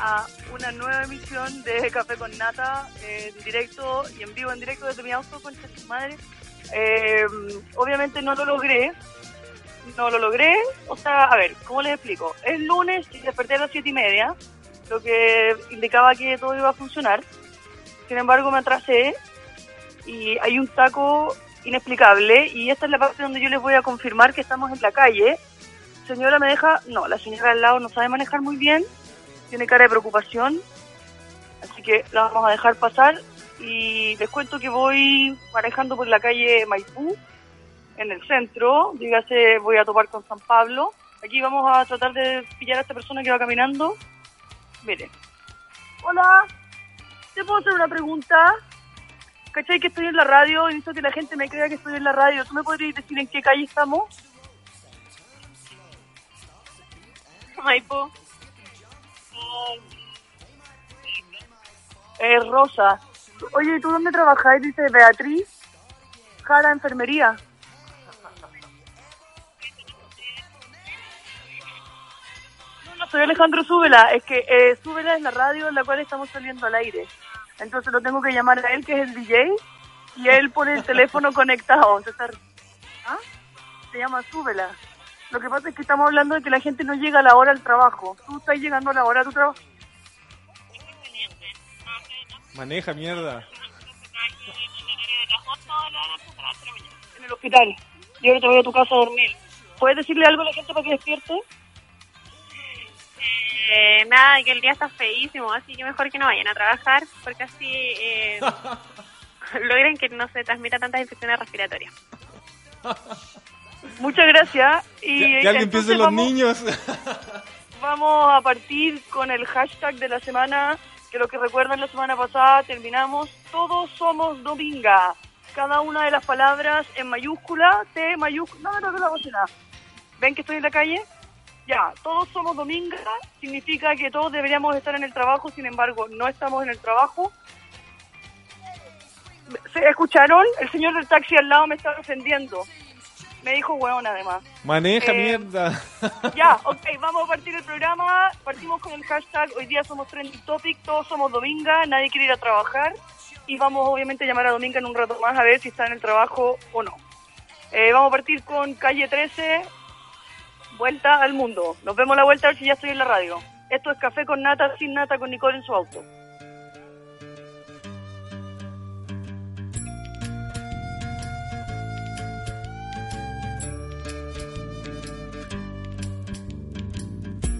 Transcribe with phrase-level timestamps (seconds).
[0.00, 4.86] a una nueva emisión de Café con Nata en directo y en vivo, en directo
[4.86, 6.16] desde mi auto con su madre.
[6.72, 7.26] Eh,
[7.76, 8.92] obviamente no lo logré,
[9.96, 10.54] no lo logré,
[10.88, 12.34] o sea, a ver, ¿cómo les explico?
[12.44, 14.34] Es lunes y desperté a las siete y media,
[14.90, 17.22] lo que indicaba que todo iba a funcionar.
[18.06, 19.14] Sin embargo, me atrasé
[20.06, 21.34] y hay un taco
[21.64, 24.80] inexplicable y esta es la parte donde yo les voy a confirmar que estamos en
[24.80, 25.38] la calle.
[26.06, 28.84] Señora me deja, no, la señora al lado no sabe manejar muy bien,
[29.48, 30.60] tiene cara de preocupación,
[31.62, 33.20] así que la vamos a dejar pasar
[33.60, 37.16] y les cuento que voy manejando por la calle Maipú,
[37.98, 40.92] en el centro, dígase voy a topar con San Pablo.
[41.22, 43.96] Aquí vamos a tratar de pillar a esta persona que va caminando.
[44.84, 45.10] Mire.
[46.04, 46.46] Hola,
[47.34, 48.54] ¿te puedo hacer una pregunta?
[49.50, 50.70] ¿Cachai que estoy en la radio?
[50.70, 52.44] y Necesito que la gente me crea que estoy en la radio.
[52.44, 54.04] ¿Tú me podrías decir en qué calle estamos?
[57.64, 58.08] Maipú.
[62.18, 63.00] Es Rosa.
[63.52, 64.60] Oye, ¿y tú dónde trabajas?
[64.60, 65.48] Dice Beatriz.
[66.42, 67.36] Jara, enfermería.
[72.86, 74.12] No, no, soy Alejandro Súbela.
[74.12, 77.06] Es que eh, Súbela es la radio en la cual estamos saliendo al aire.
[77.60, 79.52] Entonces lo tengo que llamar a él, que es el DJ,
[80.16, 82.00] y él pone el teléfono conectado.
[82.02, 82.30] César.
[83.06, 83.18] ¿Ah?
[83.92, 84.70] Se llama Súbela.
[85.30, 87.36] Lo que pasa es que estamos hablando de que la gente no llega a la
[87.36, 88.16] hora al trabajo.
[88.26, 89.58] ¿Tú estás llegando a la hora a tu trabajo?
[92.54, 93.46] Maneja, mierda.
[97.18, 97.76] En el hospital.
[98.20, 99.30] Y ahora te voy a tu casa a dormir.
[99.78, 101.34] ¿Puedes decirle algo a la gente para que despierte?
[103.70, 107.02] Eh, nada, que el día está feísimo, así que mejor que no vayan a trabajar,
[107.22, 108.40] porque así eh,
[109.62, 111.92] logren que no se transmita tantas infecciones respiratorias.
[114.00, 114.86] Muchas gracias.
[115.02, 116.64] Y Que, que alguien entonces piense en los vamos- niños.
[117.80, 120.76] Vamos a partir con el hashtag de la semana,
[121.12, 125.14] que lo que recuerdan la semana pasada terminamos, todos somos Dominga.
[125.54, 129.38] Cada una de las palabras en mayúscula, T mayúscula, no, no, no, la bocina.
[130.18, 131.00] ¿Ven que estoy en la calle?
[131.68, 132.96] Ya, todos somos Dominga,
[133.40, 137.30] significa que todos deberíamos estar en el trabajo, sin embargo, no estamos en el trabajo.
[139.72, 140.44] ¿Se escucharon?
[140.60, 142.64] El señor del taxi al lado me estaba ofendiendo.
[143.42, 144.42] Me dijo hueón además.
[144.64, 145.80] Maneja, Eh, mierda.
[146.34, 148.30] Ya, ok, vamos a partir el programa.
[148.44, 152.32] Partimos con el hashtag Hoy día somos Trending Topic, todos somos Dominga, nadie quiere ir
[152.32, 152.94] a trabajar.
[153.46, 155.86] Y vamos obviamente a llamar a Dominga en un rato más a ver si está
[155.86, 156.94] en el trabajo o no.
[157.72, 159.62] Eh, vamos a partir con calle 13,
[160.76, 161.76] vuelta al mundo.
[161.84, 163.38] Nos vemos la vuelta a ver si ya estoy en la radio.
[163.70, 166.02] Esto es Café con Nata, sin Nata, con Nicole en su auto.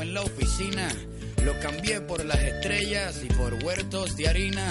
[0.00, 0.88] en la oficina.
[1.44, 4.70] Lo cambié por las estrellas y por huertos de harina.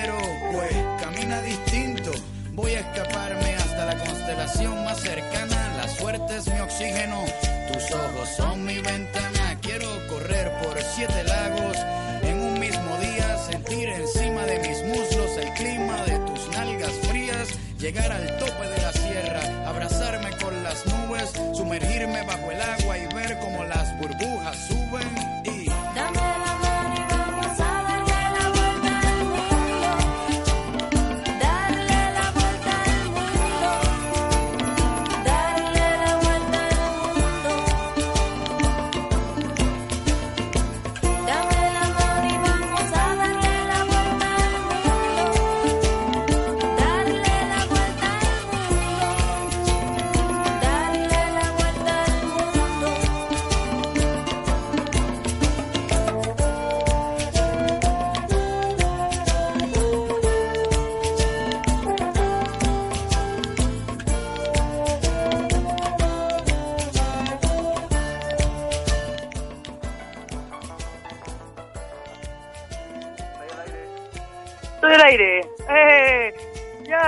[2.61, 5.50] Voy a escaparme hasta la constelación más cercana.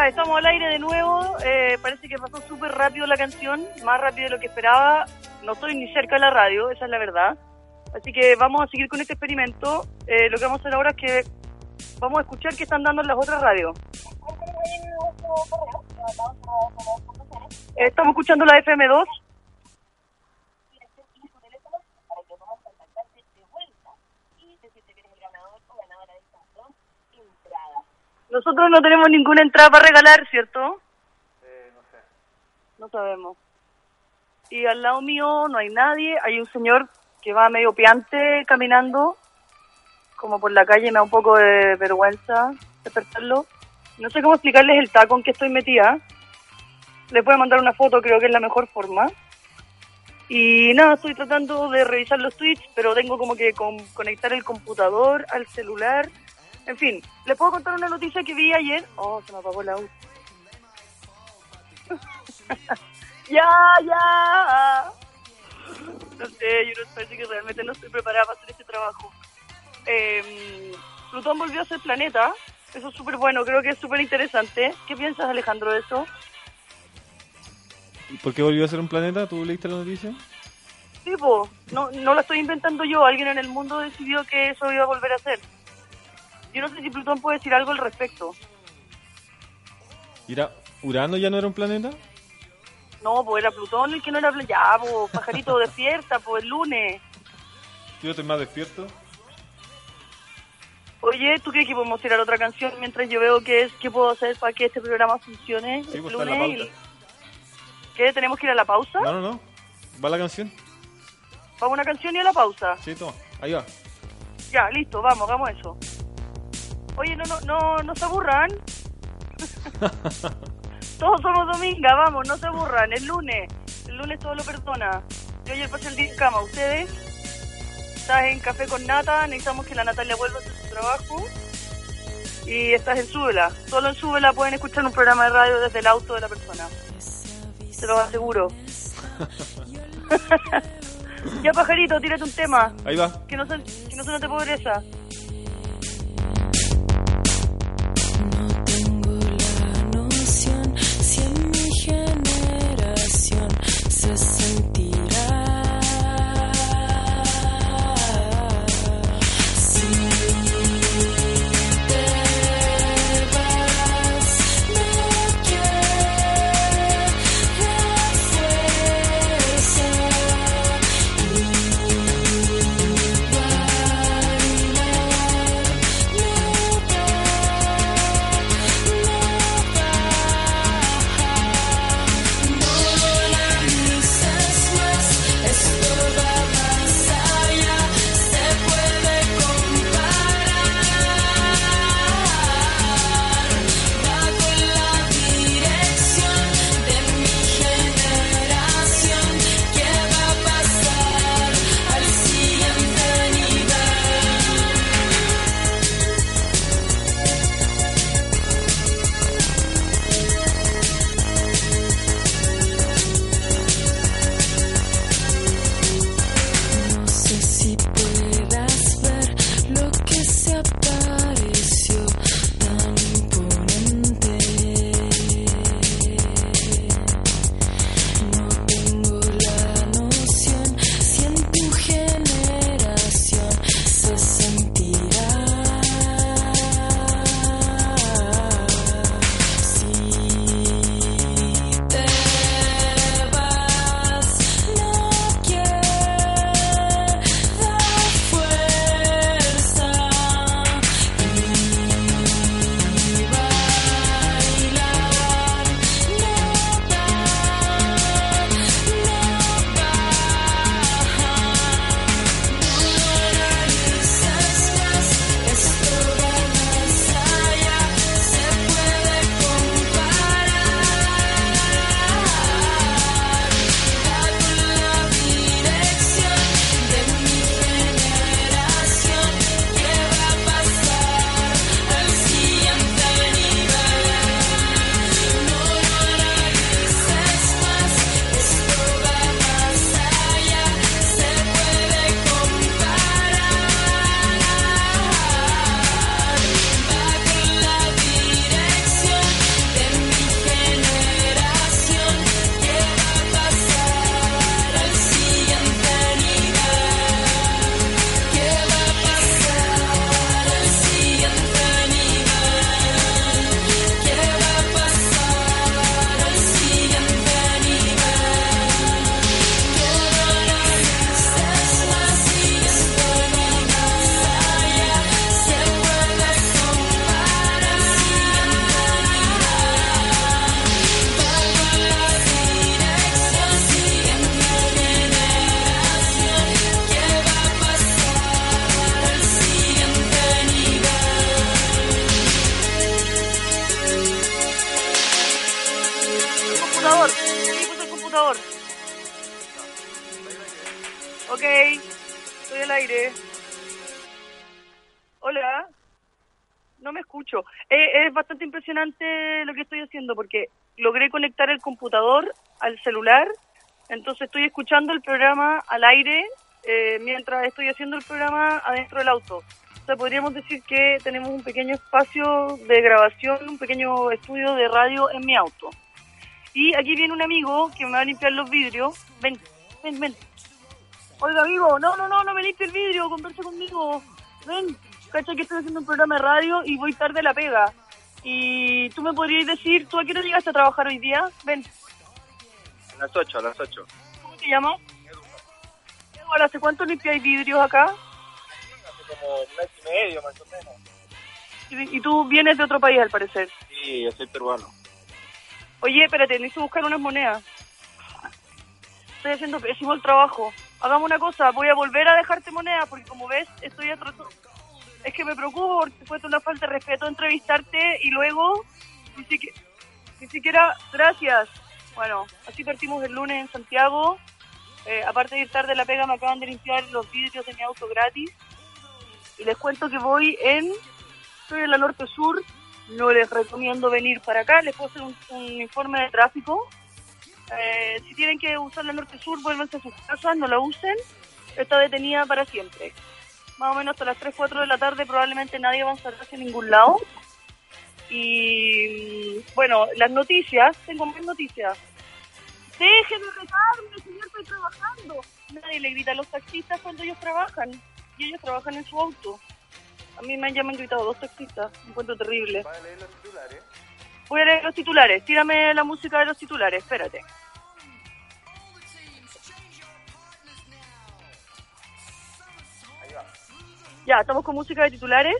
[0.07, 1.37] Estamos al aire de nuevo.
[1.45, 5.05] Eh, parece que pasó súper rápido la canción, más rápido de lo que esperaba.
[5.43, 7.37] No estoy ni cerca de la radio, esa es la verdad.
[7.95, 9.85] Así que vamos a seguir con este experimento.
[10.07, 11.23] Eh, lo que vamos a hacer ahora es que
[11.99, 13.77] vamos a escuchar qué están dando las otras radios.
[17.75, 19.22] Estamos escuchando la FM2.
[28.33, 30.59] Nosotros no tenemos ninguna entrada para regalar, ¿cierto?
[30.59, 31.97] no sé.
[32.79, 33.37] No sabemos.
[34.49, 36.17] Y al lado mío no hay nadie.
[36.23, 36.89] Hay un señor
[37.21, 39.15] que va medio piante caminando,
[40.15, 40.87] como por la calle.
[40.87, 42.51] Me da un poco de vergüenza
[42.83, 43.45] despertarlo.
[43.99, 45.99] No sé cómo explicarles el taco en que estoy metida.
[47.11, 49.05] Les voy a mandar una foto, creo que es la mejor forma.
[50.27, 54.43] Y nada, estoy tratando de revisar los tweets, pero tengo como que con- conectar el
[54.43, 56.09] computador al celular.
[56.65, 58.85] En fin, ¿les puedo contar una noticia que vi ayer?
[58.95, 59.89] Oh, se me apagó la luz.
[63.29, 63.49] ya,
[63.85, 64.91] ya.
[66.17, 69.11] No sé, yo no parece que realmente no estoy preparada para hacer este trabajo.
[69.85, 70.71] Eh,
[71.11, 72.33] Plutón volvió a ser planeta.
[72.73, 74.73] Eso es súper bueno, creo que es súper interesante.
[74.87, 76.07] ¿Qué piensas, Alejandro, de eso?
[78.09, 79.27] ¿Y ¿Por qué volvió a ser un planeta?
[79.27, 80.13] ¿Tú leíste la noticia?
[81.03, 83.05] Tipo, no, no lo estoy inventando yo.
[83.05, 85.39] Alguien en el mundo decidió que eso iba a volver a ser.
[86.53, 88.31] Yo no sé si Plutón puede decir algo al respecto.
[90.27, 91.89] ¿Y era- ¿Urano ya no era un planeta?
[93.03, 94.31] No, pues era Plutón el que no era...
[94.31, 97.01] pla- Ya, pues, pajarito, despierta, pues el lunes.
[98.01, 98.85] Yo estoy más despierto.
[101.01, 104.09] Oye, ¿tú crees que podemos tirar otra canción mientras yo veo qué, es, qué puedo
[104.11, 106.59] hacer para que este programa funcione Sí, el pues está en la lunes?
[106.59, 106.73] pauta.
[106.79, 108.13] y- ¿Qué?
[108.13, 108.99] ¿Tenemos que ir a la pausa?
[109.01, 109.39] No, no, no.
[110.03, 110.51] ¿Va la canción?
[111.59, 112.77] Vamos a una canción y a la pausa.
[112.81, 113.13] Sí, toma.
[113.41, 113.63] Ahí va.
[114.51, 115.77] Ya, listo, vamos, hagamos eso.
[116.95, 118.49] Oye, no, no, no, no se aburran.
[120.99, 122.93] Todos somos dominga, vamos, no se aburran.
[122.93, 123.47] El lunes,
[123.87, 125.01] el lunes todo lo perdona.
[125.45, 126.89] Yo ayer pasé el día en cama, ¿ustedes?
[127.95, 131.25] Estás en Café con Nata, necesitamos que la Natalia vuelva a hacer su trabajo.
[132.45, 133.51] Y estás en Súbela.
[133.67, 136.67] Solo en Súbela pueden escuchar un programa de radio desde el auto de la persona.
[137.71, 138.49] Se lo aseguro.
[141.43, 142.73] ya, pajarito, tírate un tema.
[142.85, 143.25] Ahí va.
[143.27, 144.83] Que no se, que no se note pobreza.
[154.03, 154.82] Se sentirá.
[364.73, 366.25] Escuchando el programa al aire
[366.63, 369.37] eh, mientras estoy haciendo el programa adentro del auto.
[369.37, 374.67] O sea, podríamos decir que tenemos un pequeño espacio de grabación, un pequeño estudio de
[374.69, 375.69] radio en mi auto.
[376.55, 378.95] Y aquí viene un amigo que me va a limpiar los vidrios.
[379.21, 379.37] Ven,
[379.83, 380.15] ven, ven.
[381.19, 384.01] Oiga, amigo, no, no, no, no me limpie el vidrio, conversa conmigo.
[384.47, 384.75] Ven,
[385.11, 387.71] cacha que estoy haciendo un programa de radio y voy tarde a la pega.
[388.23, 391.25] Y tú me podrías decir, ¿tú a qué hora llegaste a trabajar hoy día?
[391.43, 391.63] Ven,
[392.95, 393.85] A las 8, a las 8.
[394.43, 394.81] ¿Cómo te llamas?
[396.15, 397.85] Eduardo, ¿hace cuánto limpiáis vidrios acá?
[397.85, 401.91] Hace como un mes y medio más o menos.
[401.91, 403.49] Y, y tú vienes de otro país, al parecer.
[403.69, 404.67] Sí, yo soy peruano.
[405.81, 407.43] Oye, espérate, necesito buscar unas monedas.
[409.17, 410.53] Estoy haciendo pésimo el trabajo.
[410.81, 414.29] Hagamos una cosa, voy a volver a dejarte monedas porque como ves, estoy atrasado.
[415.03, 418.65] Es que me preocupo porque fue una falta de respeto entrevistarte y luego
[419.17, 419.61] ni siquiera,
[420.19, 421.49] ni siquiera gracias.
[421.95, 424.17] Bueno, así partimos el lunes en Santiago.
[424.85, 427.53] Eh, aparte de ir tarde a la pega, me acaban de limpiar los vidrios de
[427.53, 428.31] mi auto gratis.
[429.37, 430.71] Y les cuento que voy en...
[431.43, 432.41] Estoy en la Norte Sur.
[432.89, 434.61] No les recomiendo venir para acá.
[434.61, 436.67] Les puedo hacer un, informe de tráfico.
[437.57, 440.95] Eh, si tienen que usar la Norte Sur, vuélvanse a sus casas, no la usen.
[441.57, 442.93] Está detenida para siempre.
[443.57, 446.13] Más o menos hasta las 3, 4 de la tarde probablemente nadie va a estar
[446.13, 446.99] hacia ningún lado.
[448.09, 451.77] Y mm, bueno, las noticias, tengo más noticias.
[452.79, 455.21] Deje de retarme, señor, estoy trabajando.
[455.53, 457.71] Nadie le grita a los taxistas cuando ellos trabajan.
[458.17, 459.39] Y ellos trabajan en su auto.
[460.17, 461.71] A mí me han, ya me han gritado dos taxistas.
[461.83, 462.63] Me encuentro terrible.
[464.27, 465.25] Voy a leer los titulares.
[465.25, 466.83] Tírame la música de los titulares.
[466.83, 467.21] Espérate.
[474.05, 475.35] Ya, ¿estamos con música de titulares?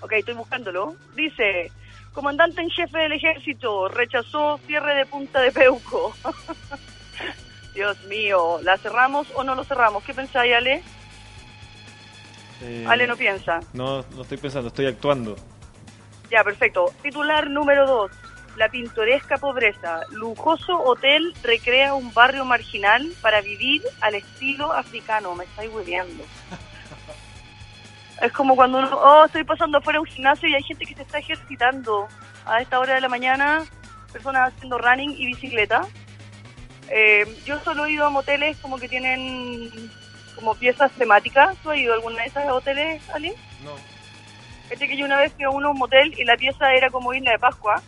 [0.00, 0.96] Ok, estoy buscándolo.
[1.14, 1.70] Dice,
[2.16, 6.16] comandante en jefe del ejército rechazó cierre de Punta de Peuco.
[7.74, 10.02] Dios mío, ¿la cerramos o no lo cerramos?
[10.02, 10.82] ¿Qué pensáis, Ale?
[12.62, 13.60] Eh, Ale no piensa.
[13.74, 15.36] No, no estoy pensando, estoy actuando.
[16.30, 16.90] Ya, perfecto.
[17.02, 18.10] Titular número 2.
[18.56, 20.00] La pintoresca pobreza.
[20.10, 25.34] Lujoso hotel recrea un barrio marginal para vivir al estilo africano.
[25.34, 26.24] Me estáis hueveando.
[28.22, 30.94] Es como cuando uno, oh, estoy pasando afuera de un gimnasio y hay gente que
[30.94, 32.08] se está ejercitando
[32.46, 33.64] a esta hora de la mañana,
[34.12, 35.86] personas haciendo running y bicicleta.
[36.88, 39.70] Eh, yo solo he ido a moteles como que tienen
[40.34, 41.56] como piezas temáticas.
[41.62, 43.30] ¿Tú has ido a alguna de esas hoteles, Ali?
[43.64, 43.72] No.
[44.70, 46.90] Este que yo una vez fui a uno a un motel y la pieza era
[46.90, 47.82] como Isla de Pascua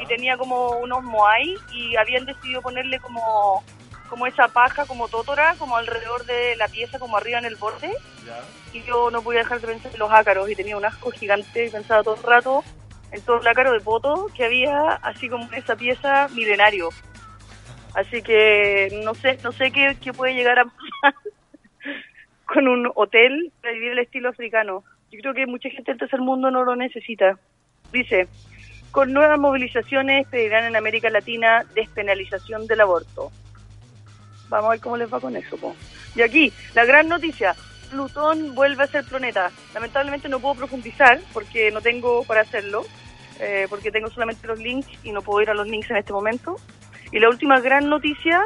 [0.00, 3.62] y tenía como unos moai y habían decidido ponerle como
[4.08, 7.92] como esa paja como tótora como alrededor de la pieza como arriba en el borde.
[8.26, 8.40] Ya.
[8.72, 11.66] y yo no podía dejar de pensar en los ácaros y tenía un asco gigante
[11.66, 12.64] y pensaba todo el rato
[13.12, 16.90] en todo el ácaro de poto que había así como en esa pieza milenario.
[17.94, 21.14] Así que no sé no sé qué, qué puede llegar a pasar
[22.46, 24.84] con un hotel para vivir el estilo africano.
[25.10, 27.38] Yo creo que mucha gente del tercer mundo no lo necesita.
[27.92, 28.28] Dice
[28.90, 33.30] con nuevas movilizaciones pedirán en América Latina despenalización del aborto
[34.48, 35.56] Vamos a ver cómo les va con eso.
[35.56, 35.74] po.
[36.14, 37.54] Y aquí, la gran noticia.
[37.90, 39.50] Plutón vuelve a ser planeta.
[39.72, 42.84] Lamentablemente no puedo profundizar porque no tengo para hacerlo,
[43.40, 46.12] eh, porque tengo solamente los links y no puedo ir a los links en este
[46.12, 46.56] momento.
[47.12, 48.42] Y la última gran noticia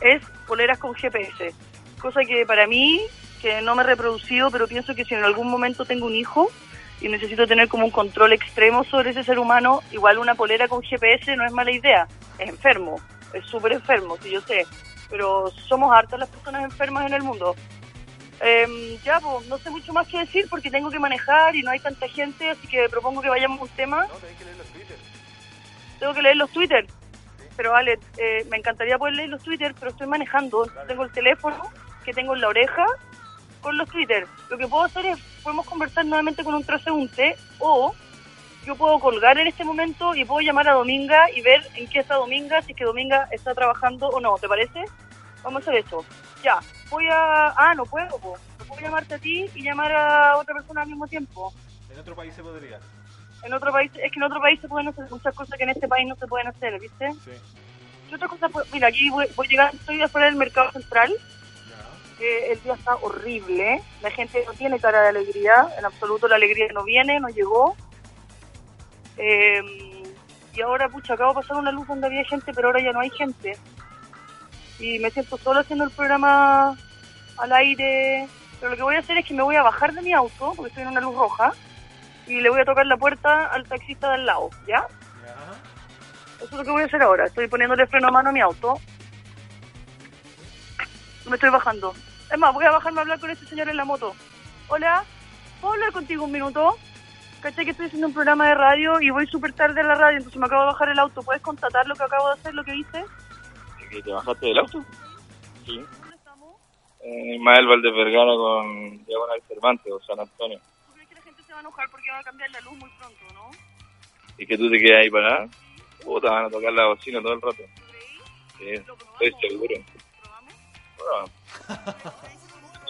[0.00, 1.52] es poleras con GPS.
[2.00, 3.02] Cosa que para mí,
[3.42, 6.50] que no me he reproducido, pero pienso que si en algún momento tengo un hijo
[7.02, 10.82] y necesito tener como un control extremo sobre ese ser humano, igual una polera con
[10.82, 12.08] GPS no es mala idea.
[12.38, 12.96] Es enfermo,
[13.34, 14.64] es súper enfermo, si yo sé
[15.10, 17.54] pero somos hartas las personas enfermas en el mundo.
[18.40, 21.70] Em, ya, pues, no sé mucho más que decir porque tengo que manejar y no
[21.70, 24.06] hay tanta gente, así que propongo que vayamos a un tema.
[25.98, 26.86] Tengo que leer los Twitter.
[27.56, 30.64] Pero vale, eh, me encantaría poder leer los Twitter, pero estoy manejando.
[30.88, 31.70] Tengo el teléfono
[32.02, 32.86] que tengo en la oreja
[33.60, 34.26] con los Twitter.
[34.48, 37.94] Lo que puedo hacer es, podemos conversar nuevamente con un transeúnte o
[38.64, 42.00] yo puedo colgar en este momento y puedo llamar a Dominga y ver en qué
[42.00, 44.84] está Dominga, si es que Dominga está trabajando o no, ¿te parece?
[45.42, 46.04] Vamos a hacer eso.
[46.42, 46.58] Ya,
[46.90, 47.48] voy a...
[47.56, 48.36] Ah, no puedo, po.
[48.58, 51.52] no puedo llamarte a ti y llamar a otra persona al mismo tiempo.
[51.90, 52.78] En otro país se podría.
[53.42, 55.70] En otro país, es que en otro país se pueden hacer muchas cosas que en
[55.70, 57.10] este país no se pueden hacer, ¿viste?
[57.24, 57.30] Sí.
[58.10, 58.48] ¿Qué otra cosa?
[58.50, 62.18] puedo- Mira, aquí voy, voy llegando, estoy afuera del mercado central, Ya.
[62.18, 66.36] que el día está horrible, la gente no tiene cara de alegría, en absoluto la
[66.36, 67.74] alegría no viene, no llegó.
[69.22, 69.62] Eh,
[70.54, 73.00] y ahora, pucha, acabo de pasar una luz donde había gente, pero ahora ya no
[73.00, 73.56] hay gente.
[74.78, 76.76] Y me siento solo haciendo el programa
[77.36, 78.26] al aire.
[78.58, 80.52] Pero lo que voy a hacer es que me voy a bajar de mi auto,
[80.56, 81.52] porque estoy en una luz roja,
[82.26, 84.86] y le voy a tocar la puerta al taxista de al lado, ¿ya?
[86.36, 87.26] Eso es lo que voy a hacer ahora.
[87.26, 88.80] Estoy poniéndole freno a mano a mi auto.
[91.28, 91.94] Me estoy bajando.
[92.30, 94.14] Es más, voy a bajarme a hablar con este señor en la moto.
[94.68, 95.04] Hola,
[95.60, 96.78] ¿puedo hablar contigo un minuto?
[97.40, 100.18] Caché que estoy haciendo un programa de radio y voy súper tarde a la radio,
[100.18, 101.22] entonces me acabo de bajar el auto.
[101.22, 103.04] ¿Puedes constatar lo que acabo de hacer, lo que hice?
[103.90, 104.84] ¿Que ¿Te bajaste del auto?
[105.64, 105.76] Sí.
[106.00, 106.56] ¿Dónde estamos?
[107.02, 110.60] En Ismael Valdez Vergara con Diagonal Cervantes o San Antonio.
[110.86, 112.74] ¿Tú crees que la gente se va a enojar porque va a cambiar la luz
[112.74, 113.50] muy pronto, no?
[114.36, 115.48] ¿Y que tú te quedas ahí para nada?
[116.04, 117.62] Puta, van a tocar la bocina todo el rato.
[118.58, 119.74] Sí, estoy seguro.
[120.22, 120.54] ¿Probamos?
[120.98, 121.24] Bueno.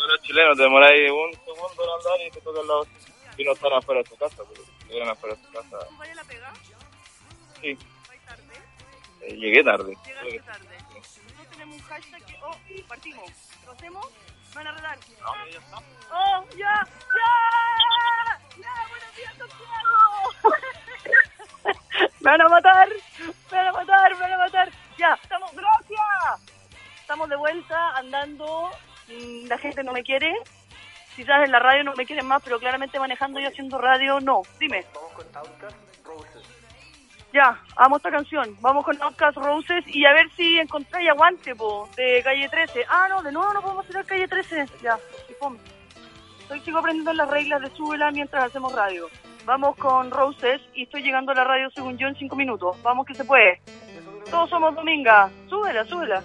[0.08, 3.09] Los chilenos te demoráis un segundo en andar y te tocan la bocina.
[3.40, 5.96] Si no están afuera de su casa, pero si estuvieran afuera de su casa, ¿Tú
[5.96, 6.52] vayas a la pega?
[7.62, 7.78] sí.
[8.06, 8.54] ¿Vais tarde?
[9.22, 9.96] Eh, llegué tarde.
[10.04, 10.76] Llegaste tarde.
[10.94, 12.38] Nosotros tenemos un hashtag que...
[12.42, 12.54] Oh,
[12.86, 13.30] partimos.
[13.64, 14.06] ¿Lo hacemos?
[14.50, 14.98] ¿Me van a redar?
[16.12, 16.86] ¡Oh, ya!
[16.86, 16.86] ¡Ya!
[18.60, 18.88] ¡Ya!
[18.90, 20.32] ¡Buenos días, Santiago!
[22.20, 22.88] ¡Me van a matar!
[23.50, 24.12] ¡Me van a matar!
[24.16, 24.70] ¡Me van a matar!
[24.98, 25.18] ¡Ya!
[25.22, 25.50] ¡Estamos!
[25.54, 26.58] ¡Gracias!
[27.00, 28.68] Estamos de vuelta, andando.
[29.08, 30.34] Mm, La gente no me quiere.
[31.20, 34.40] Quizás en la radio no me quieren más, pero claramente manejando y haciendo radio, no.
[34.58, 34.86] Dime.
[34.94, 36.48] Vamos con Outcast Roses.
[37.30, 38.56] Ya, amo esta canción.
[38.62, 42.86] Vamos con Outcast Roses y a ver si encontráis aguante, po, de Calle 13.
[42.88, 44.64] Ah, no, de nuevo no podemos ir a Calle 13.
[44.82, 44.98] Ya,
[45.38, 45.58] fome.
[46.40, 49.10] Estoy sigo aprendiendo las reglas de súbela mientras hacemos radio.
[49.44, 52.82] Vamos con Roses y estoy llegando a la radio según yo en cinco minutos.
[52.82, 53.60] Vamos que se puede.
[54.30, 55.28] Todos somos Dominga.
[55.50, 56.22] Súbela, súbela.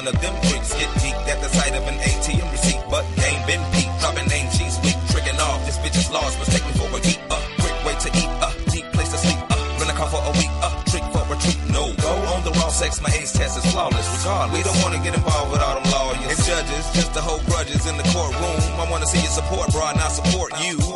[0.00, 0.72] One of them freaks.
[0.72, 3.92] Get geeked at the sight of an ATM receipt, but game been peaked.
[4.00, 5.60] Dropping name, she's weak, tricking off.
[5.66, 7.20] This bitch is lost, mistake me for a geek.
[7.28, 9.36] Uh, quick way to eat, uh, deep place to sleep.
[9.52, 11.60] Uh, rent a car for a week, uh, trick for a treat.
[11.68, 14.08] No, go on the raw sex, my ace test is flawless.
[14.16, 17.44] Regardless, we don't wanna get involved with all them lawyers and judges, just to hold
[17.44, 18.60] grudges in the courtroom.
[18.80, 20.89] I wanna see your support, bro, and I support you.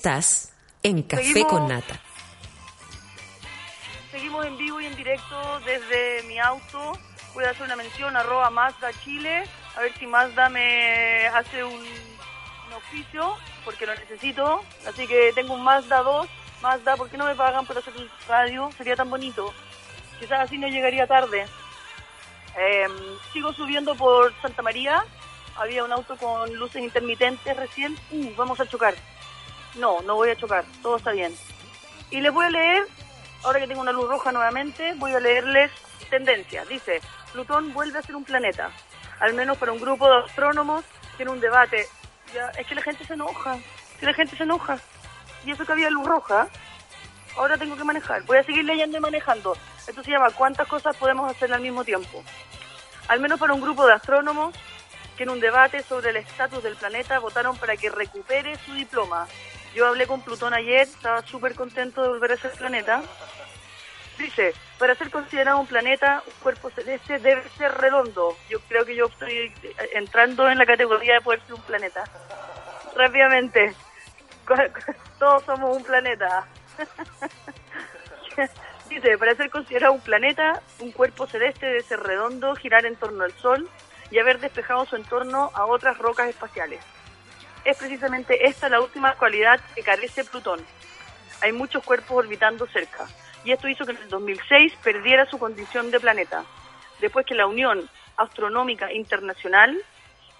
[0.00, 0.50] Estás
[0.82, 1.52] en Café Seguimos.
[1.52, 2.00] con Nata.
[4.10, 6.98] Seguimos en vivo y en directo desde mi auto.
[7.34, 9.44] Voy a hacer una mención arroba Mazda Chile.
[9.76, 14.62] A ver si Mazda me hace un, un oficio, porque lo necesito.
[14.88, 16.26] Así que tengo un Mazda 2.
[16.62, 18.70] Mazda, ¿por qué no me pagan por hacer el radio?
[18.78, 19.52] Sería tan bonito.
[20.18, 21.44] Quizás así no llegaría tarde.
[22.56, 22.86] Eh,
[23.34, 25.04] sigo subiendo por Santa María.
[25.56, 27.98] Había un auto con luces intermitentes recién.
[28.12, 28.94] Uh, vamos a chocar.
[29.80, 30.64] No, no voy a chocar.
[30.82, 31.34] Todo está bien.
[32.10, 32.86] Y les voy a leer,
[33.42, 35.70] ahora que tengo una luz roja nuevamente, voy a leerles
[36.10, 36.68] tendencias.
[36.68, 37.00] Dice,
[37.32, 38.70] Plutón vuelve a ser un planeta.
[39.20, 40.84] Al menos para un grupo de astrónomos
[41.16, 41.86] tiene un debate.
[42.34, 43.58] Ya, es que la gente se enoja.
[43.98, 44.78] Si la gente se enoja.
[45.46, 46.48] Y eso que había luz roja,
[47.36, 48.22] ahora tengo que manejar.
[48.24, 49.56] Voy a seguir leyendo y manejando.
[49.86, 52.22] Esto se llama ¿Cuántas cosas podemos hacer al mismo tiempo?
[53.08, 54.54] Al menos para un grupo de astrónomos
[55.16, 59.26] que en un debate sobre el estatus del planeta votaron para que recupere su diploma.
[59.74, 63.02] Yo hablé con Plutón ayer, estaba súper contento de volver a ser planeta.
[64.18, 68.36] Dice, para ser considerado un planeta, un cuerpo celeste debe ser redondo.
[68.48, 69.52] Yo creo que yo estoy
[69.92, 72.04] entrando en la categoría de poder ser un planeta.
[72.96, 73.74] Rápidamente,
[75.18, 76.46] todos somos un planeta.
[78.90, 83.22] Dice, para ser considerado un planeta, un cuerpo celeste debe ser redondo, girar en torno
[83.22, 83.68] al Sol
[84.10, 86.80] y haber despejado su entorno a otras rocas espaciales.
[87.64, 90.60] Es precisamente esta la última cualidad que carece Plutón.
[91.42, 93.06] Hay muchos cuerpos orbitando cerca,
[93.44, 96.44] y esto hizo que en el 2006 perdiera su condición de planeta,
[97.00, 99.76] después que la Unión Astronómica Internacional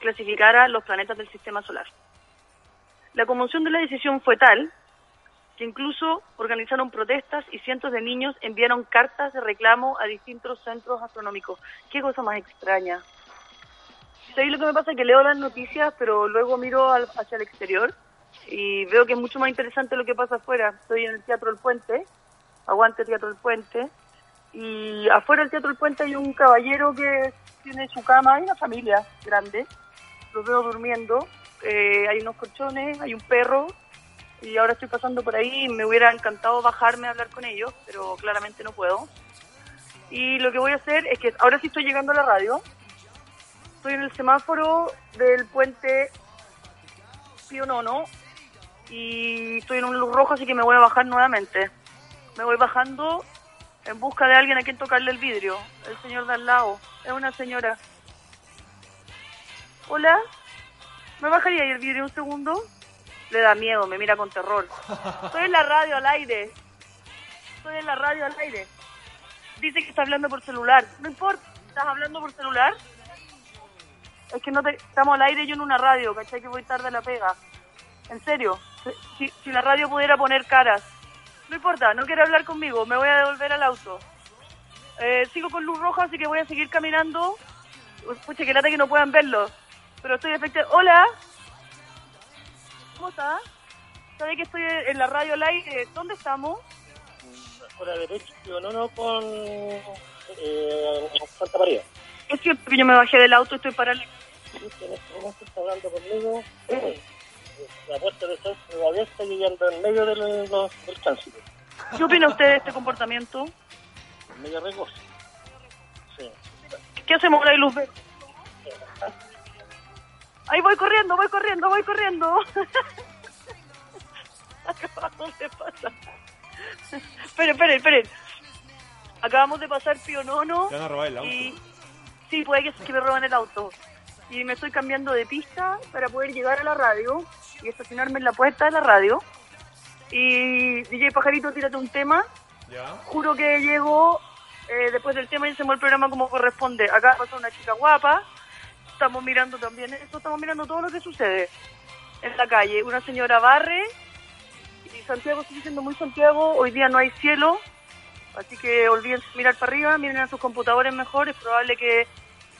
[0.00, 1.86] clasificara los planetas del Sistema Solar.
[3.14, 4.72] La conmoción de la decisión fue tal
[5.56, 11.02] que incluso organizaron protestas y cientos de niños enviaron cartas de reclamo a distintos centros
[11.02, 11.58] astronómicos.
[11.90, 13.02] Qué cosa más extraña.
[14.34, 17.36] Sí, lo que me pasa es que leo las noticias, pero luego miro al- hacia
[17.36, 17.92] el exterior
[18.48, 20.74] y veo que es mucho más interesante lo que pasa afuera.
[20.82, 22.06] Estoy en el Teatro El Puente,
[22.66, 23.88] aguante Teatro El Puente,
[24.52, 28.56] y afuera del Teatro El Puente hay un caballero que tiene su cama, hay una
[28.56, 29.66] familia grande,
[30.32, 31.26] los veo durmiendo,
[31.62, 33.66] eh, hay unos colchones, hay un perro,
[34.42, 37.74] y ahora estoy pasando por ahí y me hubiera encantado bajarme a hablar con ellos,
[37.84, 39.06] pero claramente no puedo.
[40.10, 42.60] Y lo que voy a hacer es que ahora sí estoy llegando a la radio,
[43.80, 46.10] estoy en el semáforo del puente
[47.48, 48.04] Pío Nono
[48.90, 51.70] y estoy en un luz rojo, así que me voy a bajar nuevamente.
[52.36, 53.24] Me voy bajando
[53.86, 55.56] en busca de alguien a quien tocarle el vidrio.
[55.88, 56.78] El señor de al lado.
[57.06, 57.78] Es una señora.
[59.88, 60.18] Hola.
[61.20, 62.62] ¿Me bajaría ahí el vidrio un segundo?
[63.30, 64.68] Le da miedo, me mira con terror.
[65.24, 66.52] Estoy en la radio al aire.
[67.56, 68.66] Estoy en la radio al aire.
[69.58, 70.84] Dice que está hablando por celular.
[71.00, 71.50] No importa.
[71.66, 72.74] ¿Estás hablando por celular?
[74.34, 76.40] Es que no te, estamos al aire yo en una radio, ¿cachai?
[76.40, 77.34] Que voy tarde a la pega.
[78.08, 78.58] En serio.
[79.18, 80.82] Si, si la radio pudiera poner caras.
[81.48, 82.86] No importa, no quiere hablar conmigo.
[82.86, 83.98] Me voy a devolver al auto.
[85.00, 87.36] Eh, sigo con luz roja, así que voy a seguir caminando.
[88.24, 89.48] Pucha, que lata que no puedan verlo.
[90.02, 90.76] Pero estoy efectivamente...
[90.76, 91.06] Hola.
[92.96, 93.38] ¿Cómo está?
[94.18, 95.88] ¿Sabe que estoy en la radio al aire?
[95.94, 96.60] ¿Dónde estamos?
[97.80, 101.80] por la derecha, no, no, con eh, Santa María.
[102.28, 103.72] Es cierto que yo me bajé del auto y estoy
[104.52, 104.64] para...
[104.64, 106.42] En este momento está hablando conmigo.
[107.88, 111.38] La puerta de centro abierta y ando en medio del, del tránsito,
[111.96, 113.44] ¿Qué opina usted de este comportamiento?
[114.42, 114.92] medio riesgoso.
[116.16, 116.30] Sí.
[117.06, 117.92] ¿Qué hacemos ahora hay luz verde?
[120.48, 122.40] Ahí voy corriendo, voy corriendo, voy corriendo.
[124.66, 125.92] Acabamos de pasar.
[127.24, 128.08] Esperen, esperen, esperen.
[129.22, 130.68] Acabamos de pasar Pío Nono.
[130.68, 131.30] Te van a robar el auto.
[131.30, 131.54] Y...
[132.30, 133.70] Sí, puede que, que me roban el auto.
[134.30, 137.24] Y me estoy cambiando de pista para poder llegar a la radio
[137.62, 139.20] y estacionarme en la puerta de la radio.
[140.10, 142.24] Y DJ Pajarito, tírate un tema.
[143.06, 144.20] Juro que llego
[144.68, 146.84] eh, después del tema y hacemos el programa como corresponde.
[146.84, 148.22] Acá pasó una chica guapa.
[148.92, 151.48] Estamos mirando también esto, estamos mirando todo lo que sucede
[152.22, 152.82] en la calle.
[152.84, 153.82] Una señora barre
[154.84, 156.52] y Santiago sigue siendo muy Santiago.
[156.52, 157.58] Hoy día no hay cielo,
[158.36, 161.28] así que olviden mirar para arriba, miren a sus computadores mejor.
[161.28, 162.06] Es probable que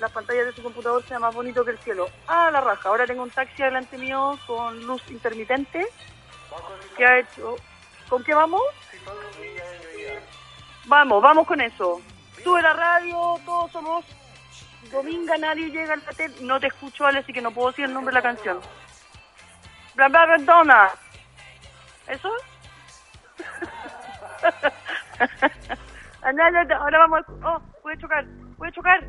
[0.00, 2.08] las pantallas de su computador sean más bonito que el cielo.
[2.26, 2.88] Ah, la raja.
[2.88, 5.86] Ahora tengo un taxi delante mío con luz intermitente.
[6.96, 7.56] ¿Qué ha hecho?
[8.08, 8.62] ¿Con qué vamos?
[10.86, 12.00] Vamos, vamos con eso.
[12.42, 14.04] Sube la radio, todos somos
[14.90, 16.34] Dominga, nadie llega al tele.
[16.40, 18.60] No te escucho, Ale, así que no puedo decir el nombre de la canción.
[19.94, 20.90] Bla bla redona.
[22.08, 22.30] ¿Eso?
[26.22, 27.20] Ahora vamos.
[27.20, 27.24] a-
[27.56, 28.24] Oh, puede chocar,
[28.56, 29.04] puede chocar.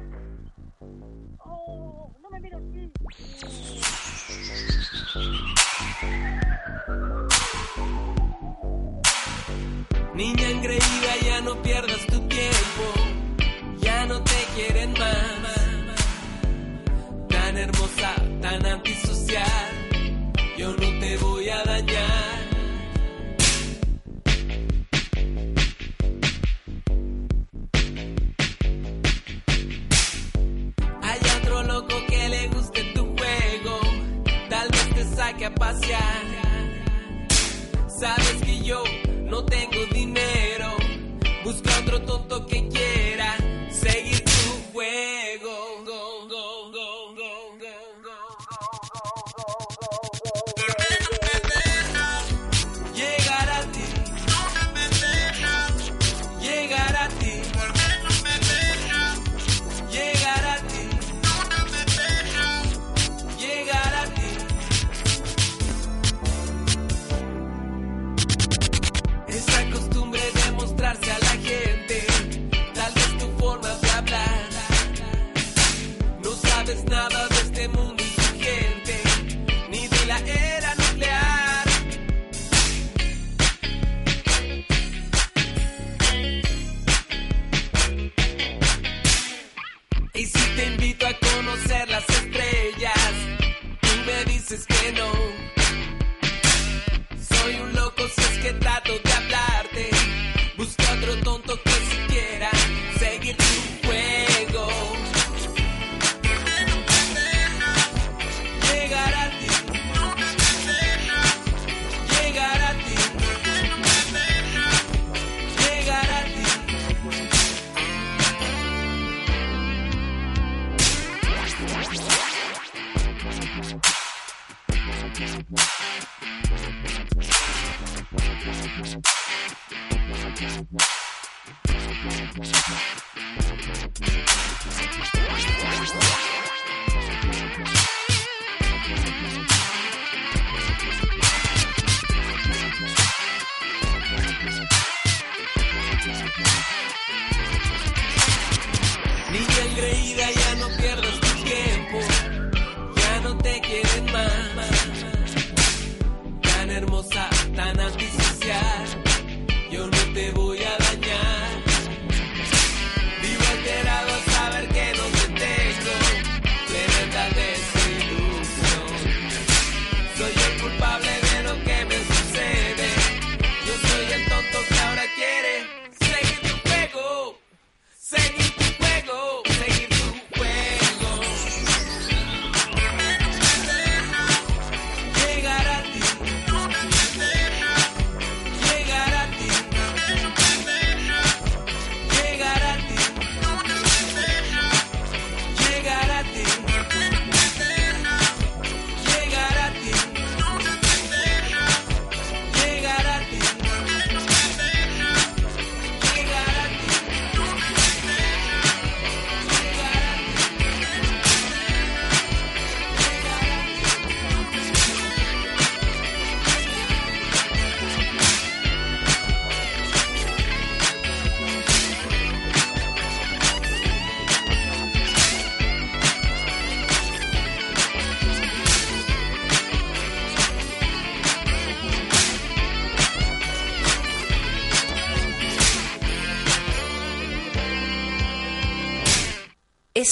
[10.14, 12.84] Niña engreída, ya no pierdas tu tiempo,
[13.82, 15.22] ya no te quieren más.
[17.28, 19.70] Tan hermosa, tan antisocial,
[20.58, 22.11] yo no te voy a dañar.
[35.62, 36.24] Pasear.
[37.88, 38.84] Sabes que yo
[39.26, 40.70] no tengo dinero.
[41.44, 43.01] Busca otro tonto que quiera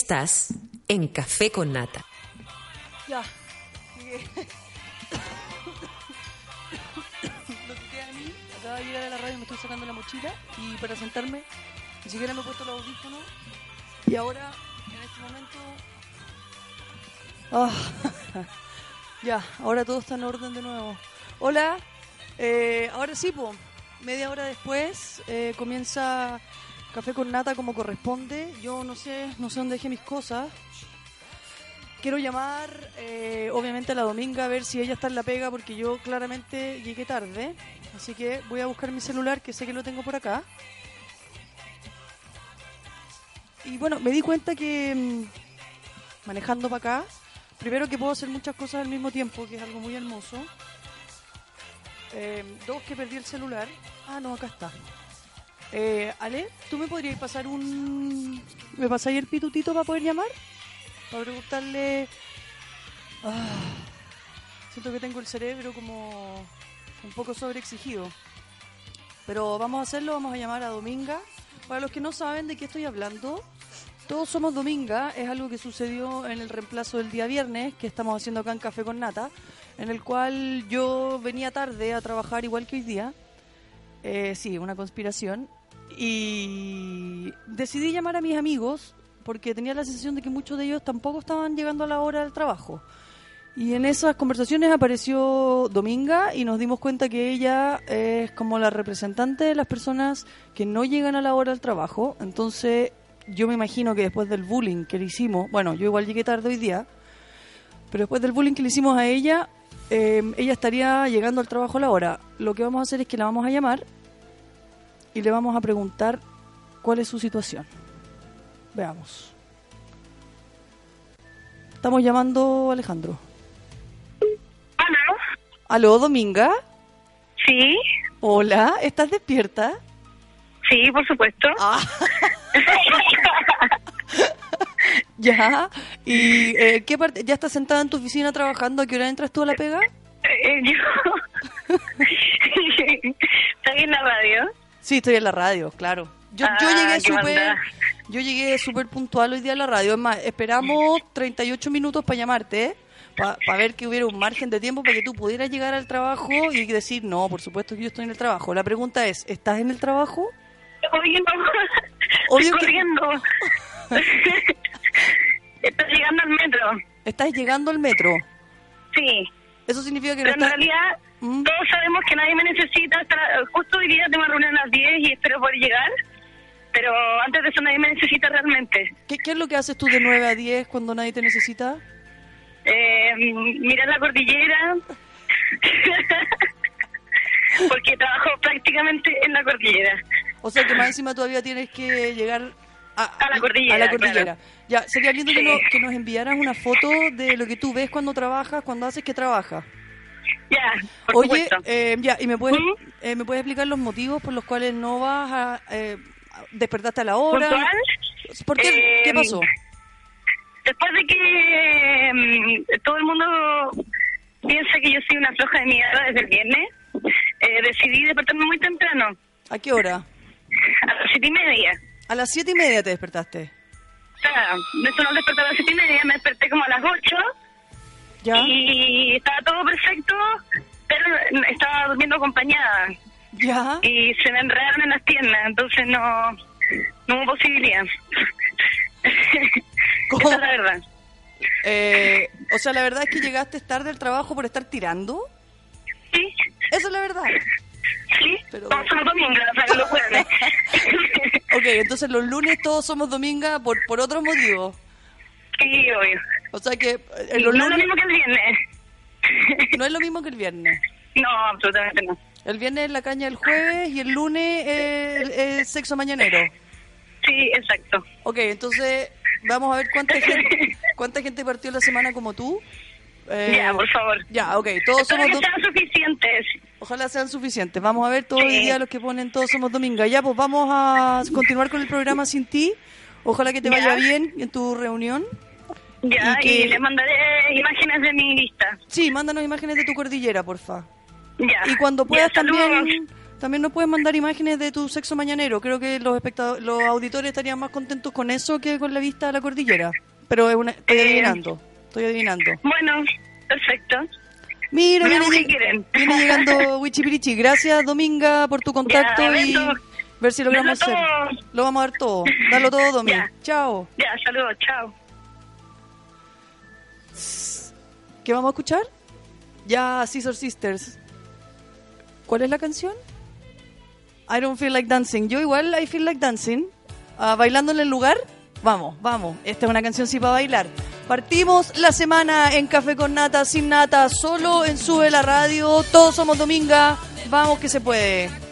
[0.09, 0.55] Estás
[0.87, 2.03] en Café con Nata.
[3.05, 3.13] que...
[7.67, 9.93] Lo que queda de mí, acaba de llegar a la radio, me estoy sacando la
[9.93, 11.43] mochila y para sentarme,
[12.03, 13.19] ni siquiera me he puesto los audífonos.
[14.07, 14.51] Y ahora,
[14.87, 15.59] en este momento...
[17.51, 17.71] Ah,
[19.21, 20.97] ya, ahora todo está en orden de nuevo.
[21.37, 21.77] Hola,
[22.39, 23.53] eh, ahora sí, po,
[24.01, 26.41] media hora después eh, comienza
[26.93, 28.53] Café con Nata como corresponde.
[28.61, 30.49] Yo no sé, no sé dónde dejé mis cosas.
[32.01, 35.51] Quiero llamar, eh, obviamente, a la Dominga a ver si ella está en la pega,
[35.51, 37.55] porque yo claramente llegué tarde.
[37.95, 40.43] Así que voy a buscar mi celular, que sé que lo tengo por acá.
[43.65, 47.05] Y bueno, me di cuenta que mm, manejando para acá,
[47.59, 50.37] primero que puedo hacer muchas cosas al mismo tiempo, que es algo muy hermoso.
[52.13, 53.67] Eh, dos, que perdí el celular.
[54.07, 54.71] Ah, no, acá está.
[55.71, 58.41] Eh, Ale, ¿tú me podrías pasar un...
[58.77, 60.27] ¿Me pasáis el pitutito para poder llamar?
[61.11, 62.07] Para preguntarle...
[63.23, 63.47] Ah,
[64.73, 66.35] siento que tengo el cerebro como
[67.03, 68.09] un poco sobreexigido.
[69.25, 71.19] Pero vamos a hacerlo, vamos a llamar a Dominga.
[71.67, 73.43] Para los que no saben de qué estoy hablando,
[74.07, 78.19] todos somos Dominga, es algo que sucedió en el reemplazo del día viernes, que estamos
[78.19, 79.29] haciendo acá en Café con Nata,
[79.77, 83.13] en el cual yo venía tarde a trabajar igual que hoy día.
[84.01, 85.47] Eh, sí, una conspiración.
[85.97, 90.83] Y decidí llamar a mis amigos porque tenía la sensación de que muchos de ellos
[90.83, 92.81] tampoco estaban llegando a la hora del trabajo.
[93.55, 98.69] Y en esas conversaciones apareció Dominga y nos dimos cuenta que ella es como la
[98.69, 102.15] representante de las personas que no llegan a la hora del trabajo.
[102.21, 102.91] Entonces
[103.27, 106.49] yo me imagino que después del bullying que le hicimos, bueno, yo igual llegué tarde
[106.49, 106.87] hoy día,
[107.91, 109.49] pero después del bullying que le hicimos a ella,
[109.89, 112.19] eh, ella estaría llegando al trabajo a la hora.
[112.37, 113.85] Lo que vamos a hacer es que la vamos a llamar
[115.13, 116.19] y le vamos a preguntar
[116.81, 117.65] cuál es su situación.
[118.73, 119.33] Veamos.
[121.73, 123.17] Estamos llamando a Alejandro.
[124.77, 125.17] ¿Aló?
[125.67, 126.51] ¿Aló, Dominga?
[127.45, 127.77] Sí.
[128.19, 129.73] Hola, ¿estás despierta?
[130.69, 131.47] Sí, por supuesto.
[131.59, 131.79] Ah.
[135.17, 135.69] ya.
[136.05, 137.23] ¿Y eh, qué parte?
[137.23, 138.83] ¿Ya estás sentada en tu oficina trabajando?
[138.83, 139.79] ¿A qué hora entras tú a la pega?
[140.23, 141.75] Eh, yo...
[141.75, 144.49] ¿Estás en la radio?
[144.81, 146.07] Sí, estoy en la radio, claro.
[146.33, 147.55] Yo, yo Ah, llegué ¿qué súper
[148.09, 149.91] yo llegué súper puntual hoy día a la radio.
[149.93, 152.75] Es más, esperamos 38 minutos para llamarte,
[153.17, 156.29] para ver que hubiera un margen de tiempo para que tú pudieras llegar al trabajo
[156.51, 158.53] y decir, no, por supuesto que yo estoy en el trabajo.
[158.53, 160.27] La pregunta es, ¿estás en el trabajo?
[160.91, 161.19] Obvio,
[162.29, 163.11] Obvio Estoy que- corriendo.
[165.61, 166.59] Estoy llegando al metro.
[167.05, 168.11] ¿Estás llegando al metro?
[168.95, 169.27] Sí.
[169.69, 171.43] Eso significa que Pero no en realidad, ¿Mm?
[171.43, 172.99] todos sabemos que nadie me necesita.
[172.99, 173.15] Hasta,
[173.53, 175.91] justo hoy día tengo reunión a las 10 y espero poder llegar.
[176.73, 176.91] Pero
[177.21, 178.95] antes de eso nadie me necesita realmente.
[179.07, 181.77] ¿Qué, qué es lo que haces tú de 9 a 10 cuando nadie te necesita?
[182.65, 184.75] Eh, mirar la cordillera.
[187.69, 190.01] Porque trabajo prácticamente en la cordillera.
[190.41, 192.53] O sea que más encima todavía tienes que llegar
[193.03, 194.23] a, A la cordillera, a la cordillera.
[194.35, 194.39] claro.
[194.67, 197.89] Ya, sería lindo que, nos, que nos enviaras una foto de lo que tú ves
[197.89, 199.63] cuando trabajas, cuando haces que trabajas.
[200.51, 200.73] Ya,
[201.05, 201.57] por Oye, supuesto.
[201.65, 202.73] eh, ya, ¿y me puedes, ¿Mm?
[203.01, 205.97] eh, me puedes explicar los motivos por los cuales no vas a eh,
[206.33, 207.49] a- despertaste a la hora?
[207.49, 207.77] ¿Puntual?
[208.45, 208.69] ¿Por qué?
[208.69, 209.39] Eh, ¿Qué pasó?
[210.65, 213.25] Después de que mm, todo el mundo
[214.47, 216.69] piensa que yo soy una floja de mierda desde el viernes,
[217.41, 219.15] eh, decidí despertarme muy temprano,
[219.49, 219.95] ¿A qué hora?
[219.95, 221.71] a las siete y media.
[222.09, 223.51] A las siete y media te despertaste.
[224.15, 226.83] O sea, me sonó despertar a las siete y media, me desperté como a las
[226.83, 227.15] ocho
[228.23, 228.35] ¿Ya?
[228.45, 230.15] y estaba todo perfecto,
[230.87, 231.05] pero
[231.49, 232.87] estaba durmiendo acompañada
[233.33, 233.79] ¿Ya?
[233.81, 236.31] y se me enredaron en las piernas, entonces no,
[237.07, 237.83] no hubo posibilidad.
[239.03, 240.81] Esa es la verdad.
[241.63, 245.21] Eh, o sea, la verdad es que llegaste tarde al trabajo por estar tirando.
[246.11, 246.33] Sí,
[246.71, 247.23] Esa es la verdad.
[248.19, 250.25] Sí, Pero- todos son domingos, o sea, que lo jueves.
[251.51, 254.75] Ok, entonces los lunes todos somos dominga por, por otros motivos.
[255.59, 256.21] sí, obvio.
[256.51, 256.99] O sea que eh,
[257.33, 258.57] Sí, los no es lo mismo que el viernes.
[259.79, 260.79] no es lo mismo que el viernes.
[261.15, 262.17] No, absolutamente no.
[262.45, 266.37] El viernes es la caña el jueves y el lunes es sexo mañanero.
[267.25, 268.03] Sí, exacto.
[268.23, 269.09] Ok, entonces
[269.43, 272.61] vamos a ver cuánta gente, cuánta gente partió la semana como tú.
[273.29, 274.17] Eh, ya, por favor.
[274.29, 276.45] Ya, ok, todos Espero somos que sean suficientes.
[276.79, 277.81] Ojalá sean suficientes.
[277.81, 278.55] Vamos a ver todos Sí.
[278.55, 280.07] el día los que ponen todos somos dominga.
[280.07, 282.73] Ya, pues vamos a continuar con el programa sin ti.
[283.23, 283.75] Ojalá que te Ya.
[283.77, 285.25] vaya bien en tu reunión.
[286.01, 287.13] Ya, Y y, que- les mandaré
[287.53, 288.77] imágenes de mi lista.
[288.87, 290.85] Sí, mándanos imágenes de tu cordillera, porfa.
[291.37, 291.61] Ya.
[291.71, 292.69] Y cuando Ya, puedas saludos.
[292.69, 293.07] también
[293.39, 295.61] también nos puedes mandar imágenes de tu sexo mañanero.
[295.61, 299.29] Creo que los espectadores, los auditores estarían más contentos con eso que con la vista
[299.29, 299.91] a la cordillera.
[300.27, 301.01] Pero es una, estoy Eh.
[301.03, 302.51] adivinando, estoy adivinando.
[302.63, 303.03] Bueno,
[303.47, 303.97] perfecto.
[304.71, 305.85] Mira, Veamos viene, qué quieren.
[305.93, 307.35] viene llegando Wichipirichi.
[307.35, 309.55] Gracias, Dominga, por tu contacto Ya, y
[310.19, 310.95] ver si logramos hacer.
[311.53, 312.23] Lo vamos a dar todo.
[312.51, 313.11] Dalo todo, Domi.
[313.11, 313.31] Ya.
[313.41, 313.87] Chao.
[313.97, 314.93] Ya, saludos, chao.
[318.23, 318.81] ¿Qué vamos a escuchar?
[319.65, 320.99] Ya, Scissor Sisters.
[322.27, 322.93] ¿Cuál es la canción?
[324.29, 325.27] I don't feel like dancing.
[325.29, 326.67] Yo igual I feel like dancing.
[327.17, 328.17] Ah, bailando en el lugar.
[328.61, 329.37] Vamos, vamos.
[329.43, 330.67] Esta es una canción sí para bailar.
[331.07, 335.83] Partimos la semana en Café con Nata, sin Nata, solo en Sube la Radio.
[335.91, 336.97] Todos somos Dominga.
[337.29, 338.48] Vamos que se puede.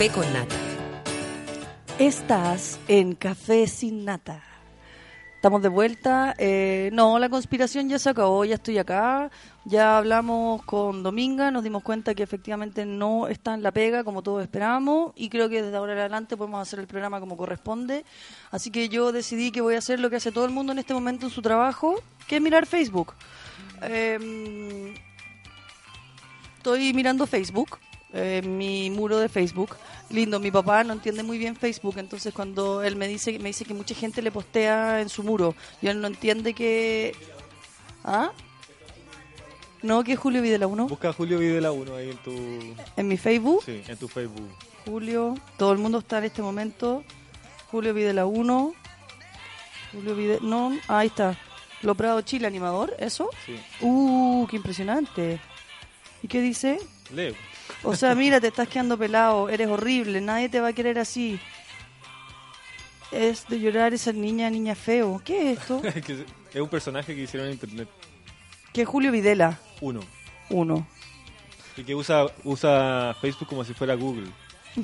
[0.00, 0.56] Café con Nata.
[1.98, 4.42] Estás en Café sin Nata.
[5.36, 6.34] Estamos de vuelta.
[6.38, 9.30] Eh, no, la conspiración ya se acabó, ya estoy acá.
[9.66, 14.22] Ya hablamos con Dominga, nos dimos cuenta que efectivamente no está en la pega como
[14.22, 18.06] todos esperábamos y creo que desde ahora en adelante podemos hacer el programa como corresponde.
[18.50, 20.78] Así que yo decidí que voy a hacer lo que hace todo el mundo en
[20.78, 23.12] este momento en su trabajo, que es mirar Facebook.
[23.82, 24.94] Em,
[26.56, 27.78] estoy mirando Facebook,
[28.12, 29.76] eh, mi muro de Facebook.
[30.10, 33.64] Lindo, mi papá no entiende muy bien Facebook, entonces cuando él me dice me dice
[33.64, 37.14] que mucha gente le postea en su muro, y él no entiende que
[38.04, 38.32] ¿Ah?
[39.82, 42.74] No, que es Julio Videla 1 Busca Julio Videla 1 ahí en tu...
[42.96, 43.62] en mi Facebook.
[43.64, 44.48] Sí, en tu Facebook.
[44.84, 47.04] Julio, todo el mundo está en este momento.
[47.70, 48.74] Julio Videla 1.
[49.92, 51.38] Julio Videla, no, ahí está.
[51.82, 53.30] Lo Prado Chile animador, ¿eso?
[53.46, 53.58] Sí.
[53.80, 55.40] Uh, qué impresionante.
[56.22, 56.78] ¿Y qué dice?
[57.14, 57.34] Leo.
[57.82, 61.38] O sea, mira, te estás quedando pelado, eres horrible, nadie te va a querer así.
[63.12, 65.20] Es de llorar esa niña, niña feo.
[65.24, 65.82] ¿Qué es esto?
[66.52, 67.88] Es un personaje que hicieron en internet.
[68.72, 70.00] Que es Julio Videla, Uno.
[70.48, 70.84] uno.
[71.76, 74.26] Y que usa, usa Facebook como si fuera Google.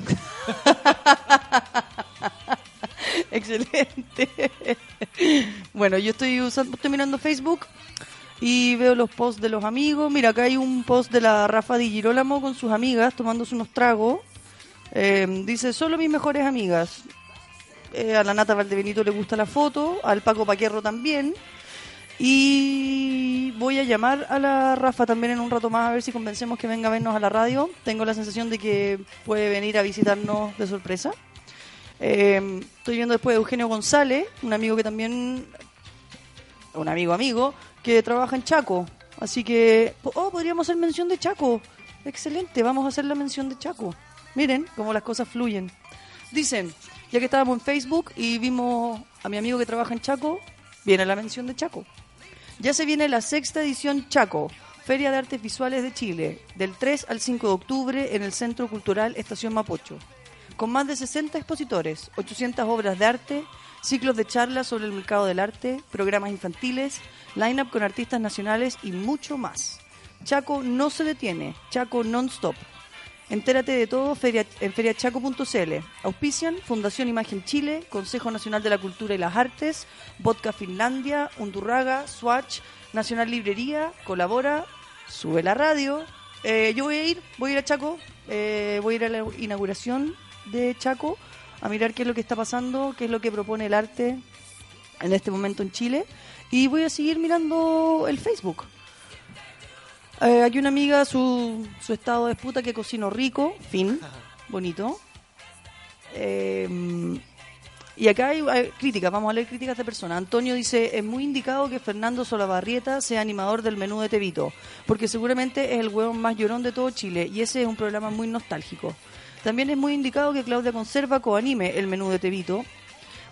[3.31, 4.29] Excelente.
[5.73, 7.65] bueno, yo estoy usando, estoy mirando Facebook
[8.39, 10.11] y veo los posts de los amigos.
[10.11, 13.69] Mira, acá hay un post de la Rafa Di Girolamo con sus amigas tomándose unos
[13.69, 14.19] tragos.
[14.91, 17.03] Eh, dice, solo mis mejores amigas.
[17.93, 21.33] Eh, a la Nata Valdebenito le gusta la foto, al Paco Paquerro también.
[22.19, 26.11] Y voy a llamar a la Rafa también en un rato más a ver si
[26.11, 27.69] convencemos que venga a vernos a la radio.
[27.83, 31.11] Tengo la sensación de que puede venir a visitarnos de sorpresa.
[31.99, 35.45] Eh, estoy viendo después a Eugenio González, un amigo que también,
[36.73, 38.85] un amigo amigo, que trabaja en Chaco.
[39.19, 41.61] Así que, oh, podríamos hacer mención de Chaco.
[42.05, 43.95] Excelente, vamos a hacer la mención de Chaco.
[44.35, 45.71] Miren cómo las cosas fluyen.
[46.31, 46.73] Dicen,
[47.11, 50.39] ya que estábamos en Facebook y vimos a mi amigo que trabaja en Chaco,
[50.85, 51.85] viene la mención de Chaco.
[52.59, 54.51] Ya se viene la sexta edición Chaco,
[54.83, 58.67] Feria de Artes Visuales de Chile, del 3 al 5 de octubre en el Centro
[58.67, 59.97] Cultural Estación Mapocho.
[60.55, 63.43] Con más de 60 expositores, 800 obras de arte,
[63.87, 66.99] ciclos de charlas sobre el mercado del arte, programas infantiles,
[67.35, 69.79] line-up con artistas nacionales y mucho más.
[70.25, 72.55] Chaco no se detiene, Chaco non-stop.
[73.29, 74.17] Entérate de todo
[74.59, 75.73] en feriachaco.cl.
[76.03, 79.87] Auspician Fundación Imagen Chile, Consejo Nacional de la Cultura y las Artes,
[80.19, 82.59] Vodka Finlandia, Undurraga, Swatch,
[82.91, 84.65] Nacional Librería, Colabora,
[85.07, 86.03] Sube la Radio.
[86.43, 89.09] Eh, yo voy a ir, voy a ir a Chaco, eh, voy a ir a
[89.09, 90.13] la inauguración
[90.51, 91.17] de Chaco
[91.61, 94.17] a mirar qué es lo que está pasando, qué es lo que propone el arte
[95.01, 96.05] en este momento en Chile
[96.51, 98.65] y voy a seguir mirando el Facebook.
[100.21, 103.99] Eh, aquí una amiga, su, su estado de puta que cocino rico, fin,
[104.49, 104.99] bonito.
[106.13, 107.19] Eh,
[107.95, 110.19] y acá hay, hay críticas, vamos a leer críticas de personas.
[110.19, 114.53] Antonio dice, es muy indicado que Fernando Solabarrieta sea animador del menú de Tevito,
[114.85, 118.11] porque seguramente es el huevón más llorón de todo Chile y ese es un programa
[118.11, 118.95] muy nostálgico.
[119.43, 122.65] También es muy indicado que Claudia Conserva coanime el menú de Tevito,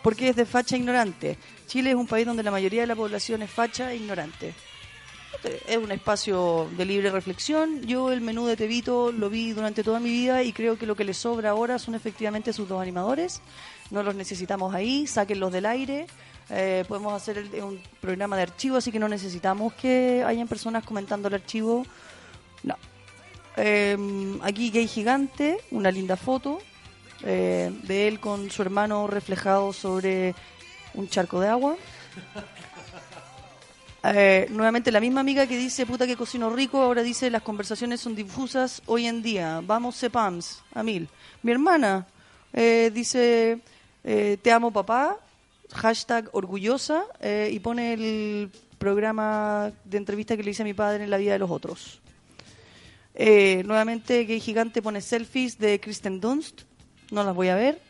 [0.01, 1.37] porque es de facha ignorante.
[1.67, 4.53] Chile es un país donde la mayoría de la población es facha e ignorante.
[5.67, 7.81] Es un espacio de libre reflexión.
[7.85, 10.95] Yo el menú de Tevito lo vi durante toda mi vida y creo que lo
[10.95, 13.41] que le sobra ahora son efectivamente sus dos animadores.
[13.91, 16.07] No los necesitamos ahí, sáquenlos del aire.
[16.49, 20.83] Eh, podemos hacer el- un programa de archivo, así que no necesitamos que hayan personas
[20.83, 21.85] comentando el archivo.
[22.63, 22.75] No.
[23.57, 23.97] Eh,
[24.41, 26.59] aquí Gay Gigante, una linda foto
[27.23, 30.35] eh, de él con su hermano reflejado sobre
[30.93, 31.75] un charco de agua.
[34.07, 38.01] Eh, nuevamente la misma amiga que dice puta que cocino rico, ahora dice las conversaciones
[38.01, 39.61] son difusas hoy en día.
[39.65, 41.09] Vamos Cepams, a mil.
[41.41, 42.05] Mi hermana
[42.53, 43.59] eh, dice
[44.03, 45.17] eh, te amo papá,
[45.73, 47.05] hashtag orgullosa
[47.49, 51.33] y pone el programa de entrevista que le hice a mi padre en la vida
[51.33, 52.01] de los otros.
[53.15, 56.63] Eh, nuevamente Gay Gigante pone selfies de Kristen Dunst,
[57.11, 57.81] no las voy a ver.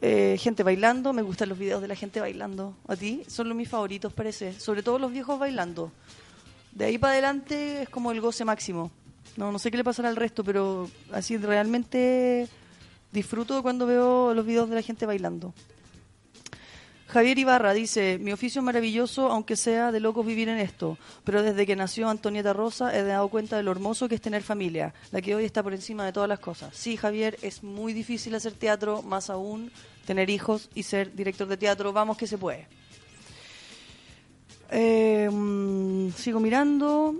[0.00, 2.74] Eh, gente bailando, me gustan los videos de la gente bailando.
[2.88, 3.22] ¿A ti?
[3.28, 4.58] Son los mis favoritos, parece.
[4.58, 5.92] Sobre todo los viejos bailando.
[6.72, 8.90] De ahí para adelante es como el goce máximo.
[9.36, 12.48] No, no sé qué le pasará al resto, pero así realmente
[13.12, 15.52] disfruto cuando veo los videos de la gente bailando.
[17.08, 21.64] Javier Ibarra dice, mi oficio maravilloso, aunque sea de locos vivir en esto, pero desde
[21.64, 25.22] que nació Antonieta Rosa he dado cuenta de lo hermoso que es tener familia, la
[25.22, 26.76] que hoy está por encima de todas las cosas.
[26.76, 29.70] Sí, Javier, es muy difícil hacer teatro, más aún
[30.04, 32.66] tener hijos y ser director de teatro, vamos que se puede.
[34.72, 37.14] Mm, sigo mirando,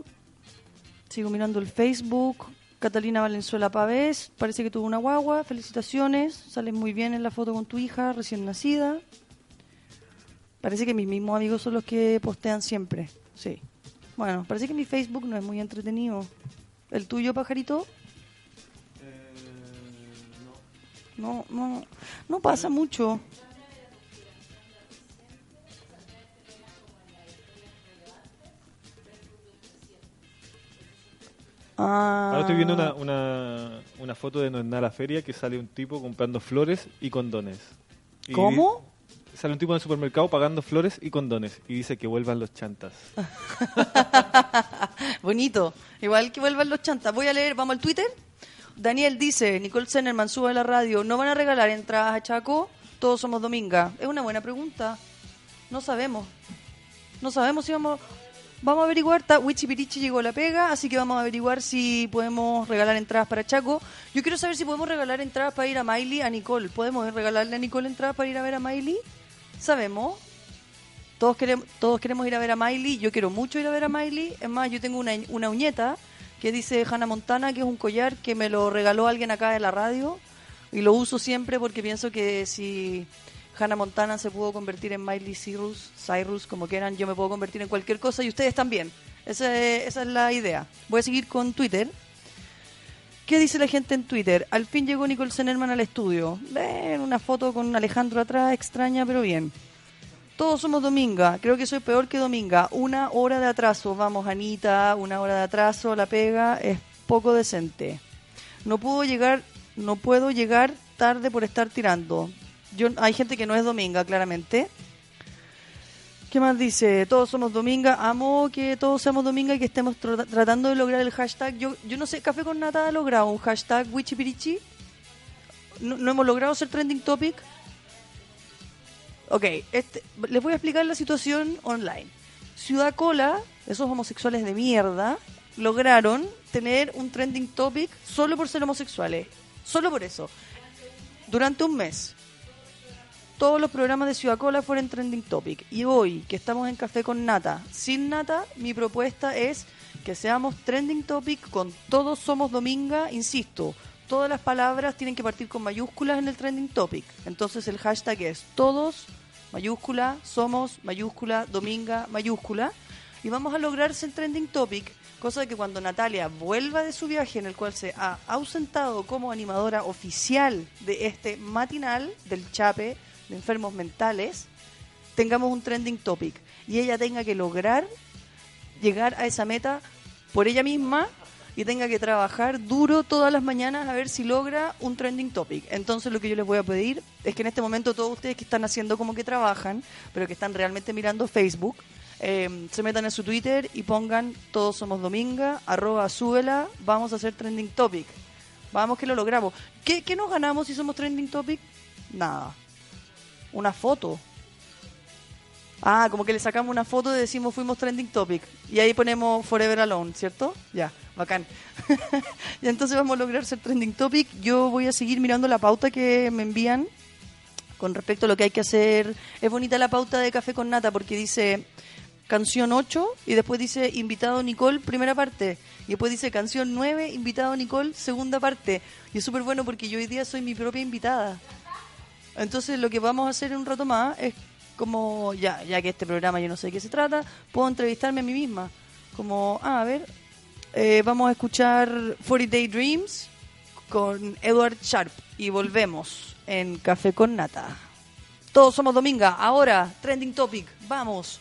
[1.08, 2.46] sigo mirando el Facebook.
[2.78, 7.54] Catalina Valenzuela Pavés, parece que tuvo una guagua, felicitaciones, sales muy bien en la foto
[7.54, 8.98] con tu hija recién nacida.
[10.66, 13.08] Parece que mis mismos amigos son los que postean siempre.
[13.36, 13.60] Sí.
[14.16, 16.26] Bueno, parece que mi Facebook no es muy entretenido.
[16.90, 17.86] ¿El tuyo, pajarito?
[21.16, 21.84] No, no,
[22.28, 23.20] no pasa mucho.
[31.78, 32.30] Ah.
[32.30, 36.02] Ahora estoy viendo una, una, una foto de Noená la feria que sale un tipo
[36.02, 37.60] comprando flores y condones.
[38.26, 38.95] Y ¿Cómo?
[39.36, 42.54] Sale un tipo en el supermercado pagando flores y condones y dice que vuelvan los
[42.54, 42.94] chantas.
[45.22, 45.74] Bonito.
[46.00, 47.14] Igual que vuelvan los chantas.
[47.14, 48.06] Voy a leer, vamos al Twitter.
[48.76, 52.70] Daniel dice, Nicole Zenerman sube a la radio, ¿no van a regalar entradas a Chaco?
[52.98, 53.92] Todos somos Dominga.
[53.98, 54.96] Es una buena pregunta.
[55.70, 56.26] No sabemos.
[57.20, 58.00] No sabemos si vamos...
[58.62, 61.60] Vamos a averiguar, está Wichi Pirichi llegó a la pega, así que vamos a averiguar
[61.60, 63.82] si podemos regalar entradas para Chaco.
[64.14, 66.70] Yo quiero saber si podemos regalar entradas para ir a Miley, a Nicole.
[66.70, 68.96] ¿Podemos regalarle a Nicole entradas para ir a ver a Miley?
[69.58, 70.18] ¿Sabemos?
[71.18, 72.98] Todos queremos, todos queremos ir a ver a Miley.
[72.98, 74.34] Yo quiero mucho ir a ver a Miley.
[74.40, 75.96] Es más, yo tengo una, una uñeta
[76.40, 79.60] que dice Hannah Montana, que es un collar que me lo regaló alguien acá de
[79.60, 80.18] la radio.
[80.72, 83.06] Y lo uso siempre porque pienso que si
[83.58, 87.62] Hannah Montana se pudo convertir en Miley Cyrus, Cyrus, como quieran, yo me puedo convertir
[87.62, 88.92] en cualquier cosa y ustedes también.
[89.24, 90.66] Esa es, esa es la idea.
[90.88, 91.90] Voy a seguir con Twitter.
[93.26, 94.46] ¿Qué dice la gente en Twitter?
[94.52, 96.38] Al fin llegó Nicole Zenerman al estudio.
[96.52, 99.50] Ven, una foto con Alejandro atrás, extraña, pero bien.
[100.36, 101.38] Todos somos Dominga.
[101.42, 102.68] Creo que soy peor que Dominga.
[102.70, 103.96] Una hora de atraso.
[103.96, 105.96] Vamos, Anita, una hora de atraso.
[105.96, 107.98] La pega es poco decente.
[108.64, 109.42] No puedo llegar,
[109.74, 112.30] no puedo llegar tarde por estar tirando.
[112.76, 114.68] Yo, hay gente que no es Dominga, claramente.
[116.36, 117.06] ¿Qué más dice?
[117.06, 117.94] Todos somos Dominga.
[117.94, 121.56] Amo que todos seamos Dominga y que estemos tra- tratando de lograr el hashtag.
[121.56, 124.58] Yo, yo no sé, Café con Nata ha logrado un hashtag Wichipirichi.
[125.80, 127.36] No, no hemos logrado ser trending topic.
[129.30, 132.04] Ok, este, les voy a explicar la situación online.
[132.54, 135.16] Ciudad Cola, esos homosexuales de mierda,
[135.56, 139.26] lograron tener un trending topic solo por ser homosexuales.
[139.64, 140.28] Solo por eso.
[141.28, 142.14] Durante un mes.
[143.38, 145.66] Todos los programas de Ciudad Cola fueron trending topic.
[145.70, 149.66] Y hoy, que estamos en Café con Nata, sin Nata, mi propuesta es
[150.06, 153.74] que seamos trending topic con Todos Somos Dominga, insisto.
[154.08, 157.04] Todas las palabras tienen que partir con mayúsculas en el trending topic.
[157.26, 159.04] Entonces el hashtag es todos,
[159.52, 162.72] mayúscula, somos, mayúscula, dominga, mayúscula.
[163.22, 167.06] Y vamos a lograr ser trending topic, cosa de que cuando Natalia vuelva de su
[167.06, 172.96] viaje en el cual se ha ausentado como animadora oficial de este matinal del Chape
[173.28, 174.46] de enfermos mentales,
[175.14, 176.34] tengamos un trending topic
[176.68, 177.86] y ella tenga que lograr
[178.82, 179.80] llegar a esa meta
[180.32, 181.08] por ella misma
[181.56, 185.64] y tenga que trabajar duro todas las mañanas a ver si logra un trending topic.
[185.70, 188.36] Entonces lo que yo les voy a pedir es que en este momento todos ustedes
[188.36, 191.76] que están haciendo como que trabajan, pero que están realmente mirando Facebook,
[192.20, 197.16] eh, se metan en su Twitter y pongan todos somos dominga, arroba súbela, vamos a
[197.16, 198.06] hacer trending topic.
[198.72, 199.54] Vamos que lo logramos.
[199.82, 201.58] ¿Qué, qué nos ganamos si somos trending topic?
[202.12, 202.54] Nada.
[203.56, 204.20] Una foto.
[205.80, 208.42] Ah, como que le sacamos una foto y decimos fuimos trending topic.
[208.70, 210.52] Y ahí ponemos Forever Alone, ¿cierto?
[210.74, 211.46] Ya, bacán.
[212.60, 214.28] y entonces vamos a lograr ser trending topic.
[214.42, 216.86] Yo voy a seguir mirando la pauta que me envían
[217.78, 219.16] con respecto a lo que hay que hacer.
[219.40, 221.64] Es bonita la pauta de Café con Nata porque dice
[222.26, 225.56] canción 8 y después dice invitado Nicole, primera parte.
[225.86, 228.82] Y después dice canción 9, invitado Nicole, segunda parte.
[229.14, 231.40] Y es súper bueno porque yo hoy día soy mi propia invitada.
[232.36, 234.34] Entonces lo que vamos a hacer en un rato más es
[234.76, 238.20] como, ya, ya que este programa yo no sé de qué se trata, puedo entrevistarme
[238.20, 238.70] a mí misma.
[239.16, 240.06] Como, ah, a ver,
[240.74, 241.90] eh, vamos a escuchar
[242.28, 243.28] 40 Day Dreams
[243.88, 247.66] con Edward Sharp y volvemos en Café con Nata.
[248.52, 251.40] Todos somos Dominga, ahora, trending topic, vamos.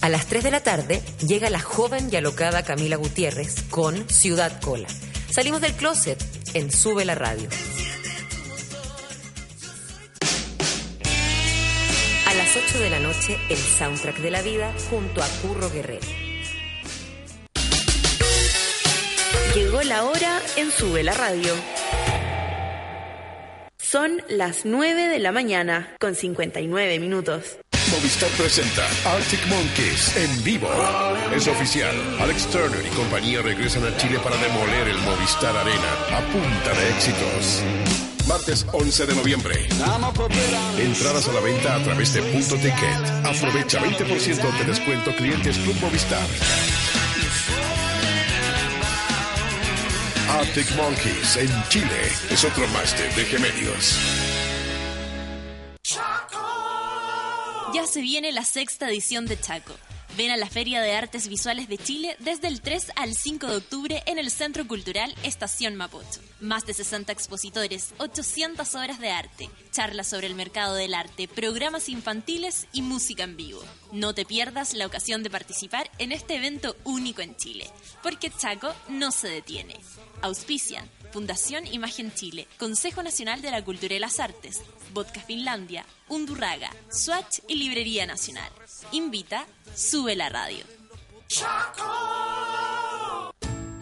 [0.00, 4.60] A las 3 de la tarde llega la joven y alocada Camila Gutiérrez con Ciudad
[4.60, 4.86] Cola.
[5.28, 6.22] Salimos del closet
[6.54, 7.48] en Sube la Radio.
[12.26, 16.06] A las 8 de la noche, el soundtrack de la vida junto a Curro Guerrero.
[19.54, 21.52] Llegó la hora en Sube la Radio.
[23.78, 27.58] Son las 9 de la mañana con 59 minutos.
[27.90, 30.68] Movistar presenta Arctic Monkeys en vivo.
[31.34, 31.94] Es oficial.
[32.20, 36.90] Alex Turner y compañía regresan a Chile para demoler el Movistar Arena a punta de
[36.90, 37.62] éxitos.
[38.26, 39.68] Martes 11 de noviembre.
[40.78, 43.24] Entradas a la venta a través de Punto Ticket.
[43.24, 46.26] Aprovecha 20% de descuento clientes Club Movistar.
[50.28, 54.27] Arctic Monkeys en Chile es otro máster de gemelios.
[57.74, 59.74] Ya se viene la sexta edición de Chaco.
[60.16, 63.56] Ven a la Feria de Artes Visuales de Chile desde el 3 al 5 de
[63.56, 66.20] octubre en el Centro Cultural Estación Mapocho.
[66.40, 71.88] Más de 60 expositores, 800 obras de arte, charlas sobre el mercado del arte, programas
[71.88, 73.62] infantiles y música en vivo.
[73.92, 77.70] No te pierdas la ocasión de participar en este evento único en Chile,
[78.02, 79.76] porque Chaco no se detiene.
[80.22, 86.70] Auspician Fundación Imagen Chile, Consejo Nacional de la Cultura y las Artes, Vodka Finlandia, Undurraga,
[86.90, 88.50] Swatch y Librería Nacional.
[88.92, 90.64] Invita, sube la radio.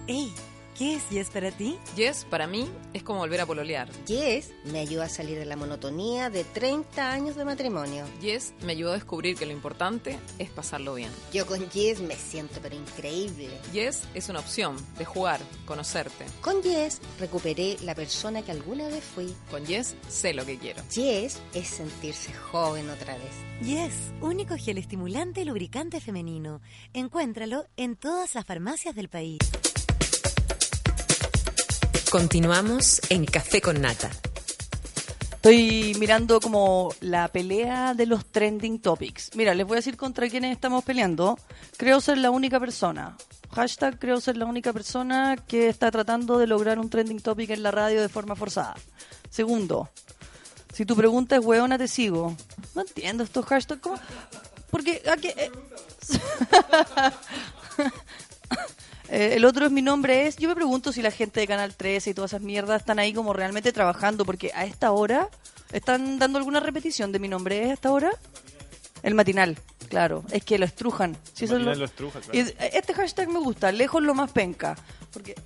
[0.07, 0.33] Ey,
[0.79, 1.79] ¿qué es Yes para ti?
[1.97, 3.89] Yes, para mí, es como volver a pololear.
[4.07, 8.05] Yes me ayuda a salir de la monotonía de 30 años de matrimonio.
[8.21, 11.11] Yes me ayudó a descubrir que lo importante es pasarlo bien.
[11.33, 13.51] Yo con Yes me siento pero increíble.
[13.73, 16.25] Yes es una opción de jugar, conocerte.
[16.41, 19.35] Con Yes recuperé la persona que alguna vez fui.
[19.51, 20.83] Con Yes sé lo que quiero.
[20.95, 23.67] Yes es sentirse joven otra vez.
[23.67, 26.61] Yes, único gel estimulante y lubricante femenino.
[26.93, 29.39] Encuéntralo en todas las farmacias del país.
[32.11, 34.11] Continuamos en Café con Nata.
[35.35, 39.31] Estoy mirando como la pelea de los trending topics.
[39.35, 41.39] Mira, les voy a decir contra quiénes estamos peleando.
[41.77, 43.17] Creo ser la única persona.
[43.53, 47.63] Hashtag creo ser la única persona que está tratando de lograr un trending topic en
[47.63, 48.75] la radio de forma forzada.
[49.29, 49.91] Segundo,
[50.73, 52.37] si tu pregunta es hueona, te sigo.
[52.75, 53.81] No entiendo estos hashtags.
[53.83, 53.99] ¿cómo?
[54.71, 55.29] Porque aquí...
[55.29, 55.51] eh,
[59.09, 60.37] Eh, el otro es mi nombre es.
[60.37, 63.13] Yo me pregunto si la gente de Canal 13 y todas esas mierdas están ahí
[63.13, 65.29] como realmente trabajando, porque a esta hora
[65.73, 68.11] están dando alguna repetición de mi nombre es a esta hora.
[69.03, 71.17] El matinal, claro, es que lo estrujan.
[71.33, 72.39] Si eso lo estruja, claro.
[72.39, 74.77] Y este hashtag me gusta, lejos lo más penca,
[75.13, 75.37] porque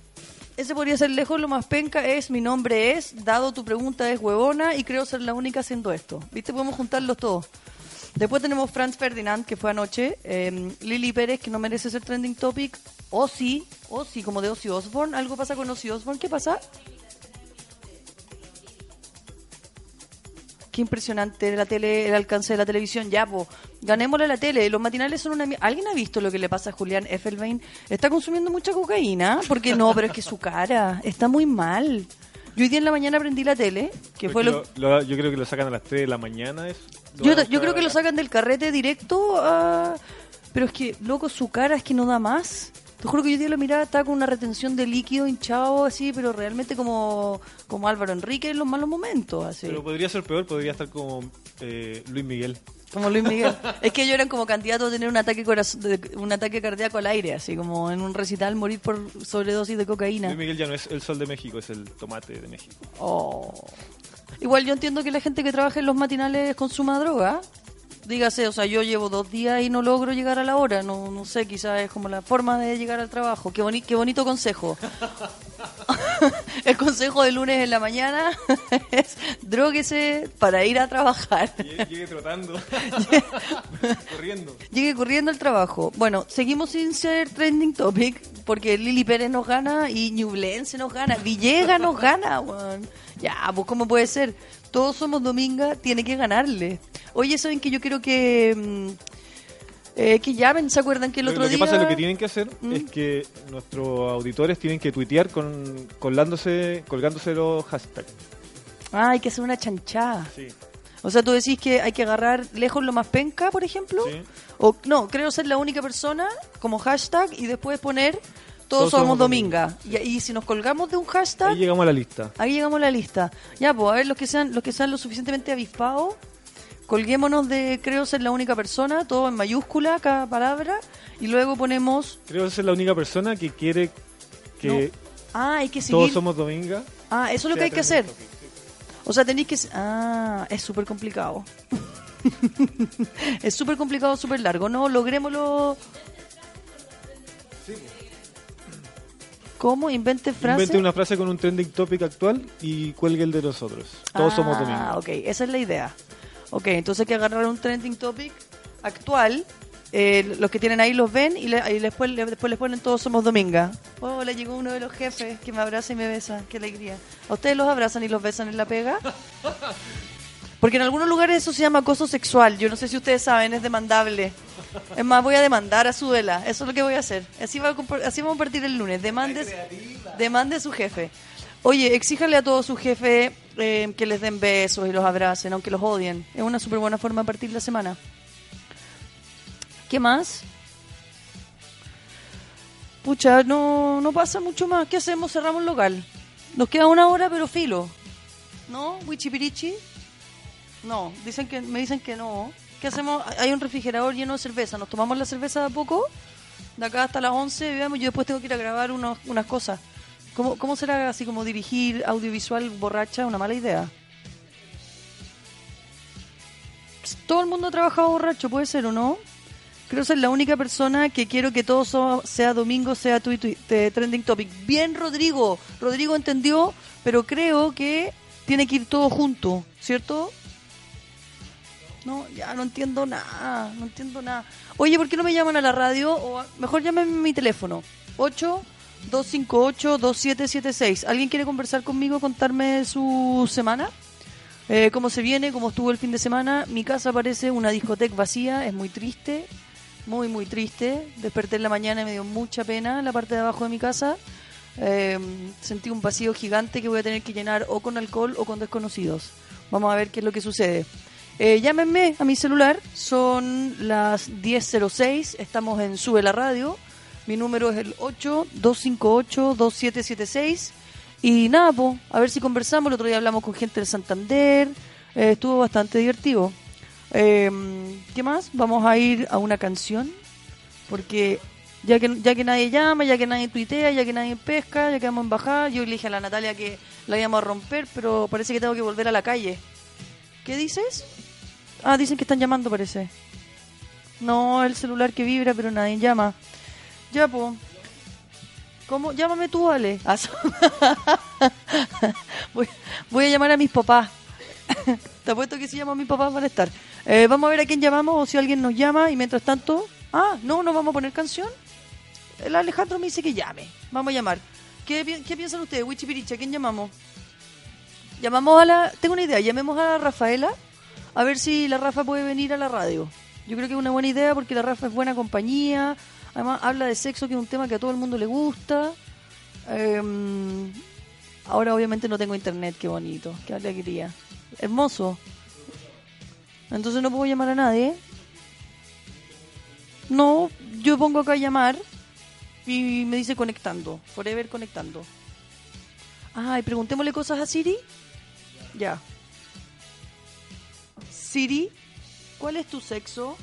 [0.57, 4.19] ese podría ser lejos lo más penca es mi nombre es, dado tu pregunta es
[4.19, 6.23] huevona y creo ser la única haciendo esto.
[6.31, 6.53] ¿Viste?
[6.53, 7.47] Podemos juntarlos todos.
[8.15, 10.17] Después tenemos Franz Ferdinand, que fue anoche.
[10.23, 12.77] eh, Lili Pérez, que no merece ser trending topic.
[13.11, 15.15] Ozzy, Ozzy, como de Ozzy Osbourne.
[15.15, 16.19] ¿Algo pasa con Ozzy Osbourne?
[16.19, 16.59] ¿Qué pasa?
[20.71, 23.09] Qué impresionante la tele, el alcance de la televisión.
[23.11, 23.45] Ya, po,
[23.81, 24.69] ganémosle a la tele.
[24.69, 25.45] Los matinales son una...
[25.59, 27.61] ¿Alguien ha visto lo que le pasa a Julián Effelbein?
[27.89, 29.41] Está consumiendo mucha cocaína.
[29.49, 32.05] Porque no, pero es que su cara está muy mal.
[32.55, 35.29] Yo hoy día en la mañana prendí la tele, que fue lo, lo- yo creo
[35.31, 36.69] que lo sacan a las 3 de la mañana.
[36.69, 36.77] Es,
[37.17, 39.95] Yo, creo que lo sacan del carrete directo a...
[40.53, 42.71] Pero es que, loco, su cara es que no da más.
[43.01, 46.11] Te juro que yo día lo miraba, estaba con una retención de líquido hinchado así,
[46.13, 49.43] pero realmente como, como Álvaro Enrique en los malos momentos.
[49.45, 49.65] Así.
[49.67, 51.23] Pero podría ser peor, podría estar como
[51.61, 52.57] eh, Luis Miguel.
[52.93, 53.55] Como Luis Miguel.
[53.81, 56.99] es que ellos eran como candidatos a tener un ataque coraz- de- un ataque cardíaco
[56.99, 60.27] al aire, así como en un recital morir por sobredosis de cocaína.
[60.27, 62.75] Luis Miguel ya no es el sol de México, es el tomate de México.
[62.99, 63.51] Oh.
[64.41, 67.41] Igual yo entiendo que la gente que trabaja en los matinales consuma droga.
[68.05, 70.83] Dígase, o sea, yo llevo dos días y no logro llegar a la hora.
[70.83, 73.51] No, no sé, quizás es como la forma de llegar al trabajo.
[73.53, 74.77] Qué, boni qué bonito consejo.
[76.65, 78.31] El consejo de lunes en la mañana
[78.91, 81.53] es droguese para ir a trabajar.
[81.57, 82.53] Llegue, llegue trotando,
[84.11, 84.55] corriendo.
[84.71, 85.91] Llegue corriendo al trabajo.
[85.95, 91.15] Bueno, seguimos sin ser trending topic porque Lili Pérez nos gana y Ñublense nos gana.
[91.15, 92.87] Villegas nos gana, weón.
[93.21, 94.33] Ya, pues ¿cómo puede ser?
[94.71, 96.79] Todos somos Dominga, tiene que ganarle.
[97.13, 98.53] Oye, ¿saben que yo quiero que...
[98.55, 98.89] mm,
[99.97, 101.65] Eh, que llamen, ¿se acuerdan que el Lo, otro lo que día...
[101.65, 102.71] pasa, lo que tienen que hacer ¿Mm?
[102.73, 108.07] es que nuestros auditores tienen que tuitear con, colgándose, colgándose los hashtags.
[108.93, 110.25] Ah, hay que hacer una chanchada.
[110.33, 110.47] Sí.
[111.03, 114.03] O sea, tú decís que hay que agarrar lejos lo más penca, por ejemplo.
[114.05, 114.21] Sí.
[114.59, 116.27] O no, creo ser la única persona
[116.61, 118.17] como hashtag y después poner
[118.71, 119.77] todos, Todos somos, somos dominga.
[119.83, 122.31] Y, y si nos colgamos de un hashtag, Ahí llegamos a la lista.
[122.37, 123.29] ahí llegamos a la lista.
[123.59, 126.15] Ya, pues a ver los que sean los que sean lo suficientemente avispados.
[126.87, 130.79] Colguémonos de creo ser la única persona, todo en mayúscula cada palabra
[131.19, 133.91] y luego ponemos Creo es la única persona que quiere
[134.59, 134.91] que
[135.33, 136.13] ah, hay que todos seguir.
[136.13, 136.83] somos dominga.
[137.09, 138.05] Ah, eso es lo que hay que hacer.
[139.03, 139.57] O sea, tenéis que...
[139.73, 141.43] Ah, es súper complicado.
[143.41, 144.69] es súper complicado, súper largo.
[144.69, 145.75] No, logrémoslo...
[149.61, 149.91] ¿Cómo?
[149.91, 150.53] Invente frase.
[150.63, 153.85] Invente una frase con un trending topic actual y cuelgue el de nosotros.
[154.11, 154.89] Todos somos dominga.
[154.93, 155.93] Ah, ok, esa es la idea.
[156.49, 158.33] Ok, entonces hay que agarrar un trending topic
[158.81, 159.45] actual.
[159.93, 162.79] eh, los que tienen ahí los ven y, le- y después, le- después les ponen
[162.79, 163.71] todos somos dominga.
[163.99, 166.41] Oh, le llegó uno de los jefes que me abraza y me besa.
[166.49, 166.95] Qué alegría.
[167.29, 168.97] ¿A ustedes los abrazan y los besan en la pega?
[170.59, 172.57] Porque en algunos lugares eso se llama acoso sexual.
[172.57, 174.31] Yo no sé si ustedes saben, es demandable.
[174.95, 176.43] Es más, voy a demandar a Suela.
[176.47, 177.25] Eso es lo que voy a hacer.
[177.41, 179.01] Así, va a así vamos a partir el lunes.
[179.01, 179.45] Demande,
[180.17, 181.09] demande a su jefe.
[181.63, 185.71] Oye, exíjale a todo su jefe eh, que les den besos y los abracen, aunque
[185.71, 186.25] los odien.
[186.33, 187.97] Es una súper buena forma de partir la semana.
[189.89, 190.41] ¿Qué más?
[193.03, 194.87] Pucha, no, no pasa mucho más.
[194.87, 195.31] ¿Qué hacemos?
[195.31, 196.03] Cerramos local.
[196.55, 197.89] Nos queda una hora, pero filo.
[198.69, 198.97] ¿No?
[199.05, 199.73] ¿Wichipirichi?
[200.83, 202.51] No, dicen que, me dicen que no.
[202.81, 203.23] ¿Qué hacemos?
[203.37, 204.75] Hay un refrigerador lleno de cerveza.
[204.79, 206.03] ¿Nos tomamos la cerveza de a poco?
[206.77, 207.99] De acá hasta las 11, veamos.
[207.99, 209.79] Yo después tengo que ir a grabar unos, unas cosas.
[210.35, 213.27] ¿Cómo, ¿Cómo será así como dirigir audiovisual borracha?
[213.27, 213.87] Una mala idea.
[217.27, 219.19] Todo el mundo ha trabajado borracho, puede ser o no.
[219.87, 224.49] Creo ser la única persona que quiero que todo sea domingo, sea tu, trending topic.
[224.65, 225.59] Bien, Rodrigo.
[225.79, 226.73] Rodrigo entendió,
[227.03, 228.11] pero creo que
[228.45, 230.31] tiene que ir todo junto, ¿cierto?
[232.05, 234.43] No, ya no entiendo nada, no entiendo nada.
[234.77, 236.13] Oye, ¿por qué no me llaman a la radio?
[236.13, 237.83] O mejor llámenme a mi teléfono.
[238.17, 241.05] 8-258-2776.
[241.07, 243.91] ¿Alguien quiere conversar conmigo, contarme su semana?
[244.67, 245.51] Eh, ¿Cómo se viene?
[245.51, 246.65] ¿Cómo estuvo el fin de semana?
[246.69, 249.45] Mi casa parece una discoteca vacía, es muy triste,
[250.07, 251.07] muy, muy triste.
[251.17, 253.69] Desperté en la mañana y me dio mucha pena en la parte de abajo de
[253.69, 254.17] mi casa.
[254.77, 255.19] Eh,
[255.61, 258.59] sentí un vacío gigante que voy a tener que llenar o con alcohol o con
[258.59, 259.31] desconocidos.
[259.69, 260.85] Vamos a ver qué es lo que sucede.
[261.39, 266.77] Eh, llámenme a mi celular, son las 10.06, estamos en Sube la Radio.
[267.27, 270.71] Mi número es el 8-258-2776.
[271.23, 272.89] Y nada, po, a ver si conversamos.
[272.89, 274.69] El otro día hablamos con gente del Santander,
[275.15, 276.51] eh, estuvo bastante divertido.
[277.13, 277.49] Eh,
[278.15, 278.49] ¿Qué más?
[278.53, 280.11] Vamos a ir a una canción,
[280.89, 281.39] porque
[281.83, 284.99] ya que, ya que nadie llama, ya que nadie tuitea, ya que nadie pesca, ya
[284.99, 286.77] que vamos a bajar, yo le dije a la Natalia que
[287.07, 289.57] la íbamos a romper, pero parece que tengo que volver a la calle.
[290.45, 291.05] ¿Qué dices?
[291.83, 293.09] Ah, dicen que están llamando, parece.
[294.19, 296.33] No, el celular que vibra, pero nadie llama.
[297.11, 297.55] Ya, po.
[298.87, 299.11] ¿Cómo?
[299.13, 299.99] Llámame tú, Ale.
[300.05, 300.17] Ah,
[303.09, 304.09] voy, a llamar a mis papás.
[305.25, 306.69] Te apuesto que si llamo a mis papás van a estar.
[307.05, 309.87] Eh, vamos a ver a quién llamamos o si alguien nos llama y mientras tanto...
[310.13, 311.47] Ah, no, no vamos a poner canción.
[312.43, 313.67] El Alejandro me dice que llame.
[313.91, 314.39] Vamos a llamar.
[314.85, 315.83] ¿Qué, pi- qué piensan ustedes?
[315.83, 316.91] Wichipiricha, ¿a quién llamamos?
[318.21, 318.91] Llamamos a la...
[318.99, 320.53] Tengo una idea, llamemos a la Rafaela
[321.15, 323.09] a ver si la Rafa puede venir a la radio.
[323.47, 325.97] Yo creo que es una buena idea porque la Rafa es buena compañía.
[326.33, 328.91] Además, habla de sexo, que es un tema que a todo el mundo le gusta.
[329.67, 330.71] Em,
[331.45, 332.75] ahora, obviamente, no tengo internet.
[332.79, 333.33] Qué bonito.
[333.45, 334.13] Qué alegría.
[334.59, 335.17] Hermoso.
[336.69, 337.95] Entonces, no puedo llamar a nadie.
[340.09, 340.49] No,
[340.81, 341.77] yo pongo acá a llamar
[342.65, 343.99] y me dice conectando.
[344.15, 345.03] Forever conectando.
[346.33, 347.75] Ah, y preguntémosle cosas a Siri.
[348.73, 348.99] Ya.
[351.09, 351.71] Siri,
[352.37, 353.37] ¿cuál es tu sexo?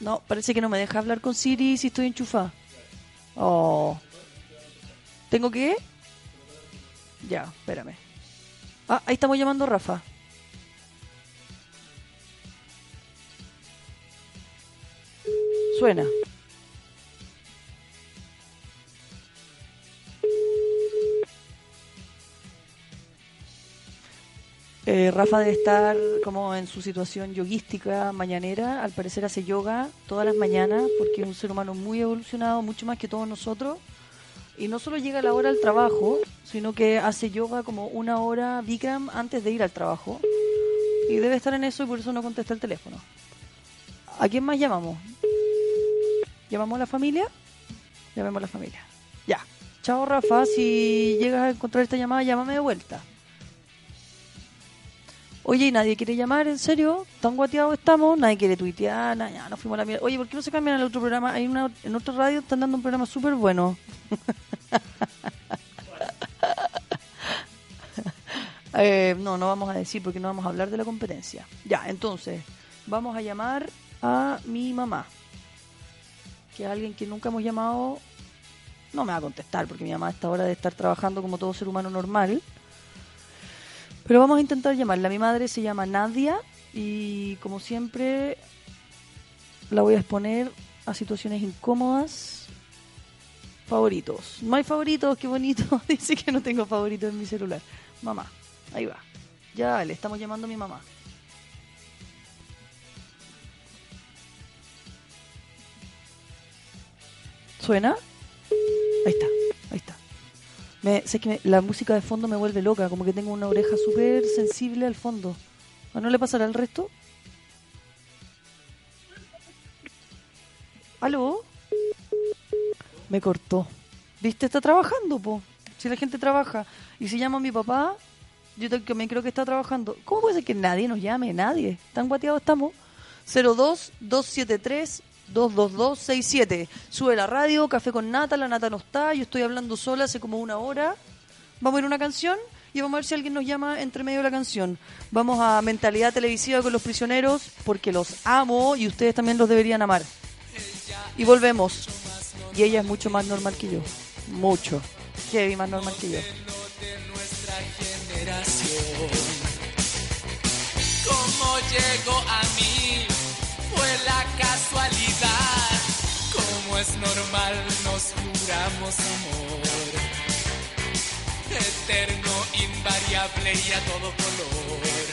[0.00, 2.52] No, parece que no me deja hablar con Siri si estoy enchufada.
[3.34, 3.98] Oh.
[5.30, 5.76] ¿Tengo que?
[7.28, 7.96] Ya, espérame.
[8.88, 10.02] Ah, ahí estamos llamando a Rafa.
[15.78, 16.04] Suena.
[24.88, 28.84] Eh, Rafa debe estar como en su situación yoguística mañanera.
[28.84, 32.86] Al parecer hace yoga todas las mañanas porque es un ser humano muy evolucionado, mucho
[32.86, 33.78] más que todos nosotros.
[34.56, 38.20] Y no solo llega a la hora del trabajo, sino que hace yoga como una
[38.20, 40.20] hora Bikram antes de ir al trabajo.
[41.10, 42.96] Y debe estar en eso y por eso no contesta el teléfono.
[44.20, 44.98] ¿A quién más llamamos?
[46.48, 47.26] ¿Llamamos a la familia?
[48.14, 48.80] Llamemos a la familia.
[49.26, 49.40] Ya.
[49.82, 50.46] Chao, Rafa.
[50.46, 53.02] Si llegas a encontrar esta llamada, llámame de vuelta.
[55.48, 56.48] Oye, ¿y nadie quiere llamar?
[56.48, 57.06] ¿En serio?
[57.20, 58.18] ¿Tan guateados estamos?
[58.18, 59.16] Nadie quiere tuitear.
[59.16, 60.04] nada, ya, nos fuimos a la mierda.
[60.04, 61.32] Oye, ¿por qué no se cambian al otro programa?
[61.32, 63.76] Hay una, en otro radio están dando un programa súper bueno.
[68.78, 71.48] Eh, no, no vamos a decir porque no vamos a hablar de la competencia.
[71.64, 72.42] Ya, entonces,
[72.86, 73.70] vamos a llamar
[74.02, 75.06] a mi mamá,
[76.54, 77.98] que es alguien que nunca hemos llamado.
[78.92, 81.38] No me va a contestar porque mi mamá a esta hora de estar trabajando como
[81.38, 82.42] todo ser humano normal.
[84.06, 85.08] Pero vamos a intentar llamarla.
[85.08, 86.38] Mi madre se llama Nadia
[86.72, 88.38] y como siempre
[89.70, 90.52] la voy a exponer
[90.84, 92.46] a situaciones incómodas.
[93.66, 94.38] Favoritos.
[94.42, 95.80] No hay favoritos, qué bonito.
[95.88, 97.60] Dice que no tengo favoritos en mi celular.
[98.02, 98.30] Mamá,
[98.72, 98.98] ahí va.
[99.54, 100.80] Ya le estamos llamando a mi mamá.
[107.60, 107.96] ¿Suena?
[109.04, 109.26] Ahí está.
[110.86, 114.24] Me, que la música de fondo me vuelve loca, como que tengo una oreja súper
[114.24, 115.34] sensible al fondo.
[115.92, 116.88] ¿A no le pasará al resto?
[121.00, 121.42] ¿Aló?
[123.08, 123.66] Me cortó.
[124.20, 124.46] ¿Viste?
[124.46, 125.42] Está trabajando, po.
[125.76, 126.64] Si la gente trabaja.
[127.00, 127.96] Y si llamo a mi papá,
[128.56, 129.96] yo también creo que está trabajando.
[130.04, 131.32] ¿Cómo puede ser que nadie nos llame?
[131.34, 131.78] Nadie.
[131.94, 132.72] ¿Tan guateados estamos?
[135.34, 136.68] 02-273-22267.
[136.90, 140.20] Sube la radio, café con nata, la nata no está, yo estoy hablando sola hace
[140.20, 140.96] como una hora.
[141.60, 142.38] Vamos a ir a una canción
[142.74, 144.78] y vamos a ver si alguien nos llama entre medio de la canción.
[145.10, 149.82] Vamos a Mentalidad Televisiva con los prisioneros porque los amo y ustedes también los deberían
[149.82, 150.02] amar.
[151.16, 151.88] Y volvemos.
[152.54, 153.80] Y ella es mucho más normal que yo.
[154.32, 154.80] Mucho.
[155.32, 156.18] Heavy más normal que yo.
[161.04, 162.85] Como llegó a mí
[164.04, 165.80] la casualidad.
[166.34, 167.54] Como es normal
[167.84, 169.56] nos juramos amor.
[171.50, 175.06] Eterno, invariable y a todo color.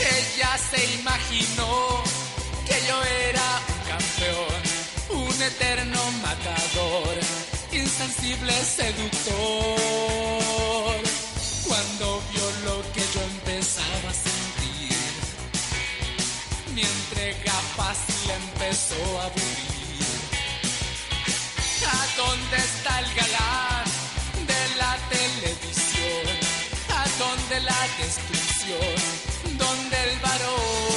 [0.00, 2.02] Ella se imaginó
[2.66, 4.62] que yo era un campeón,
[5.26, 7.14] un eterno matador,
[7.72, 9.78] insensible seductor.
[11.66, 14.96] Cuando vio lo que yo empezaba a sentir,
[16.74, 17.07] mi entrega fácil
[18.78, 19.42] a.
[21.84, 23.84] ¿A dónde está el galán
[24.46, 26.26] de la televisión?
[26.94, 29.58] ¿A dónde la destrucción?
[29.58, 30.87] ¿Dónde el varón?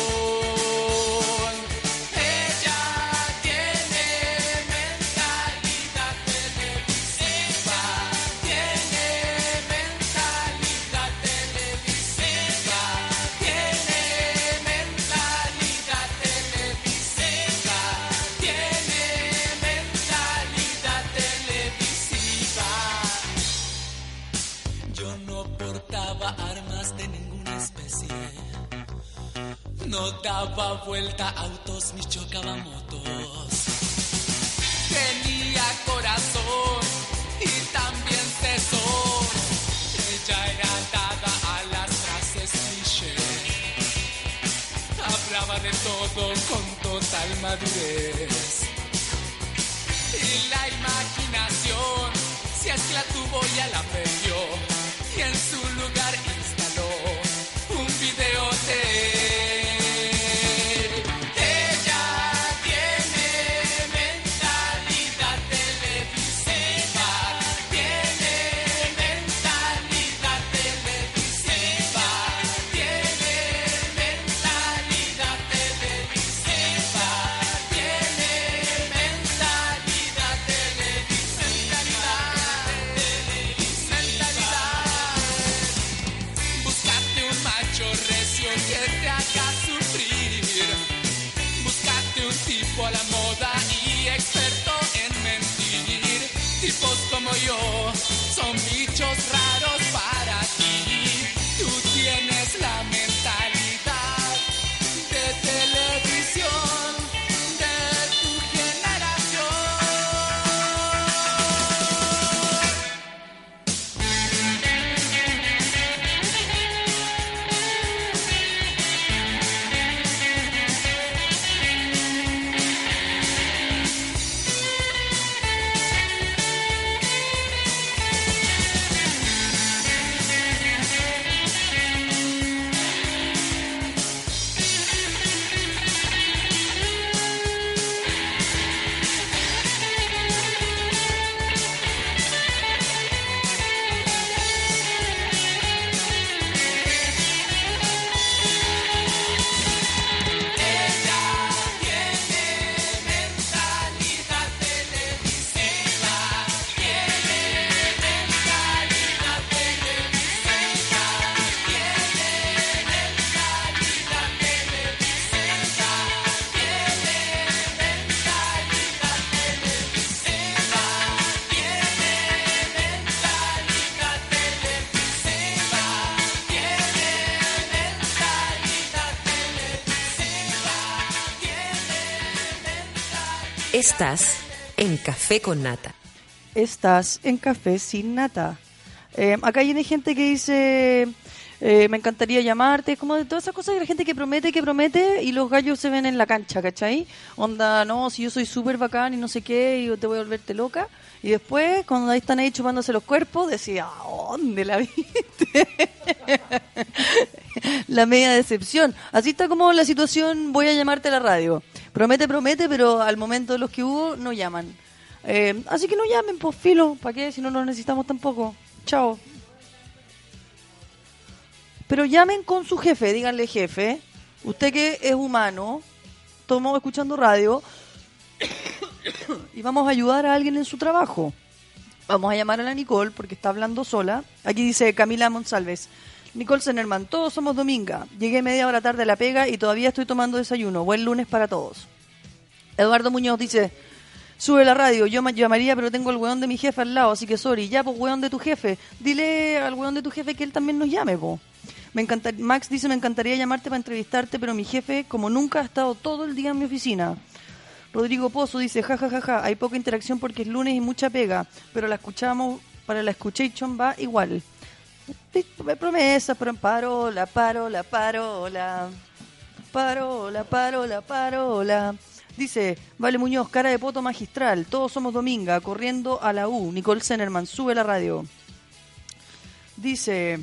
[30.56, 33.48] Daba vuelta autos ni chocaba motos.
[34.90, 36.82] Tenía corazón
[37.40, 39.28] y también tesón.
[40.14, 43.16] Ella era dada a las frases cliché.
[45.10, 48.62] Hablaba de todo con total madurez.
[50.14, 52.12] Y la imaginación,
[52.60, 54.38] si es que la tuvo ya la perdió.
[55.18, 56.90] Y en su lugar instaló
[57.80, 59.21] un videotape.
[184.02, 184.38] Estás
[184.78, 185.94] en Café con Nata.
[186.56, 188.58] Estás en Café sin Nata.
[189.16, 191.08] Eh, acá hay gente que dice,
[191.60, 195.22] eh, me encantaría llamarte, como de todas esas cosas la gente que promete, que promete
[195.22, 197.06] y los gallos se ven en la cancha, ¿cachai?
[197.36, 200.22] Onda, no, si yo soy súper bacán y no sé qué, y te voy a
[200.22, 200.88] volverte loca.
[201.22, 205.68] Y después, cuando ahí están ahí chupándose los cuerpos, decía, "¿A ¿dónde la viste?
[207.88, 208.96] la media decepción.
[209.12, 211.62] Así está como la situación, voy a llamarte a la radio.
[211.94, 214.76] Promete, promete, pero al momento de los que hubo, no llaman.
[215.24, 217.32] Eh, así que no llamen, pues filo, ¿para qué?
[217.32, 218.56] Si no lo necesitamos tampoco.
[218.86, 219.20] Chao.
[221.88, 224.02] Pero llamen con su jefe, díganle jefe,
[224.46, 225.82] usted que es humano,
[226.40, 227.62] estamos escuchando radio
[229.54, 231.34] y vamos a ayudar a alguien en su trabajo.
[232.08, 234.24] Vamos a llamar a la Nicole porque está hablando sola.
[234.44, 235.90] Aquí dice Camila Monsalves.
[236.34, 238.08] Nicole Zenerman, todos somos Dominga.
[238.18, 240.86] Llegué media hora tarde a la pega y todavía estoy tomando desayuno.
[240.86, 241.88] Buen lunes para todos.
[242.78, 243.72] Eduardo Muñoz dice,
[244.38, 247.12] sube la radio, yo me llamaría pero tengo el weón de mi jefe al lado,
[247.12, 248.78] así que sorry, ya pues weón de tu jefe.
[249.02, 251.38] Dile al weón de tu jefe que él también nos llame, po.
[251.94, 255.66] Me encanta, Max dice, me encantaría llamarte para entrevistarte, pero mi jefe, como nunca, ha
[255.66, 257.18] estado todo el día en mi oficina.
[257.92, 261.10] Rodrigo Pozo dice, ja, ja, ja, ja, hay poca interacción porque es lunes y mucha
[261.10, 264.42] pega, pero la escuchamos, para la escuchation va igual.
[265.34, 265.46] Sí,
[265.80, 268.90] Promesa, pero paro, la paro, la paro, la
[269.72, 271.96] paro, la paro, la paro, la...
[272.38, 277.02] Dice, Vale Muñoz, cara de poto magistral, todos somos Dominga, corriendo a la U, Nicole
[277.02, 278.26] Zenerman, sube la radio.
[279.78, 280.40] Dice,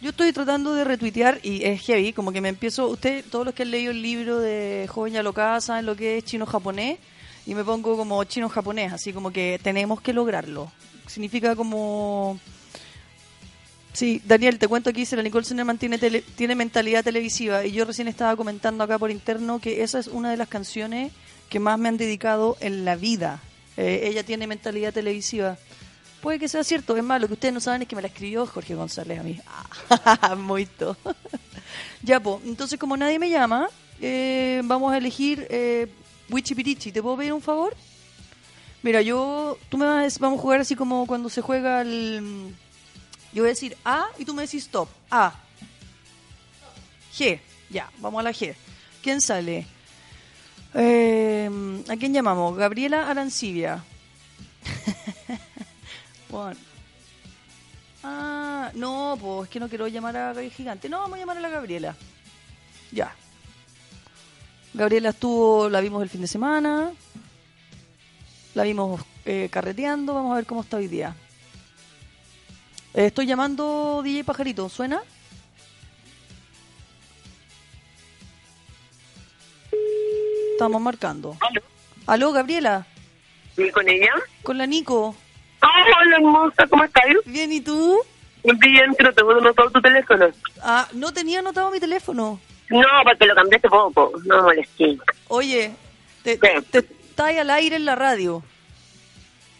[0.00, 3.54] yo estoy tratando de retuitear y es heavy, como que me empiezo, usted, todos los
[3.54, 6.98] que han leído el libro de Joven Yaloka saben lo que es chino-japonés
[7.46, 10.70] y me pongo como chino-japonés, así como que tenemos que lograrlo.
[11.06, 12.38] Significa como...
[13.94, 17.70] Sí, Daniel, te cuento que dice la Nicole Zenerman tiene, tele- tiene mentalidad televisiva y
[17.70, 21.12] yo recién estaba comentando acá por interno que esa es una de las canciones
[21.48, 23.40] que más me han dedicado en la vida.
[23.76, 25.56] Eh, ella tiene mentalidad televisiva.
[26.20, 28.08] Puede que sea cierto, es más, lo que ustedes no saben es que me la
[28.08, 29.40] escribió Jorge González a mí.
[30.42, 30.96] Muito.
[32.02, 33.68] ya, pues, entonces como nadie me llama,
[34.00, 35.86] eh, vamos a elegir eh,
[36.30, 36.90] Wichipirichi.
[36.90, 37.76] ¿Te puedo pedir un favor?
[38.82, 42.54] Mira, yo, tú me vas, vamos a jugar así como cuando se juega el...
[43.34, 44.88] Yo voy a decir A y tú me decís stop.
[45.10, 45.34] A.
[47.12, 47.40] G.
[47.68, 48.54] Ya, vamos a la G.
[49.02, 49.66] ¿Quién sale?
[50.72, 51.50] Eh,
[51.88, 52.56] ¿A quién llamamos?
[52.56, 53.84] Gabriela Arancibia.
[56.30, 56.58] Bueno.
[58.02, 60.88] Ah, no, pues es que no quiero llamar a Gaby Gigante.
[60.88, 61.94] No, vamos a llamar a la Gabriela.
[62.90, 63.14] Ya.
[64.72, 66.90] Gabriela estuvo, la vimos el fin de semana.
[68.54, 70.12] La vimos eh, carreteando.
[70.12, 71.14] Vamos a ver cómo está hoy día.
[72.94, 74.68] Eh, estoy llamando DJ Pajarito.
[74.68, 75.02] ¿Suena?
[80.52, 81.36] Estamos marcando.
[82.06, 82.86] ¿Aló, Gabriela?
[83.56, 84.12] ¿Y con ella?
[84.44, 85.16] Con la Nico.
[85.60, 87.04] Ah, hola, hermosa, ¿cómo estás?
[87.24, 88.00] Bien, ¿y tú?
[88.44, 90.26] Bien, pero tengo anotado tu teléfono.
[90.62, 92.38] Ah, no tenía anotado mi teléfono.
[92.70, 94.98] No, porque lo cambiaste poco, no me molesté.
[95.28, 95.72] Oye,
[96.22, 98.42] te, te está ahí al aire en la radio.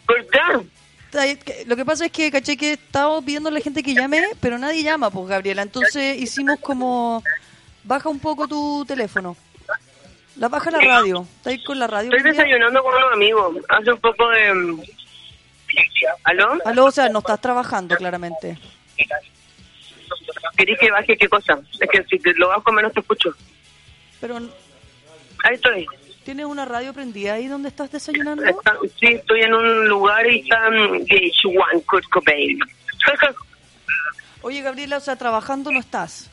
[0.06, 0.38] ¿Por qué?
[1.66, 4.58] Lo que pasa es que, caché que estaba pidiendo a la gente que llame, pero
[4.58, 5.62] nadie llama, pues, Gabriela.
[5.62, 7.22] Entonces hicimos como...
[7.84, 9.36] Baja un poco tu teléfono.
[10.36, 11.26] La baja la radio.
[11.36, 12.10] ¿Está ahí con la radio?
[12.10, 13.56] Estoy desayunando con unos amigos.
[13.68, 14.54] Hace un poco de...
[14.54, 14.82] mm,
[16.24, 16.58] ¿Aló?
[16.64, 18.58] Aló, o sea, no estás trabajando, claramente.
[20.56, 21.60] ¿Querés que baje qué cosa?
[21.80, 23.34] Es que si te lo bajo menos te escucho.
[24.20, 24.38] Pero
[25.44, 25.86] Ahí estoy.
[26.24, 28.42] ¿Tienes una radio prendida ahí donde estás desayunando?
[28.98, 32.58] Sí, estoy en un lugar y está mm, Kurt Cobain.
[34.42, 36.30] Oye, Gabriela, o sea, trabajando no estás.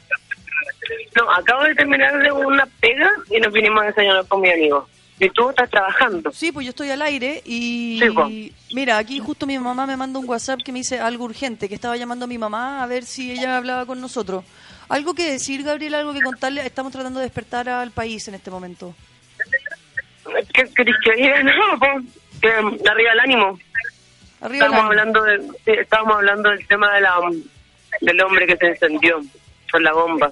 [1.15, 4.87] No, acabo de terminar de una pega y nos vinimos a desayunar con mi amigo.
[5.19, 6.31] ¿Y tú estás trabajando?
[6.31, 7.99] Sí, pues yo estoy al aire y...
[8.01, 8.27] Sí, po.
[8.73, 11.75] Mira, aquí justo mi mamá me manda un WhatsApp que me dice algo urgente, que
[11.75, 14.43] estaba llamando a mi mamá a ver si ella hablaba con nosotros.
[14.89, 16.65] Algo que decir, Gabriela, algo que contarle.
[16.65, 18.95] Estamos tratando de despertar al país en este momento.
[20.53, 21.43] ¿Qué querés que diga?
[21.43, 22.05] No, pues,
[22.41, 22.49] que
[22.89, 23.59] arriba el ánimo.
[24.41, 24.89] Arriba el estábamos ánimo.
[24.89, 27.15] hablando de, sí, estábamos hablando del tema de la
[28.01, 29.21] del hombre que se encendió
[29.71, 30.31] con la bomba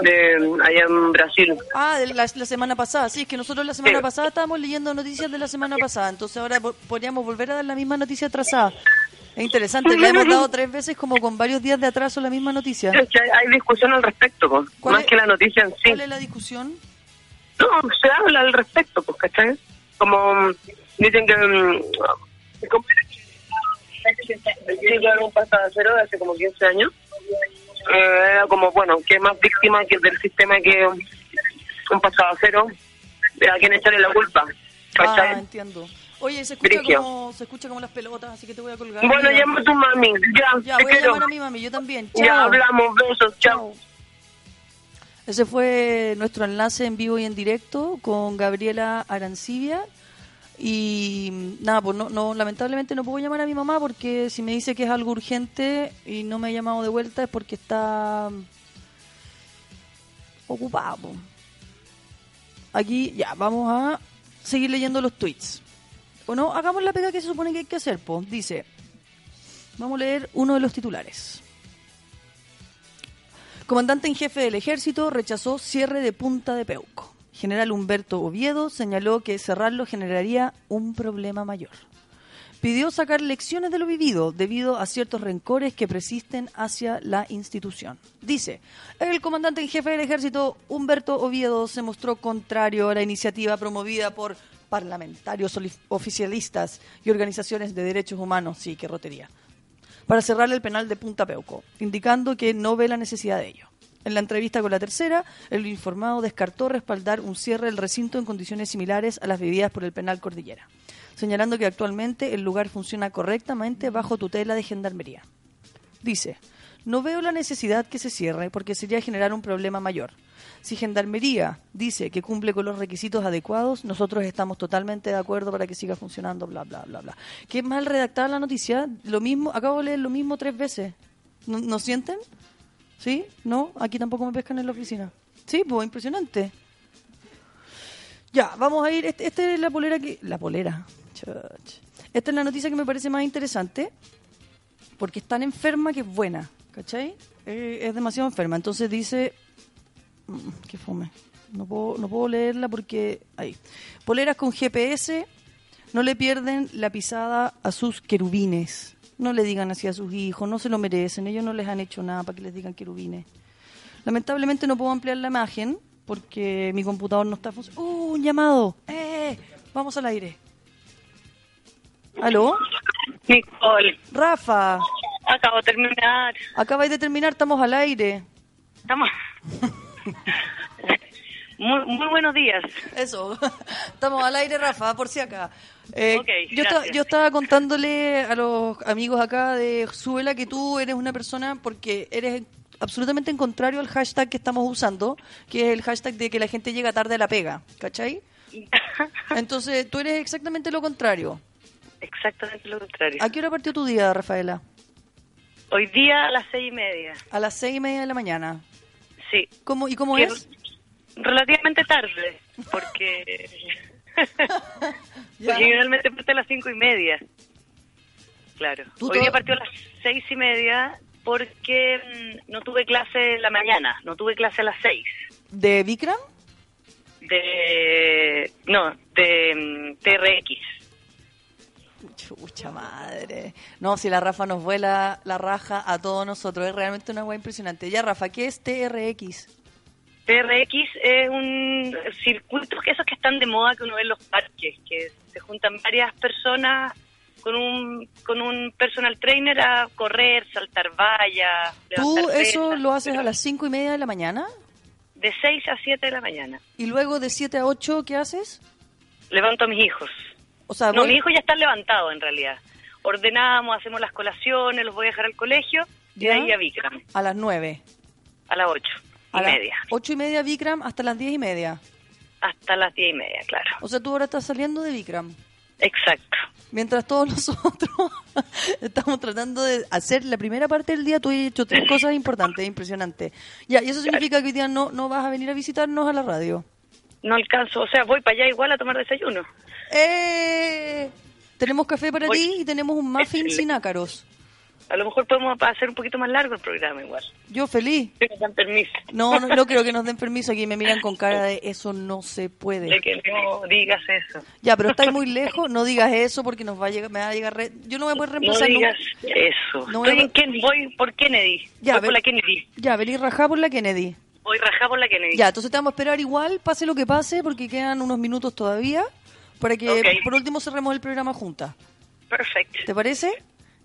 [0.00, 1.56] de allá en Brasil.
[1.74, 3.08] Ah, de la, la semana pasada.
[3.08, 4.02] Sí, es que nosotros la semana Sí.
[4.02, 6.08] pasada estábamos leyendo noticias de la semana pasada.
[6.10, 8.72] Entonces ahora po- podríamos volver a dar la misma noticia atrasada.
[9.36, 12.52] Es interesante, la hemos dado tres veces como con varios días de atraso la misma
[12.52, 12.90] noticia.
[12.90, 15.70] Es que hay, hay discusión al respecto, pues, ¿Cuál más es- que la noticia en
[15.70, 15.76] sí.
[15.86, 16.72] ¿Cuál es la discusión?
[17.60, 19.56] No, se habla al respecto, pues, ¿cachai?
[19.98, 20.54] Como mm,
[20.98, 21.36] dicen que...
[21.36, 21.80] mm,
[22.70, 22.84] como-
[24.66, 26.90] Sí, claro, un pasajero de hace como 15 años.
[27.92, 27.98] Eh,
[28.32, 33.98] era como, bueno, que más víctima que del sistema que un pasajero, a quien echarle
[34.00, 34.44] la culpa.
[34.98, 35.38] Ah, ¿cachai?
[35.40, 35.86] entiendo.
[36.20, 37.02] Oye, se escucha, Brigio.
[37.02, 39.06] como, se escucha como las pelotas, así que te voy a colgar.
[39.06, 40.12] Bueno, llama a tu mami.
[40.38, 42.10] Ya, Ya, te voy a llamar a mi mami, yo también.
[42.14, 43.72] Ya hablamos, besos, chao.
[45.26, 49.84] Ese fue nuestro enlace en vivo y en directo con Gabriela Arancibia.
[50.58, 54.42] Y mm, nada, pues no, no, lamentablemente no puedo llamar a mi mamá porque si
[54.42, 57.54] me dice que es algo urgente y no me ha llamado de vuelta es porque
[57.54, 58.42] está mm,
[60.48, 61.12] ocupado.
[62.72, 64.00] Aquí ya, vamos a
[64.42, 65.62] seguir leyendo los tweets.
[66.26, 68.30] Bueno, hagamos la pega que se supone que hay que hacer, pues.
[68.30, 68.64] Dice,
[69.78, 71.42] vamos a leer uno de los titulares.
[73.70, 77.14] Comandante en jefe del ejército rechazó cierre de Punta de Peuco.
[77.32, 81.70] General Humberto Oviedo señaló que cerrarlo generaría un problema mayor.
[82.60, 87.96] Pidió sacar lecciones de lo vivido debido a ciertos rencores que persisten hacia la institución.
[88.20, 88.60] Dice,
[88.98, 94.12] el comandante en jefe del ejército Humberto Oviedo se mostró contrario a la iniciativa promovida
[94.12, 94.36] por
[94.68, 95.56] parlamentarios
[95.86, 99.30] oficialistas y organizaciones de derechos humanos, sí, qué rotería,
[100.10, 103.68] para cerrar el penal de Punta Peuco, indicando que no ve la necesidad de ello.
[104.04, 108.24] En la entrevista con la tercera, el informado descartó respaldar un cierre del recinto en
[108.24, 110.68] condiciones similares a las vividas por el penal Cordillera,
[111.14, 115.22] señalando que actualmente el lugar funciona correctamente bajo tutela de Gendarmería.
[116.02, 116.38] Dice,
[116.84, 120.12] no veo la necesidad que se cierre porque sería generar un problema mayor.
[120.62, 125.66] Si Gendarmería dice que cumple con los requisitos adecuados, nosotros estamos totalmente de acuerdo para
[125.66, 127.16] que siga funcionando, bla, bla, bla, bla.
[127.48, 128.86] Qué mal redactada la noticia.
[129.04, 130.92] Lo mismo, acabo de leer lo mismo tres veces.
[131.46, 132.18] ¿No, ¿no sienten?
[132.98, 133.24] ¿Sí?
[133.44, 133.72] ¿No?
[133.80, 135.10] Aquí tampoco me pescan en la oficina.
[135.46, 136.52] Sí, pues impresionante.
[138.32, 139.06] Ya, vamos a ir.
[139.06, 140.18] Este- Esta es la polera que.
[140.22, 140.86] La polera.
[142.12, 143.90] Esta es la noticia que me parece más interesante.
[144.98, 146.48] Porque es tan enferma que es buena.
[146.72, 147.14] ¿Cachai?
[147.46, 148.56] Eh, es demasiado enferma.
[148.56, 149.32] Entonces dice.
[150.26, 150.38] Mm,
[150.68, 151.10] Qué fome.
[151.52, 153.22] No puedo, no puedo leerla porque.
[153.36, 153.56] Ahí.
[154.04, 155.26] Poleras con GPS
[155.92, 158.96] no le pierden la pisada a sus querubines.
[159.18, 161.26] No le digan así a sus hijos, no se lo merecen.
[161.26, 163.26] Ellos no les han hecho nada para que les digan querubines.
[164.04, 167.82] Lamentablemente no puedo ampliar la imagen porque mi computador no está funcionando.
[167.82, 168.76] ¡Uh, un llamado!
[168.88, 169.36] ¡Eh!
[169.74, 170.36] Vamos al aire.
[172.22, 172.56] ¿Aló?
[173.28, 173.98] Nicole.
[174.12, 174.78] Rafa.
[175.30, 176.34] Acabo de terminar.
[176.56, 178.22] Acabáis de terminar, estamos al aire.
[178.76, 179.08] Estamos.
[181.58, 182.64] Muy, muy buenos días.
[182.96, 183.38] Eso.
[183.94, 185.50] Estamos al aire, Rafa, por si acá.
[185.92, 186.94] Eh, Ok, yo, gracias.
[186.96, 192.08] yo estaba contándole a los amigos acá de Suela que tú eres una persona porque
[192.10, 192.44] eres
[192.80, 195.18] absolutamente en contrario al hashtag que estamos usando,
[195.50, 198.22] que es el hashtag de que la gente llega tarde a la pega, ¿cachai?
[199.36, 201.40] Entonces, tú eres exactamente lo contrario.
[202.00, 203.18] Exactamente lo contrario.
[203.22, 204.62] ¿A qué hora partió tu día, Rafaela?
[205.70, 207.14] Hoy día a las seis y media.
[207.30, 208.60] A las seis y media de la mañana.
[209.30, 209.48] Sí.
[209.64, 210.48] ¿Cómo, ¿Y cómo Que es?
[211.16, 212.40] Relativamente tarde,
[212.70, 213.48] porque...
[215.44, 217.18] Porque generalmente parte a las cinco y media.
[218.58, 218.84] Claro.
[219.00, 219.68] Hoy día partió a las
[220.02, 221.98] seis y media porque
[222.46, 225.06] mm, no tuve clase en la mañana, no tuve clase a las seis.
[225.50, 226.18] ¿De Vikram?
[227.22, 228.50] De...
[228.66, 230.79] No, de mm, TRX.
[232.16, 233.54] Chucha madre.
[233.80, 237.36] No, si la Rafa nos vuela la raja a todos nosotros, es realmente una weá
[237.36, 237.90] impresionante.
[237.90, 239.48] Ya, Rafa, ¿qué es TRX?
[240.24, 244.22] TRX es un circuito que esos que están de moda que uno ve en los
[244.24, 246.92] parques, que se juntan varias personas
[247.40, 251.74] con un con un personal trainer a correr, saltar vallas.
[251.96, 254.46] ¿Tú eso pesas, lo haces a las cinco y media de la mañana?
[255.20, 256.60] de 6 a 7 de la mañana.
[256.78, 258.60] ¿Y luego de 7 a 8 qué haces?
[259.30, 260.10] Levanto a mis hijos.
[260.70, 262.56] O sea, no, voy- mis hijos ya están levantados en realidad.
[263.02, 265.82] Ordenamos, hacemos las colaciones, los voy a dejar al colegio
[266.14, 266.34] y de ¿Ya?
[266.34, 267.80] ahí a Vikram, a las 9.
[268.48, 268.82] a las 8
[269.32, 271.80] y A media, 8 y media Vikram hasta las 10 y media.
[272.40, 273.64] hasta las 10 y media, claro.
[273.80, 275.34] O sea, tú ahora estás saliendo de Vikram.
[275.80, 276.36] Exacto.
[276.72, 277.90] Mientras todos nosotros
[278.80, 282.64] estamos tratando de hacer la primera parte del día, tú has hecho tres cosas importantes,
[282.66, 283.32] impresionantes.
[283.66, 286.12] Ya, y eso significa que hoy día no, no vas a venir a visitarnos a
[286.12, 286.64] la radio.
[287.22, 289.42] No alcanzo, o sea, voy para allá igual a tomar desayuno.
[289.90, 291.10] ¡Eh!
[291.58, 294.24] Tenemos café para ti y tenemos un muffin sin ácaros.
[294.88, 297.22] A lo mejor podemos hacer un poquito más largo el programa igual.
[297.48, 298.10] Yo feliz.
[298.18, 298.90] Si nos dan permiso.
[299.12, 300.66] No, no, no creo que nos den permiso aquí.
[300.66, 302.86] Me miran con cara de eso no se puede.
[302.88, 304.44] De que no digas eso.
[304.62, 305.70] Ya, pero estáis muy lejos.
[305.70, 307.54] No digas eso porque nos va a llegar, me va a llegar.
[307.56, 308.66] re- Yo no voy a poder No reemplazar.
[308.68, 309.34] digas nunca.
[309.38, 309.90] eso.
[309.92, 311.68] No voy a en Ken- voy por Kennedy.
[311.82, 312.66] Ya, voy por la Kennedy.
[312.76, 314.16] Ya, venir rajá por la Kennedy.
[314.42, 315.36] Voy rajá por la Kennedy.
[315.36, 318.54] Ya, entonces te vamos a esperar igual, pase lo que pase, porque quedan unos minutos
[318.56, 319.04] todavía,
[319.60, 321.74] para que por último cerremos el programa juntas.
[322.28, 322.78] Perfecto.
[322.86, 323.30] ¿Te parece?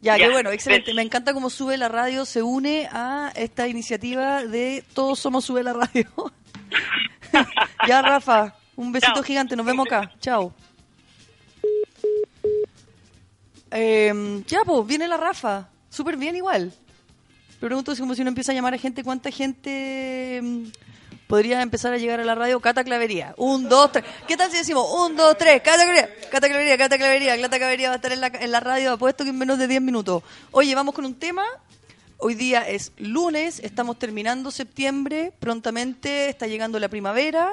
[0.02, 0.28] Ya, yeah.
[0.28, 0.94] que bueno, excelente.
[0.94, 5.64] Me encanta cómo Sube la Radio se une a esta iniciativa de Todos Somos Sube
[5.64, 6.10] la Radio.
[7.88, 9.56] ya, Rafa, un besito gigante.
[9.56, 10.12] Nos vemos acá.
[10.20, 10.54] Chao.
[13.72, 15.70] Eh, ya, pues, viene la Rafa.
[15.90, 16.72] Súper bien igual.
[17.60, 20.38] Pero pregunto si si uno empieza a llamar a gente, ¿cuánta gente...
[20.38, 20.72] Em,
[21.28, 22.60] podría empezar a llegar a la radio?
[22.60, 23.34] Cata Clavería.
[23.38, 24.06] Un, dos, tres.
[24.28, 25.62] ¿Qué tal si decimos un, dos, tres?
[25.62, 27.42] Cata Clavería, Cata Clavería, Cata Clavería.
[27.42, 29.68] Cata Clavería va a estar en la, en la radio, apuesto que en menos de
[29.68, 30.24] 10 minutos.
[30.52, 31.44] Oye, vamos con un tema.
[32.18, 37.52] Hoy día es lunes, estamos terminando septiembre, prontamente está llegando la primavera,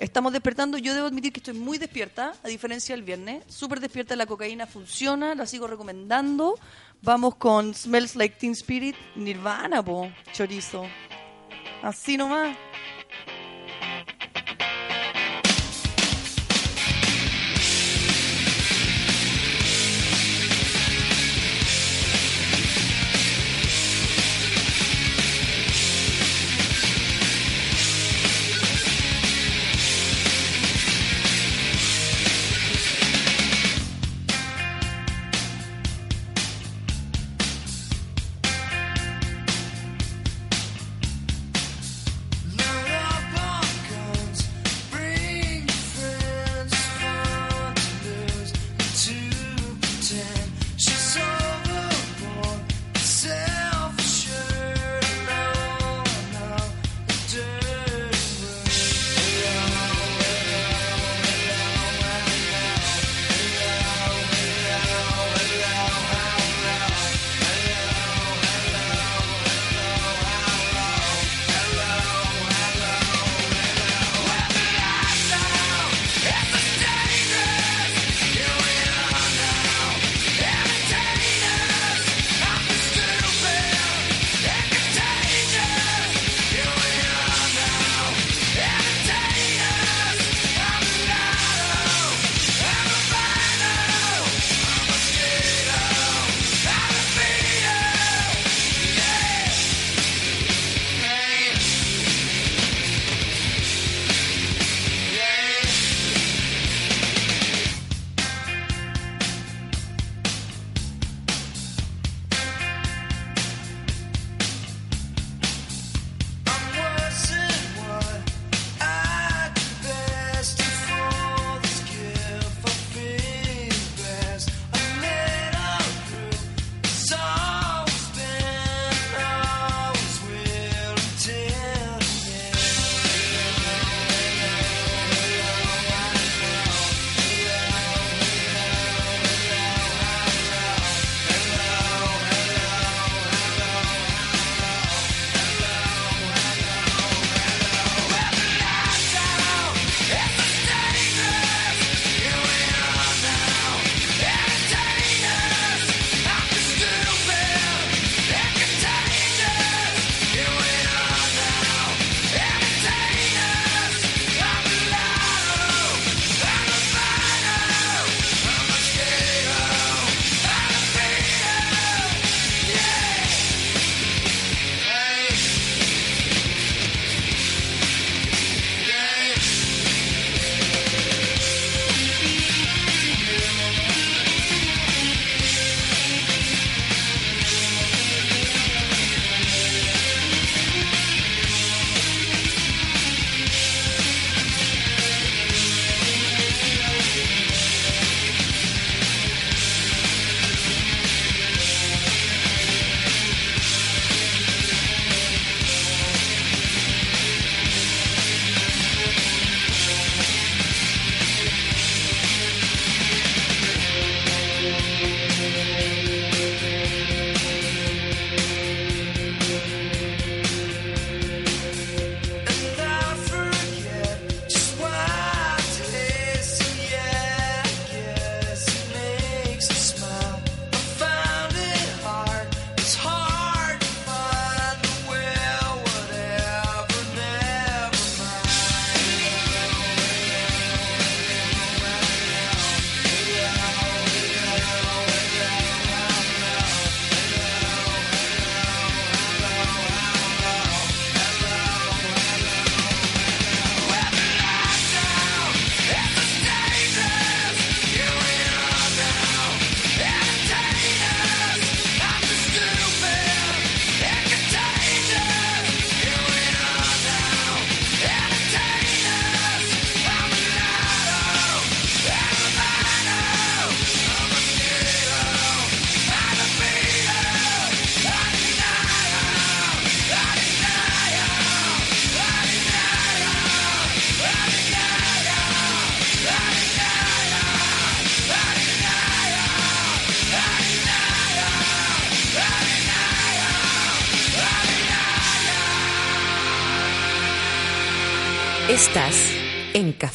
[0.00, 4.16] estamos despertando, yo debo admitir que estoy muy despierta, a diferencia del viernes, súper despierta,
[4.16, 6.58] la cocaína funciona, la sigo recomendando.
[7.02, 10.84] Vamos con Smells Like Teen Spirit, Nirvana, po, chorizo.
[11.82, 12.56] Así nomás.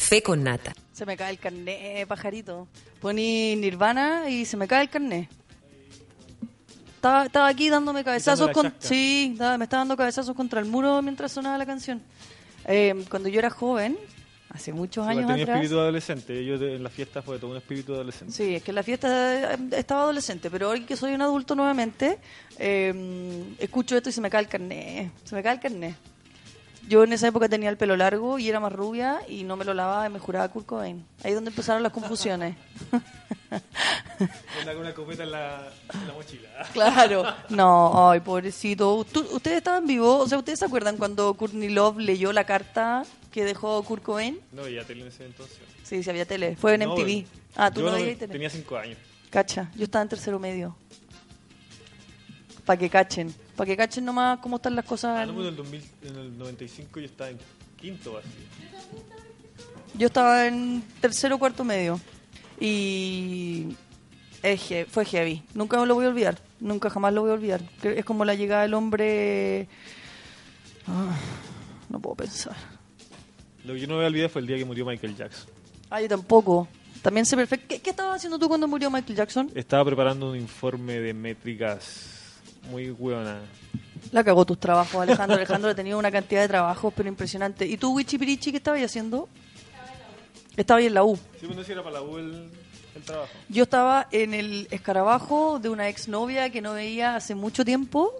[0.06, 0.72] Café con Nata.
[0.92, 2.68] Se me cae el carnet, pajarito.
[3.00, 5.28] Poní Nirvana y se me cae el carnet.
[6.94, 8.72] Estaba, estaba aquí dándome cabezazos con...
[8.78, 12.00] Sí, estaba- me estaba dando cabezazos contra el muro mientras sonaba la canción.
[12.66, 13.98] Eh, cuando yo era joven,
[14.50, 15.56] hace muchos Igual años tenía atrás...
[15.56, 16.44] espíritu adolescente.
[16.46, 18.32] Yo en la fiesta fue todo un espíritu adolescente.
[18.32, 21.56] Sí, es que en la fiesta eh, estaba adolescente, pero hoy que soy un adulto
[21.56, 22.20] nuevamente,
[22.60, 25.10] eh, escucho esto y se me cae el carnet.
[25.24, 25.96] Se me cae el carnet.
[26.88, 29.64] Yo en esa época tenía el pelo largo y era más rubia y no me
[29.64, 31.04] lo lavaba y me juraba Kurt Cobain.
[31.24, 32.56] Ahí es donde empezaron las confusiones.
[34.64, 36.48] Con una copeta en la, en la mochila.
[36.72, 37.24] Claro.
[37.48, 38.94] No, ay, pobrecito.
[38.94, 40.22] ¿Ustedes estaban vivos?
[40.24, 44.38] O sea, ¿ustedes se acuerdan cuando Courtney Love leyó la carta que dejó Kurt Cobain?
[44.52, 45.58] No veía tele en ese entonces.
[45.82, 46.56] Sí, sí había tele.
[46.56, 47.24] Fue en No, MTV.
[47.56, 48.32] Ah, tú yo no no- veías tele.
[48.32, 48.98] Tenía cinco años.
[49.30, 50.76] Cacha, yo estaba en tercero medio.
[52.66, 53.32] Para que cachen.
[53.54, 55.16] Para que cachen nomás cómo están las cosas.
[55.16, 57.38] Ah, pues en el, 2000, en el 95 yo estaba en
[57.80, 58.28] quinto así.
[59.94, 62.00] Yo estaba en tercero cuarto medio.
[62.58, 63.68] Y
[64.42, 65.44] es fue heavy.
[65.54, 66.40] Nunca lo voy a olvidar.
[66.58, 67.62] Nunca jamás lo voy a olvidar.
[67.82, 69.68] Es como la llegada del hombre...
[70.88, 71.16] Ah,
[71.88, 72.56] no puedo pensar.
[73.64, 75.48] Lo que yo no me olvidé fue el día que murió Michael Jackson.
[75.88, 76.66] Ah, yo tampoco.
[77.00, 77.66] También sé perfecto.
[77.68, 79.50] ¿Qué, qué estabas haciendo tú cuando murió Michael Jackson?
[79.54, 82.15] Estaba preparando un informe de métricas
[82.70, 83.40] muy buena.
[84.12, 85.36] La cagó tus trabajos, Alejandro.
[85.36, 87.66] Alejandro ha tenido una cantidad de trabajos, pero impresionante.
[87.66, 89.28] ¿Y tú, Wichi Pirichi, qué estabas haciendo?
[90.56, 91.18] Estaba ahí en la U.
[91.38, 92.50] Sí, bueno, si era para la U el,
[92.94, 93.32] el trabajo.
[93.48, 98.14] Yo estaba en el escarabajo de una exnovia que no veía hace mucho tiempo,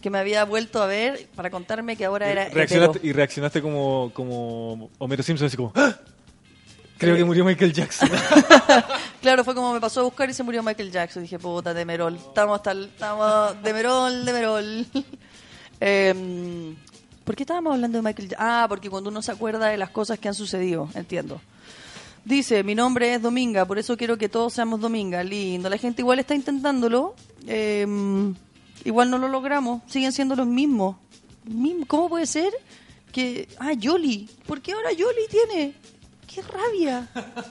[0.00, 3.10] que me había vuelto a ver para contarme que ahora era y, reaccionaste, hetero.
[3.10, 5.72] y reaccionaste como, como Homero Simpson, así como...
[5.74, 5.96] ¡Ah!
[7.00, 8.08] Creo que murió Michael Jackson.
[9.20, 11.22] Claro, fue como me pasó a buscar y se murió Michael Jackson.
[11.22, 12.14] Dije, puta, de Merol.
[12.16, 14.86] Estamos hasta el, estamos de Merol, de Merol.
[15.80, 16.74] Em,
[17.24, 18.46] ¿Por qué estábamos hablando de Michael Jackson?
[18.48, 21.40] Ah, porque cuando uno se acuerda de las cosas que han sucedido, entiendo.
[22.24, 25.22] Dice, mi nombre es Dominga, por eso quiero que todos seamos Dominga.
[25.22, 25.68] Lindo.
[25.70, 27.14] La gente igual está intentándolo.
[27.46, 28.34] em,
[28.84, 29.82] igual no lo logramos.
[29.86, 30.96] Siguen siendo los mismos.
[31.44, 32.52] Mismo- ¿Cómo puede ser
[33.12, 33.48] que...
[33.58, 34.28] Ah, Yoli.
[34.46, 35.74] ¿Por qué ahora Yoli tiene?
[36.32, 37.08] ¡Qué rabia!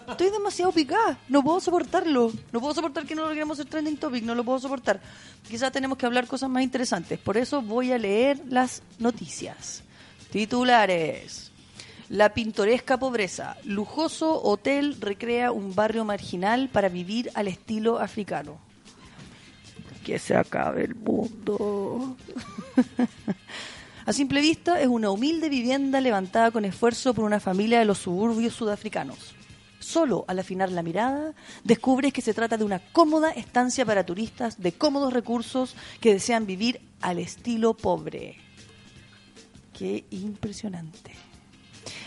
[0.08, 1.18] Estoy demasiado picada.
[1.28, 2.32] No puedo soportarlo.
[2.54, 4.24] No puedo soportar que no logremos el trending topic.
[4.24, 5.02] No lo puedo soportar.
[5.50, 7.20] Quizás tenemos que hablar cosas más interesantes.
[7.20, 9.84] Por eso voy a leer las noticias.
[10.32, 11.52] Titulares.
[12.08, 13.58] La pintoresca pobreza.
[13.66, 18.60] Lujoso hotel recrea un barrio marginal para vivir al estilo africano.
[20.06, 22.16] Que se acabe el mundo.
[24.10, 28.00] A simple vista es una humilde vivienda levantada con esfuerzo por una familia de los
[28.00, 29.36] suburbios sudafricanos.
[29.80, 34.60] Solo al afinar la mirada descubres que se trata de una cómoda estancia para turistas
[34.60, 38.38] de cómodos recursos que desean vivir al estilo pobre.
[39.78, 41.29] Qué impresionante.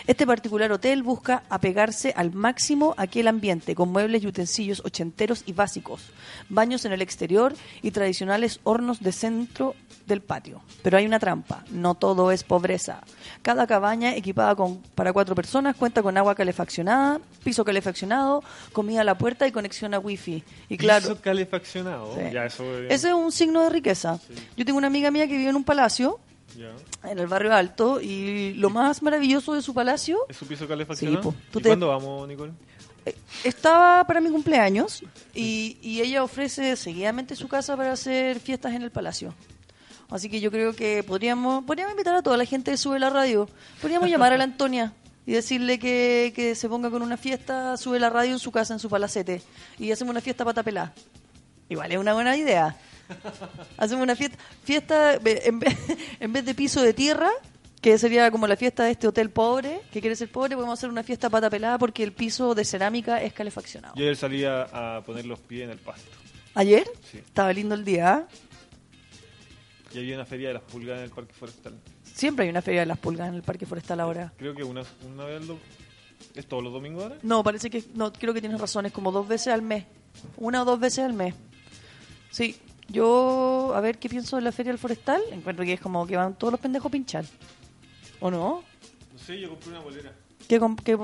[0.07, 5.45] Este particular hotel busca apegarse al máximo a aquel ambiente, con muebles y utensilios ochenteros
[5.47, 6.11] y básicos,
[6.49, 9.75] baños en el exterior y tradicionales hornos de centro
[10.07, 10.61] del patio.
[10.83, 13.03] Pero hay una trampa, no todo es pobreza.
[13.43, 18.43] Cada cabaña equipada con, para cuatro personas cuenta con agua calefaccionada, piso calefaccionado,
[18.73, 20.43] comida a la puerta y conexión a wifi.
[20.69, 22.15] Y claro, Piso calefaccionado.
[22.17, 22.23] Sí.
[22.33, 24.19] Ya, eso es- ese es un signo de riqueza.
[24.57, 26.19] Yo tengo una amiga mía que vive en un palacio
[27.05, 31.33] en el barrio alto y lo más maravilloso de su palacio ¿Es su piso calefaccionado?
[31.33, 32.53] Sí, ¿Y te- cuándo vamos, Nicole?
[33.45, 35.03] estaba para mi cumpleaños
[35.35, 39.35] y, y ella ofrece seguidamente su casa para hacer fiestas en el palacio.
[40.11, 43.11] Así que yo creo que podríamos, podríamos invitar a toda la gente que sube la
[43.11, 43.49] radio.
[43.81, 44.93] Podríamos llamar a la Antonia
[45.27, 48.75] y decirle que, que se ponga con una fiesta, sube la radio en su casa,
[48.75, 49.43] en su palacete.
[49.79, 50.93] Y hacemos una fiesta pata pelá.
[51.69, 52.77] Igual es una buena idea.
[53.77, 55.79] Hacemos una fiesta, fiesta en vez,
[56.21, 57.31] en vez de piso de tierra,
[57.83, 60.89] que sería como la fiesta de este hotel pobre, que quiere ser pobre, podemos hacer
[60.89, 63.95] una fiesta pata pelada porque el piso de cerámica es calefaccionado.
[63.97, 66.11] Yo ayer salía a poner los pies en el pasto.
[66.55, 66.89] ¿Ayer?
[67.11, 67.19] Sí.
[67.19, 68.15] Estaba lindo el día.
[68.15, 68.29] ¿ah?
[69.93, 71.75] Y había una feria de las pulgas en el parque forestal.
[72.05, 74.33] Siempre hay una feria de las pulgas en el parque forestal ahora.
[74.37, 75.59] Creo que una, una vez lo...
[76.37, 77.17] ¿Es todos los domingos ahora?
[77.23, 79.85] No, parece que no, creo que tienes razón, es como dos veces al mes.
[80.37, 81.35] Una o dos veces al mes.
[82.31, 82.57] Sí,
[82.93, 85.21] yo, a ver, ¿qué pienso de la feria del forestal?
[85.33, 87.25] Encuentro que es como que van todos los pendejos a pinchar.
[88.21, 88.63] ¿O no?
[89.13, 90.13] No sé, yo compré una bolera.
[90.49, 90.99] ¿Qué, qué,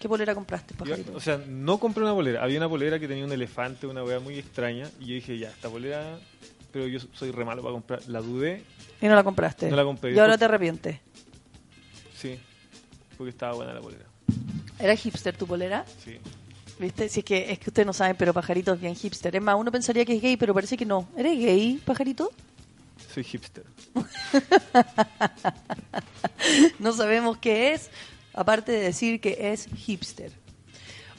[0.00, 1.14] qué bolera compraste, pajarito?
[1.14, 2.42] o sea, no compré una bolera.
[2.42, 4.90] Había una bolera que tenía un elefante, una weá muy extraña.
[5.00, 6.18] Y yo dije, ya, esta bolera...
[6.72, 8.02] Pero yo soy re malo para comprar.
[8.08, 8.62] La dudé,
[9.00, 9.70] Y no la compraste.
[9.70, 10.12] No la compré.
[10.12, 10.98] Y ahora te arrepientes.
[12.14, 12.38] sí.
[13.16, 14.04] Porque estaba buena la bolera.
[14.78, 15.86] ¿Era hipster tu bolera?
[16.04, 16.18] Sí.
[16.78, 17.08] ¿Viste?
[17.08, 19.34] Si es que, es que ustedes no saben, pero Pajarito es bien hipster.
[19.34, 21.08] Es más, uno pensaría que es gay, pero parece que no.
[21.16, 22.30] ¿Eres gay, Pajarito?
[23.14, 23.64] Soy hipster.
[26.78, 27.90] no sabemos qué es.
[28.34, 30.32] aparte de decir que es hipster.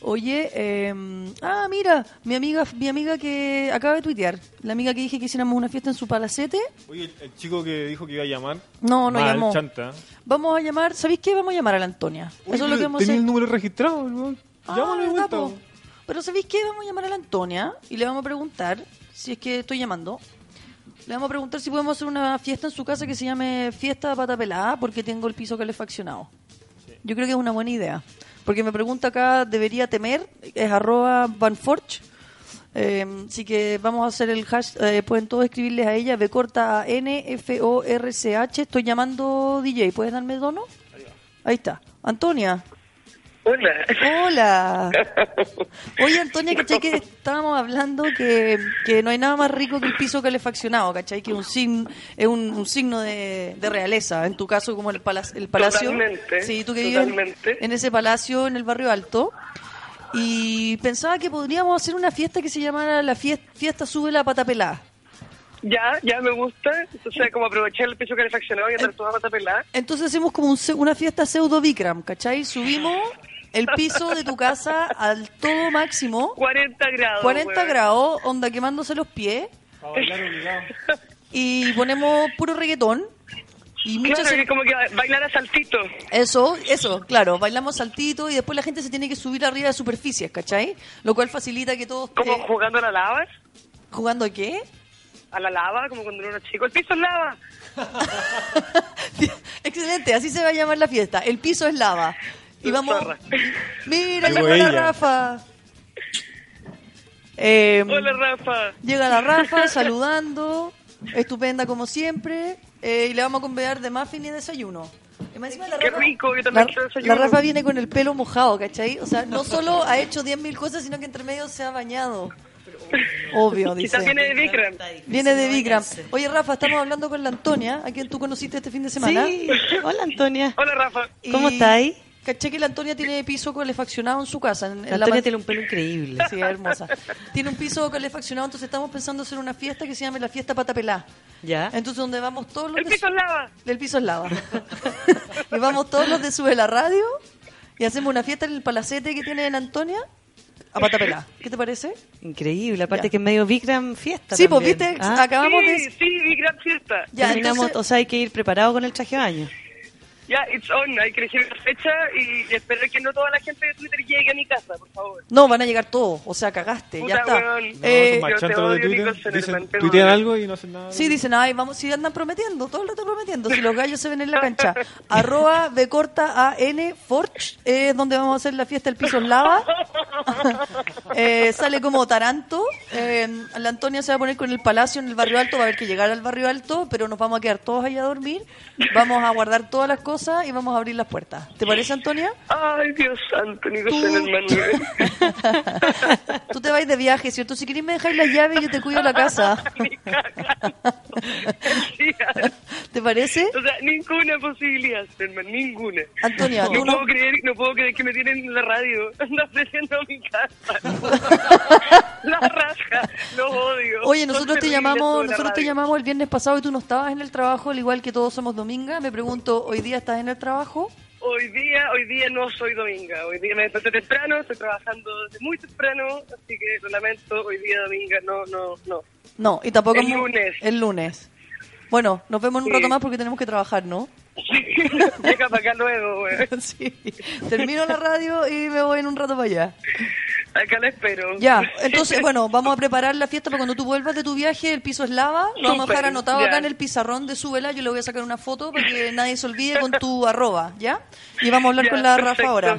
[0.01, 0.93] Oye, eh,
[1.41, 5.25] ah, mira, mi amiga, mi amiga que acaba de tuitear, la amiga que dije que
[5.25, 8.27] hiciéramos una fiesta en su palacete, Oye, el, el chico que dijo que iba a
[8.27, 8.57] llamar.
[8.79, 9.51] No, no mal, llamó.
[9.51, 9.91] chanta.
[10.23, 11.33] vamos a llamar, ¿sabéis qué?
[11.33, 12.31] Vamos a llamar a la Antonia.
[12.45, 15.37] Eso es lo que hemos Tenía el número registrado, el Ah, Llámalo de ¿verdad, vuelta.
[15.37, 15.53] po?
[16.05, 16.63] Pero ¿sabéis qué?
[16.65, 18.83] Vamos a llamar a la Antonia y le vamos a preguntar,
[19.13, 20.19] si es que estoy llamando,
[21.05, 23.71] le vamos a preguntar si podemos hacer una fiesta en su casa que se llame
[23.77, 26.29] Fiesta Pata Pelada porque tengo el piso calefaccionado.
[27.03, 28.03] Yo creo que es una buena idea.
[28.45, 30.29] Porque me pregunta acá, ¿debería temer?
[30.55, 31.99] Es arroba vanforge.
[32.73, 36.29] Eh, así que vamos a hacer el hash, eh, pueden todos escribirles a ella, B
[36.29, 38.61] corta A N F O R C H.
[38.61, 40.61] Estoy llamando DJ, ¿puedes darme dono?
[41.43, 41.81] Ahí está.
[42.03, 42.63] Antonia.
[43.47, 43.71] Hola.
[44.25, 44.91] Hola.
[46.03, 46.79] Oye, Antonia, ¿cachai?
[46.79, 51.21] Que estábamos hablando que, que no hay nada más rico que el piso calefaccionado, ¿cachai?
[51.21, 54.25] Que un signo, es un, un signo de, de realeza.
[54.25, 55.91] En tu caso, como el, pala- el palacio.
[55.91, 57.07] Totalmente, Sí, tú que vives
[57.61, 59.31] en- ese palacio en el barrio alto.
[60.13, 64.23] Y pensaba que podríamos hacer una fiesta que se llamara la fiesta, fiesta Sube la
[64.23, 64.81] Pata Pelada.
[65.63, 66.69] Ya, ya me gusta.
[67.05, 69.65] O sea, como aprovechar el piso calefaccionado y andar toda pata pelada.
[69.73, 72.45] Entonces hacemos como un una fiesta pseudo Bikram, ¿cachai?
[72.45, 72.95] Subimos
[73.57, 76.33] el piso de tu casa al todo máximo.
[76.35, 77.21] 40 grados.
[77.21, 77.67] 40 weón.
[77.67, 79.47] grados, onda quemándose los pies.
[81.31, 83.05] Y ponemos puro reggaetón.
[83.85, 85.77] Y muchas Claro, que como que bailar a saltito.
[86.11, 89.73] Eso, eso, claro, bailamos saltito y después la gente se tiene que subir arriba de
[89.73, 90.75] superficies, ¿cachai?
[91.03, 92.09] Lo cual facilita que todos...
[92.09, 93.25] Como eh, jugando a la lava.
[93.91, 94.61] ¿Jugando a qué?
[95.31, 96.65] A la lava, como cuando uno era chico.
[96.65, 97.37] El piso es lava.
[99.63, 101.19] Excelente, así se va a llamar la fiesta.
[101.19, 102.15] El piso es lava.
[102.67, 102.97] Y vamos...
[102.97, 103.17] Zorra.
[103.85, 104.71] Mira, Llegó la.
[104.71, 105.39] Rafa.
[107.37, 108.73] Eh, Hola, Rafa.
[108.83, 110.73] Llega la Rafa saludando,
[111.15, 114.89] estupenda como siempre, eh, y le vamos a convidar de muffin y desayuno.
[115.35, 117.15] Y más encima la Qué Rafa- rico, yo La, la desayuno.
[117.15, 118.97] Rafa viene con el pelo mojado, ¿cachai?
[118.99, 122.29] O sea, no solo ha hecho 10.000 cosas, sino que entre medio se ha bañado.
[123.35, 123.89] Obvio, dice.
[123.97, 124.73] Quizás viene de Vikram.
[125.07, 125.83] Viene de Vigram.
[126.11, 129.25] Oye, Rafa, estamos hablando con la Antonia, a quien tú conociste este fin de semana.
[129.27, 129.47] Sí.
[129.83, 130.53] Hola, Antonia.
[130.57, 131.09] Hola, Rafa.
[131.31, 131.95] ¿Cómo estáis?
[132.27, 134.67] Caché que la Antonia tiene piso calefaccionado en su casa.
[134.67, 136.21] En, La la Antonia tiene un pelo increíble.
[136.29, 136.85] Sí, es hermosa.
[137.33, 140.53] Tiene un piso calefaccionado, entonces estamos pensando hacer una fiesta que se llame la fiesta
[140.53, 141.05] Patapelá.
[141.41, 141.67] ¿Ya?
[141.67, 143.49] Entonces donde vamos todos los El de piso es lava.
[143.65, 144.29] El piso es lava.
[145.53, 147.01] y vamos todos los de Sube la Radio
[147.79, 149.99] y hacemos una fiesta en el palacete que tiene en Antonia
[150.73, 151.25] a Patapelá.
[151.39, 151.93] ¿Qué te parece?
[152.23, 152.83] Increíble.
[152.83, 154.35] Aparte que en medio Vikram fiesta.
[154.35, 155.91] Sí, pues, viste, Ah, acabamos sí, de...
[155.91, 157.05] Sí, Vikram fiesta.
[157.13, 159.49] Ya, terminamos, entonces- o sea, hay que ir preparado con el traje de baño.
[160.27, 160.99] Ya, it's on.
[160.99, 161.89] Hay que elegir la fecha
[162.19, 165.23] y esperar que no toda la gente de Twitter llegue a mi casa, por favor.
[165.29, 166.21] No, van a llegar todos.
[166.25, 166.99] O sea, cagaste.
[166.99, 167.35] Puta, ya está.
[167.37, 167.63] weón.
[167.81, 169.33] Eh, No, yo te odio, Twitter.
[169.33, 170.91] Dicen, tuitean algo y no hacen nada.
[170.91, 174.09] Sí, dicen, ay, vamos, si andan prometiendo, todo el rato prometiendo, si los gallos se
[174.09, 174.73] ven en la cancha.
[175.09, 179.17] Arroba B corta A N Forge, es donde vamos a hacer la fiesta del piso
[179.17, 179.63] en lava.
[181.15, 182.63] Eh, sale como Taranto.
[182.91, 183.27] Eh,
[183.57, 185.67] la Antonia se va a poner con el palacio en el barrio alto, va a
[185.67, 188.43] haber que llegar al barrio alto, pero nos vamos a quedar todos allá a dormir.
[188.93, 191.47] Vamos a guardar todas las cosas y vamos a abrir las puertas.
[191.57, 192.31] ¿Te parece, Antonia?
[192.49, 194.47] Ay, Dios santo, Nicholson, hermano.
[196.51, 197.55] Tú te vas de viaje, ¿cierto?
[197.55, 199.63] Si querés me dejáis las llaves, yo te cuido la casa.
[202.91, 203.45] ¿Te parece?
[203.55, 206.01] O sea, ninguna posibilidad, hermano, ninguna.
[206.23, 209.11] Antonia, no tú no- puedo creer, no puedo creer que me tienen en la radio.
[209.19, 210.79] Anda ofreciendo mi casa.
[212.23, 214.01] la raja, los odio.
[214.03, 217.21] Oye, nosotros te llamamos, nosotros te llamamos el viernes pasado y tú no estabas en
[217.21, 218.99] el trabajo, al igual que todos somos dominga.
[218.99, 220.89] Me pregunto, ¿hoy día estás en el trabajo?
[221.19, 223.25] Hoy día, hoy día no soy dominga.
[223.25, 227.57] Hoy día me desperté temprano, estoy trabajando desde muy temprano, así que lo lamento, hoy
[227.57, 229.01] día dominga no, no, no.
[229.37, 229.99] No, y tampoco...
[229.99, 230.55] El lunes.
[230.61, 231.29] El lunes.
[231.89, 232.77] Bueno, nos vemos en un Sí.
[232.77, 234.07] rato más porque tenemos que trabajar, ¿no?
[235.23, 236.35] Llega para acá luego, güey.
[236.61, 236.93] Sí.
[237.49, 239.75] Termino la radio y me voy en un rato para allá.
[240.63, 241.37] Acá la espero.
[241.39, 244.73] Ya, entonces, bueno, vamos a preparar la fiesta para cuando tú vuelvas de tu viaje.
[244.73, 245.49] El piso es lava.
[245.61, 246.47] Lo vamos a dejar anotado ya.
[246.47, 247.71] acá en el pizarrón de Súbela.
[247.71, 250.73] Yo le voy a sacar una foto para que nadie se olvide con tu arroba,
[250.79, 251.01] ¿ya?
[251.41, 252.77] Y vamos a hablar Ya, con la Rafa ahora.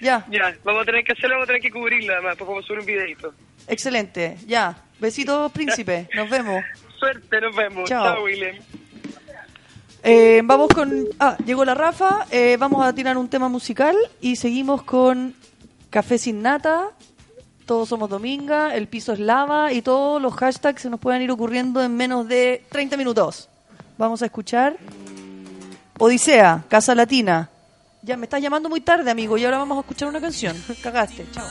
[0.00, 2.64] Ya, Ya, vamos a tener que hacerlo, vamos a tener que cubrirla además, pues vamos
[2.64, 3.34] a subir un videito.
[3.68, 4.36] excelente.
[4.46, 6.08] Ya, besitos, príncipe.
[6.14, 6.62] Nos vemos.
[6.98, 7.88] Suerte, nos vemos.
[7.88, 8.04] Chao.
[8.14, 8.56] Chao, William.
[10.02, 11.06] Eh, vamos con...
[11.18, 12.26] Ah, llegó la Rafa.
[12.30, 15.34] Eh, vamos a tirar un tema musical y seguimos con
[15.90, 16.90] Café sin nata.
[17.70, 21.30] Todos somos Dominga, el piso es lava y todos los hashtags se nos pueden ir
[21.30, 23.48] ocurriendo en menos de 30 minutos.
[23.96, 24.76] Vamos a escuchar
[25.96, 27.48] Odisea, Casa Latina.
[28.02, 30.56] Ya me estás llamando muy tarde, amigo, y ahora vamos a escuchar una canción.
[30.82, 31.46] Cagaste, chao.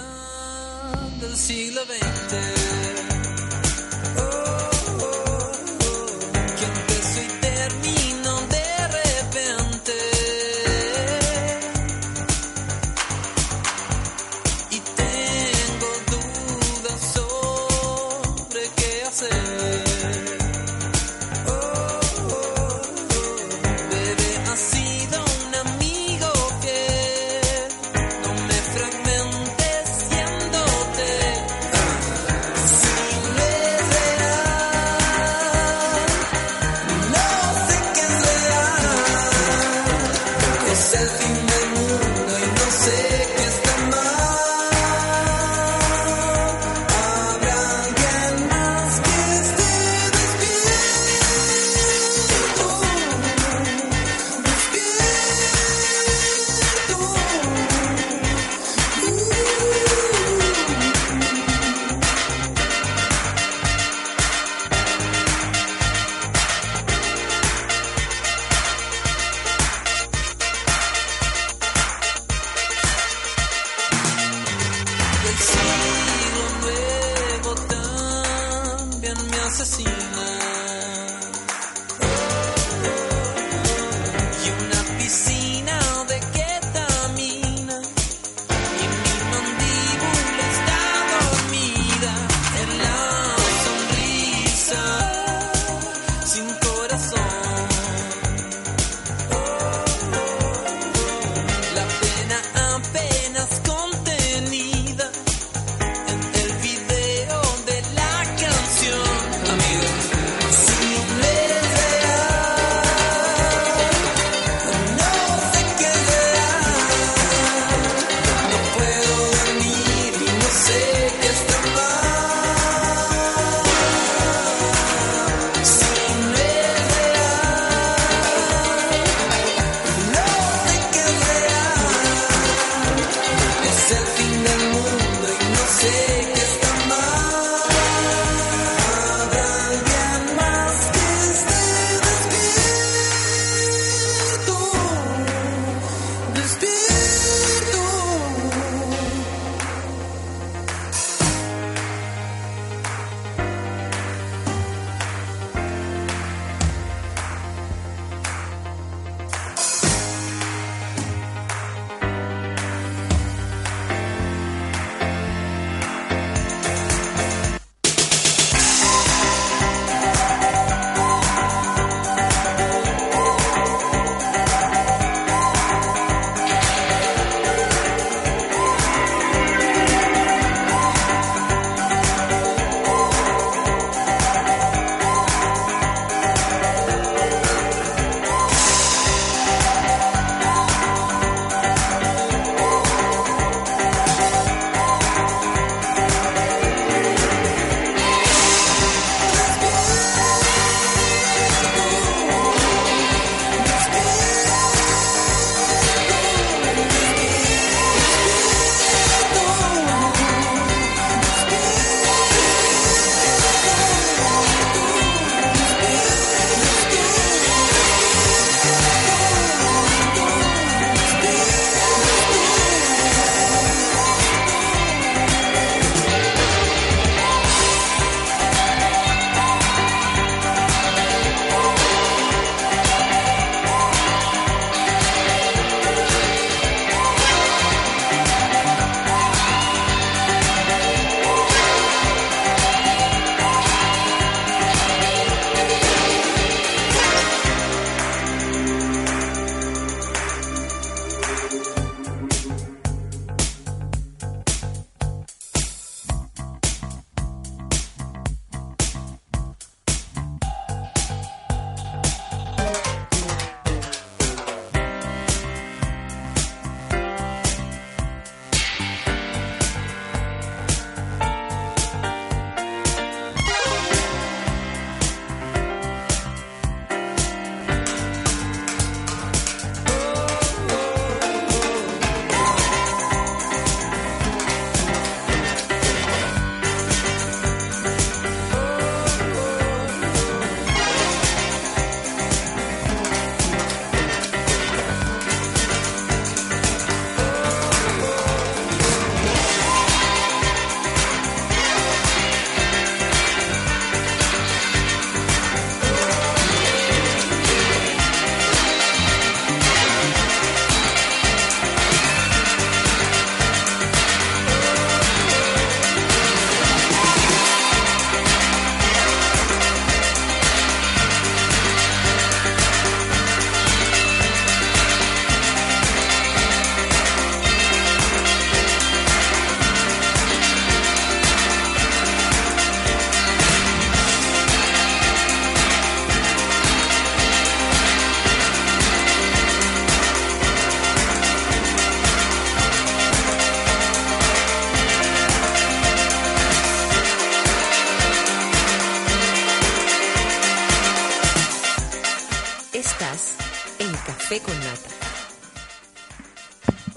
[352.99, 353.37] Estás
[353.79, 354.89] en Café con Nata.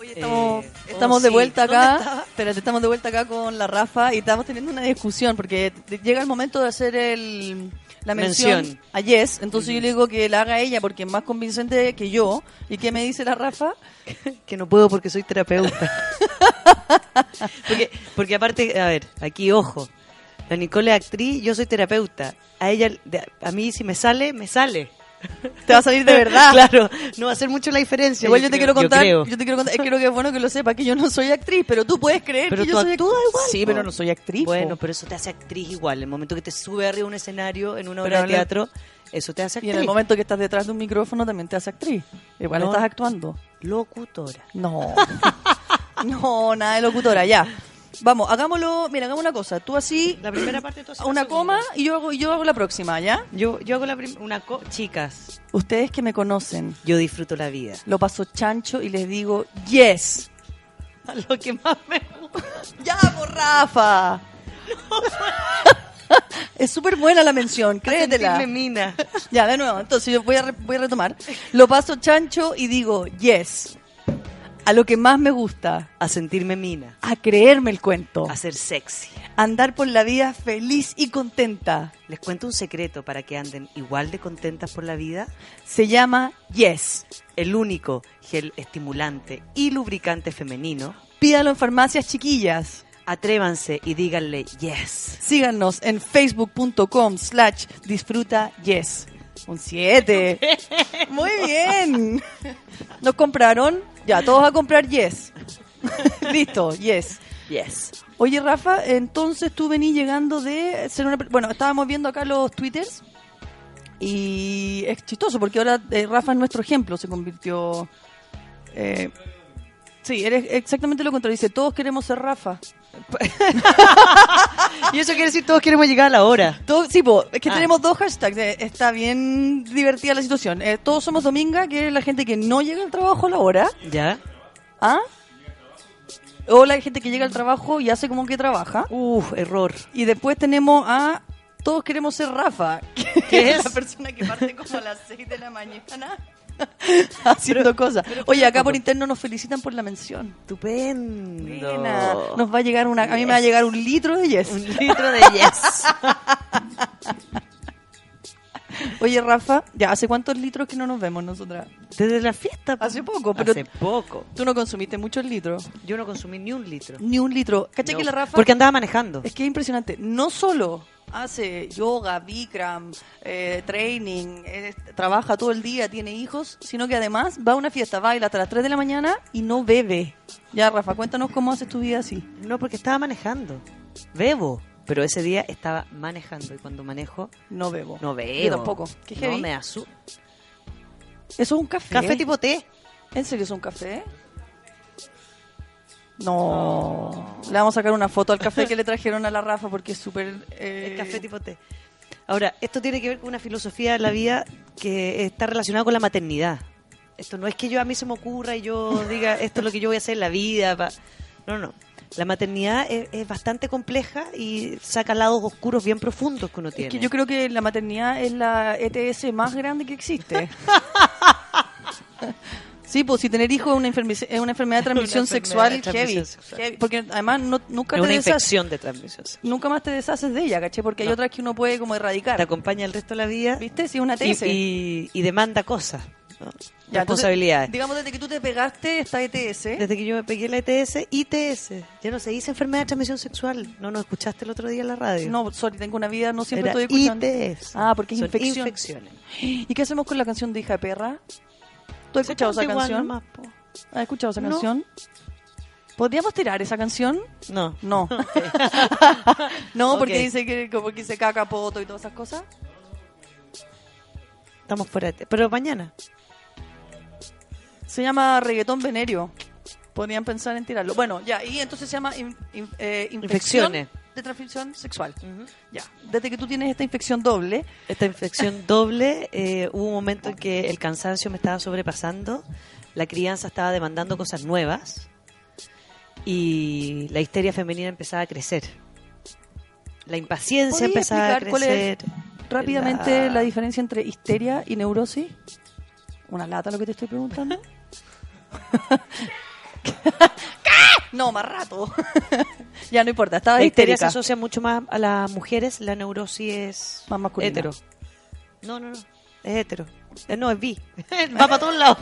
[0.03, 1.33] Estamos, Eh, estamos oh, de sí.
[1.33, 2.25] vuelta ¿Dónde acá.
[2.27, 5.73] Espérate, estamos de vuelta acá con la Rafa y estamos teniendo una discusión porque
[6.03, 7.71] llega el momento de hacer el,
[8.05, 8.81] la mención, Mención.
[8.93, 9.39] a Yes.
[9.43, 12.43] Entonces yo le digo que la haga ella porque es más convincente que yo.
[12.69, 13.75] ¿Y qué me dice la Rafa?
[14.45, 15.89] Que no puedo porque soy terapeuta.
[17.69, 19.89] porque, porque aparte, a ver, aquí ojo.
[20.51, 22.35] La Nicole es actriz, yo soy terapeuta.
[22.59, 22.91] A ella,
[23.41, 24.91] a mí si me sale, me sale.
[25.67, 26.53] Te va a salir de verdad.
[26.53, 28.27] claro, no va a hacer mucho la diferencia.
[28.27, 29.25] Igual yo, te quiero contar, creo.
[29.25, 30.95] yo te quiero contar, es que creo que es bueno que lo sepa, que yo
[30.95, 33.09] no soy actriz, pero tú puedes creer Pero que tú yo soy actriz.
[33.09, 33.45] igual.
[33.51, 34.45] Sí, pero no soy actriz.
[34.45, 34.81] Bueno, po.
[34.81, 36.03] pero eso te hace actriz igual.
[36.03, 38.69] El momento que te sube arriba un escenario en una Pero obra de teatro,
[39.13, 39.75] eso te hace y actriz.
[39.75, 42.03] en el momento que estás detrás de un micrófono también te hace actriz.
[42.41, 42.67] Igual No.
[42.71, 43.37] estás actuando.
[43.61, 44.45] Locutora.
[44.55, 44.95] No.
[46.05, 47.47] no, nada de locutora, ya.
[48.01, 49.61] Vamos, hagámoslo, mira, hagamos una cosa.
[49.61, 52.99] Tú así, La primera parte tú una coma y yo hago, yo hago la próxima,
[53.01, 53.25] ¿ya?
[53.33, 57.51] Yo, yo hago la prim- una co- chicas, Ustedes que me conocen, yo disfruto la
[57.51, 57.75] vida.
[57.87, 60.31] lo paso chancho y les digo, yes.
[61.07, 62.01] A lo que más me
[62.85, 64.21] ¡Ya, por Rafa!
[66.59, 68.39] es súper buena la mención, créetela.
[68.47, 68.95] mina.
[69.31, 71.17] Ya, de nuevo, entonces yo voy a, re- voy a retomar.
[71.53, 73.79] Lo paso chancho y digo, yes.
[74.65, 78.55] A lo que más me gusta, a sentirme mina, a creerme el cuento, a ser
[78.55, 79.09] sexy.
[79.35, 81.93] a andar por la vida feliz y contenta.
[82.07, 85.27] Les cuento un secreto para que anden igual de contentas por la vida.
[85.65, 87.07] Se llama Yes.
[87.35, 90.95] El único gel estimulante y lubricante femenino.
[91.19, 92.87] Pídalo en farmacias chiquillas.
[93.05, 95.19] Atrévanse y díganle yes.
[95.21, 99.09] Síganos en facebook.com slash disfruta yes.
[99.49, 100.39] Un 7.
[101.11, 102.23] Muy bien.
[103.01, 103.81] ¿Nos compraron?
[104.07, 105.33] Ya, todos a comprar yes.
[106.33, 107.21] Listo, yes.
[107.49, 108.05] Yes.
[108.19, 111.17] Oye, Rafa, entonces tú venís llegando de ser una...
[111.17, 113.03] Bueno, estábamos viendo acá los twitters
[113.99, 117.89] y es chistoso porque ahora eh, Rafa es nuestro ejemplo, se convirtió...
[118.75, 119.11] eh,
[120.03, 121.35] sí, eres exactamente lo contrario.
[121.35, 122.59] Dice, todos queremos ser Rafa.
[124.93, 126.61] Y eso quiere decir todos queremos llegar a la hora.
[126.67, 127.55] Todo- sí, po, es que Ah.
[127.55, 128.37] tenemos dos hashtags.
[128.37, 130.61] eh, está bien divertida la situación.
[130.61, 133.39] Eh, todos somos Dominga, que es la gente que no llega al trabajo a la
[133.39, 133.69] hora.
[133.91, 134.19] ¿Ya?
[134.81, 134.99] ¿Ah?
[136.49, 138.85] O la gente que llega al trabajo y hace como que trabaja.
[138.91, 139.73] Uf, error.
[139.95, 141.23] Y después tenemos a
[141.63, 143.65] Todos queremos ser Rafa, que ¿Qué es es?
[143.65, 146.19] la persona que parte como a las 6 de la mañana
[147.25, 148.05] haciendo cosas.
[148.27, 150.35] Oye, acá por interno nos felicitan por la mención.
[150.41, 151.45] Estupendo.
[151.45, 152.15] Buena.
[152.37, 154.51] Nos va a llegar una, a mí me va a llegar un litro de yes.
[154.51, 155.85] Un litro de yes.
[159.01, 161.67] Oye, Rafa, ya, ¿hace cuántos litros que no nos vemos nosotras?
[161.97, 162.77] Desde la fiesta.
[162.81, 164.25] Hace poco, pero Hace poco.
[164.35, 165.71] tú no consumiste muchos litros.
[165.87, 166.97] Yo no consumí ni un litro.
[167.01, 167.69] Ni un litro.
[167.75, 168.33] ¿Cachai No, que la Rafa?
[168.37, 169.21] Porque andaba manejando.
[169.25, 169.97] Es que es impresionante.
[169.99, 172.91] No solo hace yoga, Bikram,
[173.23, 177.71] eh, training, eh, trabaja todo el día, tiene hijos, sino que además va a una
[177.71, 180.15] fiesta, baila hasta las 3 de la mañana y no bebe.
[180.53, 182.25] Ya, Rafa, cuéntanos cómo haces tu vida así.
[182.47, 183.61] No, porque estaba manejando.
[184.15, 184.61] Bebo.
[184.93, 187.99] Pero ese día estaba manejando y cuando manejo No bebo.
[188.03, 188.45] no veo.
[188.45, 188.85] Yo tampoco.
[189.07, 189.87] ¿Qué no me asu
[191.31, 191.95] ¿Eso es un café?
[191.95, 192.67] Café tipo té.
[193.15, 194.05] ¿En serio es un café?
[196.19, 197.41] No.
[197.47, 199.93] Le vamos a sacar una foto al café que le trajeron a la Rafa porque
[199.93, 200.45] es súper...
[200.51, 201.57] eh, Es café tipo té.
[202.27, 204.45] Ahora, esto tiene que ver con una filosofía de la vida
[204.79, 206.61] que está relacionada con la maternidad.
[207.17, 209.65] Esto no es que yo a mí se me ocurra y yo diga esto es
[209.65, 210.77] lo que yo voy a hacer en la vida.
[210.77, 210.91] pa-
[211.47, 211.73] No, no.
[212.17, 216.89] La maternidad es, es bastante compleja y saca lados oscuros bien profundos que uno tiene.
[216.89, 220.49] Es que yo creo que la maternidad es la ETS más grande que existe.
[222.85, 226.25] sí, pues si tener hijos es una, es una enfermedad de transmisión sexual, de transmisión
[226.25, 226.77] heavy, sexual.
[226.79, 229.51] Porque además no, nunca es te una deshaces- infección de transmisión sexual.
[229.51, 230.83] Nunca más te deshaces de ella, ¿caché?
[230.83, 232.37] Porque hay otras que uno puede como erradicar.
[232.37, 233.85] Te acompaña el resto de la vida ¿Viste?
[233.85, 234.43] Es una y, TS.
[234.47, 236.03] y- y demanda cosas.
[236.45, 236.51] ¿No?
[236.53, 237.73] Ya, entonces, Responsabilidades.
[237.73, 239.63] digamos, desde que tú te pegaste esta ETS.
[239.65, 241.71] Desde que yo me pegué la ETS, ITS.
[242.03, 243.77] Ya no se dice enfermedad de transmisión sexual.
[243.81, 245.31] No nos escuchaste el otro día en la radio.
[245.31, 247.27] No, sorry, tengo una vida, no siempre Era estoy escuchando.
[247.27, 247.73] ITS.
[247.75, 248.69] Ah, porque es Son infección.
[248.69, 249.13] infecciones.
[249.41, 251.19] ¿Y qué hacemos con la canción de Hija de Perra?
[252.13, 253.11] ¿Tú has escuchado esa canción?
[253.93, 254.51] ¿Has escuchado esa No.
[254.51, 254.85] canción?
[255.97, 257.21] ¿Podríamos tirar esa canción?
[257.51, 257.77] No.
[257.83, 258.09] No.
[259.75, 262.45] no, porque dice que como que se caca poto y todas esas cosas.
[264.63, 265.27] Estamos fuera de...
[265.27, 265.93] Pero mañana.
[267.93, 269.31] Se llama reggaetón venerio.
[269.93, 270.95] Podrían pensar en tirarlo.
[270.95, 273.23] Bueno, ya, y entonces se llama in- in- eh, infección
[273.75, 273.89] Infecciones.
[274.15, 275.15] de transmisión sexual.
[275.71, 280.31] Ya, desde que tú tienes esta infección doble, Esta infección doble, eh, hubo un momento
[280.31, 282.43] en que el cansancio me estaba sobrepasando,
[282.95, 285.11] la crianza estaba demandando cosas nuevas
[286.25, 288.63] y la histeria femenina empezaba a crecer.
[290.07, 291.99] La impaciencia ¿Podrías empezaba a explicar cuál es crecer.
[292.49, 293.41] rápidamente La- la...
[293.41, 295.27] diferencia entre histeria y neurosis.
[296.31, 297.61] ¿Una lata lo que te estoy preguntando?
[301.13, 301.93] no, más rato.
[302.91, 304.09] ya no importa, estaba La histeria se histérica.
[304.09, 307.49] asocia mucho más a las mujeres, la neurosis es Más masculina.
[307.51, 307.71] hetero.
[308.63, 309.05] No, no, no, es
[309.57, 309.87] hetero.
[310.29, 310.79] Eh, no, es bi.
[311.35, 311.99] Va para todos lados.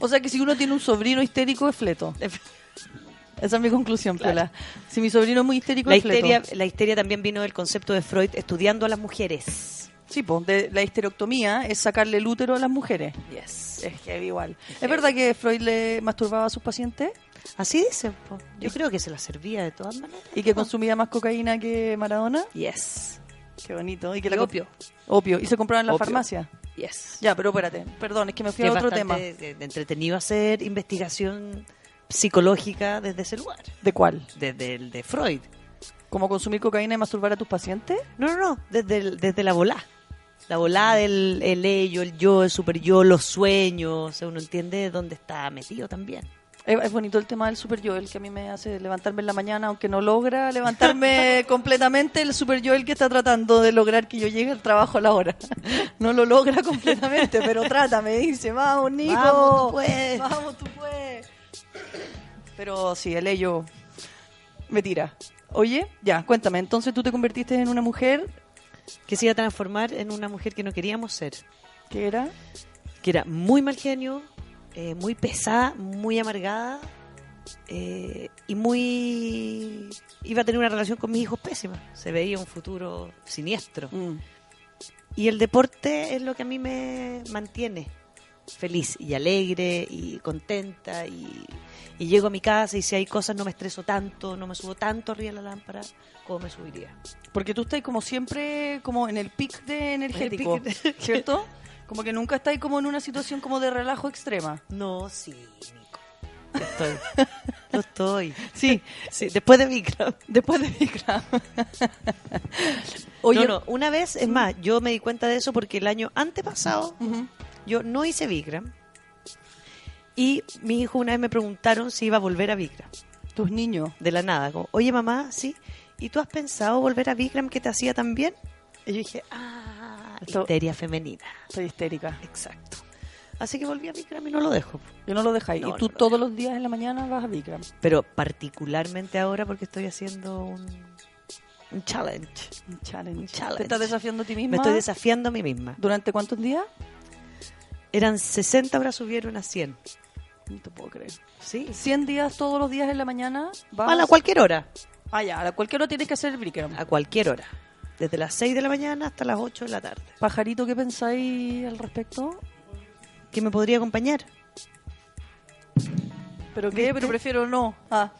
[0.00, 2.14] O sea que si uno tiene un sobrino histérico es fleto.
[3.40, 4.50] Esa es mi conclusión, Piola.
[4.88, 6.26] Si mi sobrino es muy histérico, La es fleto.
[6.26, 9.89] histeria, la histeria también vino del concepto de Freud estudiando a las mujeres.
[10.10, 13.14] Sí, pues, de la histerectomía es sacarle el útero a las mujeres.
[13.30, 13.82] Yes.
[13.84, 14.56] Es heavy igual.
[14.80, 17.10] ¿Es verdad que Freud le masturbaba a sus pacientes?
[17.56, 18.36] Así dicen, po.
[18.58, 20.22] Yo creo que se la servía de todas maneras.
[20.34, 22.44] ¿Y que consumía más cocaína que Maradona?
[22.54, 23.20] Yes.
[23.66, 24.14] Qué bonito.
[24.14, 24.66] ¿Y que Y la opio.
[25.06, 25.38] Opio.
[25.40, 26.04] ¿Y se compraban en la Opio.
[26.06, 26.50] farmacia?
[26.76, 27.18] Yes.
[27.20, 27.84] Ya, pero espérate.
[27.98, 29.16] Perdón, es que me fui Que a otro tema.
[29.18, 31.66] entretenido hacer investigación
[32.08, 33.60] psicológica desde ese lugar.
[33.82, 34.26] ¿De cuál?
[34.38, 35.40] Desde el de Freud.
[36.08, 37.98] ¿Cómo consumir cocaína y masturbar a tus pacientes?
[38.18, 39.76] No, no, no, desde, el- desde la volá.
[40.50, 44.10] La volá del el ello, el yo, el super yo, los sueños.
[44.10, 46.26] O sea, uno entiende dónde está metido también.
[46.66, 49.22] Es, es bonito el tema del super yo, el que a mí me hace levantarme
[49.22, 53.60] en la mañana, aunque no logra levantarme completamente, el super yo el que está tratando
[53.60, 55.36] de lograr que yo llegue al trabajo a la hora.
[56.00, 59.14] No lo logra completamente, pero trata, me dice, vamos, Nico.
[59.14, 60.18] Vamos, tú puedes.
[60.18, 61.30] Vamos, tú puedes.
[62.56, 63.64] Pero sí, el ello
[64.68, 65.14] me tira.
[65.52, 68.28] Oye, ya, cuéntame, entonces tú te convertiste en una mujer
[69.06, 71.34] Que se iba a transformar en una mujer que no queríamos ser.
[71.88, 72.28] que era...
[73.02, 74.20] Que era muy mal genio,
[74.74, 76.80] eh, muy pesada, muy amargada
[77.68, 79.88] eh, y muy...
[80.22, 81.82] Iba a tener una relación con mis hijos pésima.
[81.94, 83.88] Se veía un futuro siniestro.
[83.90, 84.18] Mm.
[85.16, 87.88] Y el deporte es lo que a mí me mantiene
[88.46, 91.46] feliz y alegre y contenta y,
[92.00, 94.54] y llego a mi casa y si hay cosas no me estreso tanto, no me
[94.56, 95.82] subo tanto arriba de la lámpara
[96.26, 96.92] como me subiría.
[97.32, 101.46] Porque tú estás como siempre como en el pic de energético, pic de- ¿cierto?
[101.86, 104.62] Como que nunca estáis como en una situación como de relajo extrema.
[104.70, 106.00] No, sí, Nico.
[106.54, 107.26] Yo estoy.
[107.72, 108.34] Yo estoy.
[108.54, 110.14] Sí, Sí, después de Vikram.
[110.26, 111.22] después de Vikram.
[113.22, 115.86] Oye, no, no, una vez, es más, yo me di cuenta de eso porque el
[115.86, 117.26] año antepasado Ujú.
[117.66, 118.72] yo no hice Vikram
[120.20, 122.90] y mis hijos una vez me preguntaron si iba a volver a Vikram.
[123.34, 123.90] Tus niños.
[124.00, 125.56] De la nada, como, oye mamá, sí,
[125.98, 128.34] ¿y tú has pensado volver a Vikram que te hacía tan bien?
[128.84, 131.24] Y yo dije, ah, Esto- histeria femenina.
[131.48, 132.18] Estoy histérica.
[132.22, 132.76] Exacto.
[133.38, 134.78] Así que volví a Vikram y no lo dejo.
[135.06, 135.62] Yo no lo dejáis.
[135.62, 137.62] No, y tú no lo todos los días en la mañana vas a Vikram.
[137.80, 140.66] Pero particularmente ahora porque estoy haciendo un,
[141.70, 142.50] un challenge.
[142.68, 143.20] Un challenge.
[143.20, 143.56] Un challenge.
[143.56, 144.50] ¿Te estás desafiando a ti misma?
[144.50, 145.74] Me estoy desafiando a mí misma.
[145.78, 146.64] ¿Durante cuántos días?
[147.92, 149.76] Eran 60, ahora subieron a 100.
[150.50, 151.12] No te puedo creer.
[151.38, 151.68] Sí.
[151.72, 153.90] 100 días todos los días en la mañana vas...
[153.90, 154.66] A la cualquier hora.
[155.10, 156.74] Ah, ya, a cualquier hora tienes que hacer Vikram.
[156.76, 157.44] A cualquier hora.
[157.98, 160.02] Desde las 6 de la mañana hasta las 8 de la tarde.
[160.18, 162.38] Pajarito, ¿qué pensáis al respecto?
[163.30, 164.26] ¿Que me podría acompañar?
[166.54, 166.92] ¿Pero qué?
[166.92, 167.74] Pero prefiero no.
[167.90, 168.10] Ah,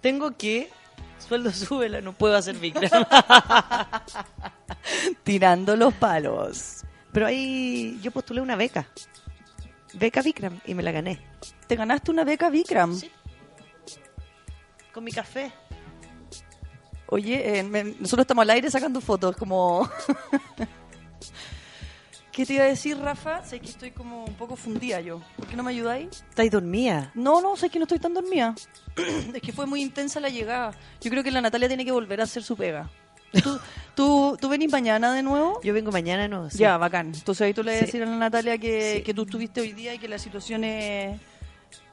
[0.00, 0.70] Tengo que...
[1.18, 3.04] Sueldo súbela, no puedo hacer Vikram.
[5.24, 6.84] tirando los palos.
[7.12, 8.86] Pero ahí yo postulé una beca.
[9.94, 11.18] Beca Vikram y me la gané.
[11.66, 12.94] ¿Te ganaste una beca Vikram?
[12.96, 13.10] Sí.
[14.92, 15.52] Con mi café.
[17.06, 19.88] Oye, eh, me- nosotros estamos al aire sacando fotos, como...
[22.32, 23.44] ¿Qué te iba a decir, Rafa?
[23.44, 25.20] Sé que estoy como un poco fundida yo.
[25.36, 26.24] ¿Por qué no me ayudáis?
[26.30, 27.10] ¿Estáis dormida?
[27.14, 28.54] No, no, sé que no estoy tan dormida.
[29.34, 30.72] es que fue muy intensa la llegada.
[31.02, 32.88] Yo creo que la Natalia tiene que volver a hacer su pega.
[33.42, 33.58] ¿Tú,
[33.94, 35.60] tú, tú venís mañana de nuevo?
[35.62, 36.50] Yo vengo mañana, no.
[36.50, 36.58] sí.
[36.58, 37.12] Ya, bacán.
[37.14, 37.84] Entonces ahí tú le Sí.
[37.86, 39.02] decir a la Natalia que, Sí.
[39.02, 41.20] que tú estuviste hoy día y que la situación es-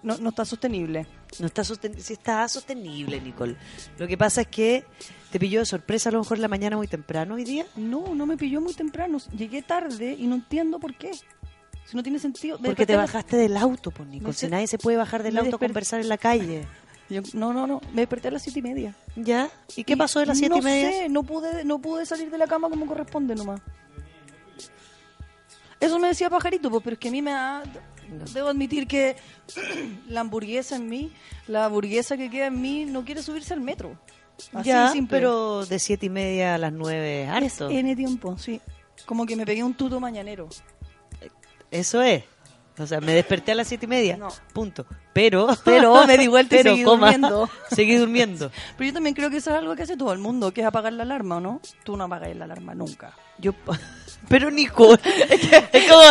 [0.04, 1.06] no, no está sostenible.
[1.40, 3.56] No está sosten- sí está sostenible, Nicole.
[3.98, 4.84] Lo que pasa es que
[5.32, 7.66] te pilló de sorpresa a lo mejor en la mañana muy temprano hoy día.
[7.76, 9.20] No, no me pilló muy temprano.
[9.38, 11.12] Llegué tarde y no entiendo por qué.
[11.86, 12.58] Si no tiene sentido.
[12.64, 14.34] Porque te bajaste del auto, pues, Nicole.
[14.34, 16.66] Si nadie se puede bajar del me auto a conversar en la calle.
[17.10, 17.82] Yo- no, no, no.
[17.94, 18.96] Me desperté a las siete y media.
[19.16, 19.50] ¿Ya?
[19.76, 20.92] ¿Y qué pasó de las siete no y media?
[20.92, 23.62] sé, no pude, no pude salir de la cama como corresponde nomás.
[25.80, 27.64] Eso me decía Pajarito, pues, pero es que a mí me da...
[28.34, 29.16] Debo admitir que
[30.08, 31.14] la hamburguesa en mí,
[31.48, 34.00] la hamburguesa que queda en mí, no quiere subirse al metro.
[34.54, 35.18] Así ya, simple.
[35.18, 37.70] pero de siete y media a las nueve es Es harto.
[37.70, 38.62] N tiempo, sí.
[39.06, 40.50] Como que me pegué un tuto mañanero.
[41.72, 42.24] Eso es.
[42.80, 44.18] O sea, me desperté a las siete y media.
[44.18, 44.30] No.
[44.54, 44.86] Punto.
[45.14, 45.48] Pero...
[45.66, 47.50] Pero me di vuelta y pero, seguí coma, durmiendo.
[47.70, 48.52] Seguí durmiendo.
[48.78, 50.68] Pero yo también creo que eso es algo que hace todo el mundo, que es
[50.68, 51.62] apagar la alarma, ¿o no?
[51.84, 53.14] Tú no apagas la alarma nunca.
[53.38, 53.54] Yo...
[54.28, 55.00] Pero Nicole,
[55.74, 56.02] es como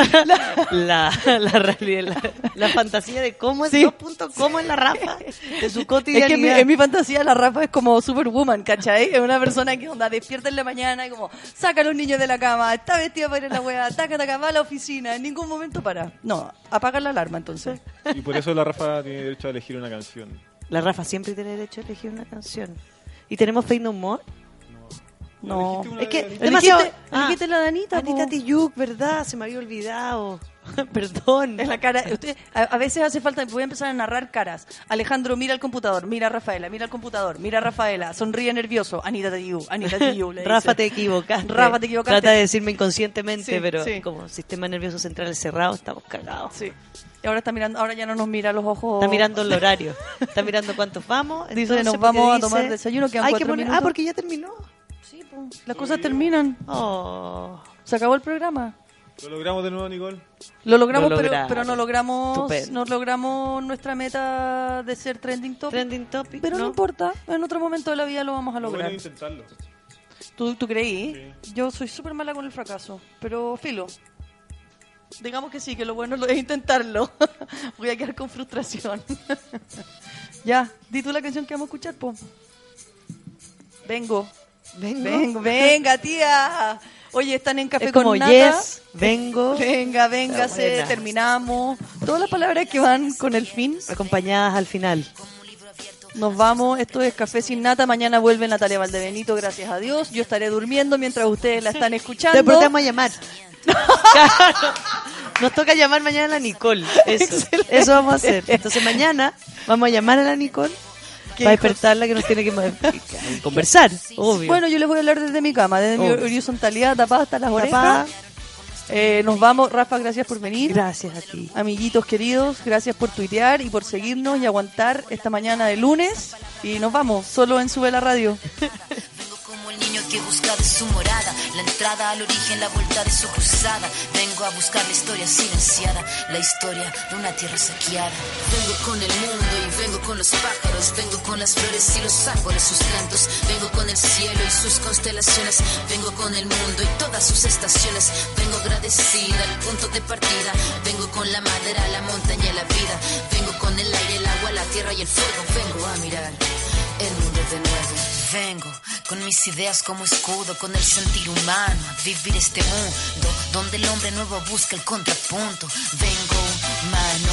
[0.72, 3.84] la, la, realidad, la, la fantasía de cómo es Sí.
[3.84, 5.18] dos puntos, cómo es la Rafa
[5.60, 6.26] de su Es cotidianidad.
[6.28, 9.10] que en mi, en mi fantasía la Rafa es como Superwoman, ¿cachai?
[9.12, 12.18] Es una persona que onda despierta en la mañana y como saca a los niños
[12.18, 14.62] de la cama, está vestida para ir a la weá, taca, taca, va a la
[14.62, 16.10] oficina, en ningún momento para.
[16.24, 17.80] No, apaga la alarma entonces.
[18.14, 20.40] Y por eso la Rafa tiene derecho a elegir una canción.
[20.70, 22.74] La Rafa siempre tiene derecho a elegir una canción.
[23.28, 24.22] ¿Y tenemos Fake No More?
[25.42, 25.82] No.
[26.00, 26.80] Es que de- demasiado...
[26.80, 28.30] Elegiste- elegiste la de Anita, Anita po.
[28.30, 29.24] Tijoux, ¿verdad?
[29.24, 30.40] Se me había olvidado.
[30.92, 31.58] Perdón.
[31.60, 32.04] En la cara.
[32.12, 33.44] Usted, a, a veces hace falta.
[33.46, 34.66] Voy a empezar a narrar caras.
[34.88, 36.06] Alejandro, mira al computador.
[36.06, 36.68] Mira a Rafaela.
[36.68, 37.38] Mira al computador.
[37.38, 38.12] Mira a Rafaela.
[38.12, 39.00] Sonríe nervioso.
[39.04, 39.64] Anita te you.
[39.70, 40.74] Anita le Rafa, dice.
[40.74, 41.52] te equivocaste.
[41.52, 42.20] Rafa, te equivocaste.
[42.20, 44.00] Trata de decirme inconscientemente, Sí, pero sí.
[44.02, 46.52] como sistema nervioso central cerrado, estamos cagados.
[46.54, 46.70] Sí.
[47.22, 49.02] Y ahora está mirando, ahora ya no nos mira a los ojos.
[49.02, 49.94] Está mirando el horario.
[50.20, 51.48] Está mirando cuántos vamos.
[51.48, 53.76] Dice, entonces, nos porque vamos a dice, tomar desayuno, quedan hay que poner- minutos.
[53.78, 54.50] Ah, porque ya terminó.
[55.66, 56.56] Las cosas terminan.
[56.66, 57.60] Oh.
[57.84, 58.74] Se acabó el programa.
[59.22, 60.20] Lo logramos de nuevo, Nicole.
[60.64, 62.72] Lo logramos, Lo pero, no logramos, Estupendo.
[62.72, 65.70] no logramos nuestra meta de ser trending topic.
[65.72, 66.40] Trending topic.
[66.40, 66.66] Pero no.
[66.66, 68.86] importa, en otro momento de la vida lo vamos a Lo lograr.
[68.90, 69.44] bueno intentarlo.
[70.36, 71.34] ¿Tú, tú creí?
[71.52, 73.86] Yo soy súper mala con el fracaso, pero filo.
[75.20, 77.10] Digamos que sí, que lo bueno es intentarlo.
[77.78, 79.02] Voy a quedar con frustración.
[80.44, 82.14] ya, di tú la canción que vamos a escuchar, po.
[83.88, 84.28] Vengo.
[84.74, 85.02] Vengo.
[85.02, 86.78] Vengo, venga, tía.
[87.12, 88.30] Oye, están en Café Es con como Nata.
[88.30, 89.56] yes, vengo.
[89.56, 91.78] Venga, véngase, terminamos.
[92.04, 93.78] Todas las palabras que van con el fin.
[93.88, 95.06] Acompañadas al final.
[96.14, 97.86] Nos vamos, esto es Café sin Nata.
[97.86, 100.10] Mañana vuelve Natalia Valdebenito, gracias a Dios.
[100.10, 102.38] Yo estaré durmiendo mientras ustedes la están escuchando.
[102.38, 103.10] Te vamos a llamar.
[105.40, 106.84] Nos toca llamar mañana a la Nicole.
[107.06, 108.44] Eso, eso vamos a hacer.
[108.48, 109.32] Entonces mañana
[109.66, 110.74] vamos a llamar a la Nicole
[111.38, 111.62] ¿Qué para hijo?
[111.62, 112.52] despertarla que nos tiene que
[113.42, 114.48] conversar, obvio.
[114.48, 117.50] Bueno, yo les voy a hablar desde mi cama, desde mi horizontalidad tapada hasta las
[117.50, 118.02] Tapada.
[118.02, 118.16] orejas.
[118.90, 120.72] Eh, nos vamos, Rafa, gracias por venir.
[120.72, 121.50] Gracias a ti.
[121.54, 126.34] Amiguitos queridos, gracias por tuitear y por seguirnos y aguantar esta mañana de lunes.
[126.62, 128.36] Y nos vamos, solo en Sube la Radio.
[129.80, 133.88] Niño que busca de su morada, la entrada al origen, la vuelta de su cruzada.
[134.12, 138.10] Vengo a buscar la historia silenciada, la historia de una tierra saqueada.
[138.52, 142.28] Vengo con el mundo y vengo con los pájaros, vengo con las flores y los
[142.28, 143.28] árboles, sus cantos.
[143.46, 148.10] Vengo con el cielo y sus constelaciones, vengo con el mundo y todas sus estaciones.
[148.36, 150.52] Vengo agradecida al punto de partida,
[150.84, 153.00] vengo con la madera, la montaña y la vida.
[153.30, 155.44] Vengo con el aire, el agua, la tierra y el fuego.
[155.54, 156.32] Vengo a mirar
[157.00, 158.17] el mundo de nuevo.
[158.32, 158.70] Vengo
[159.08, 163.86] con mis ideas como escudo, con el sentir humano, a vivir este mundo donde el
[163.86, 165.66] hombre nuevo busca el contrapunto.
[165.92, 166.36] Vengo
[166.82, 167.32] humano,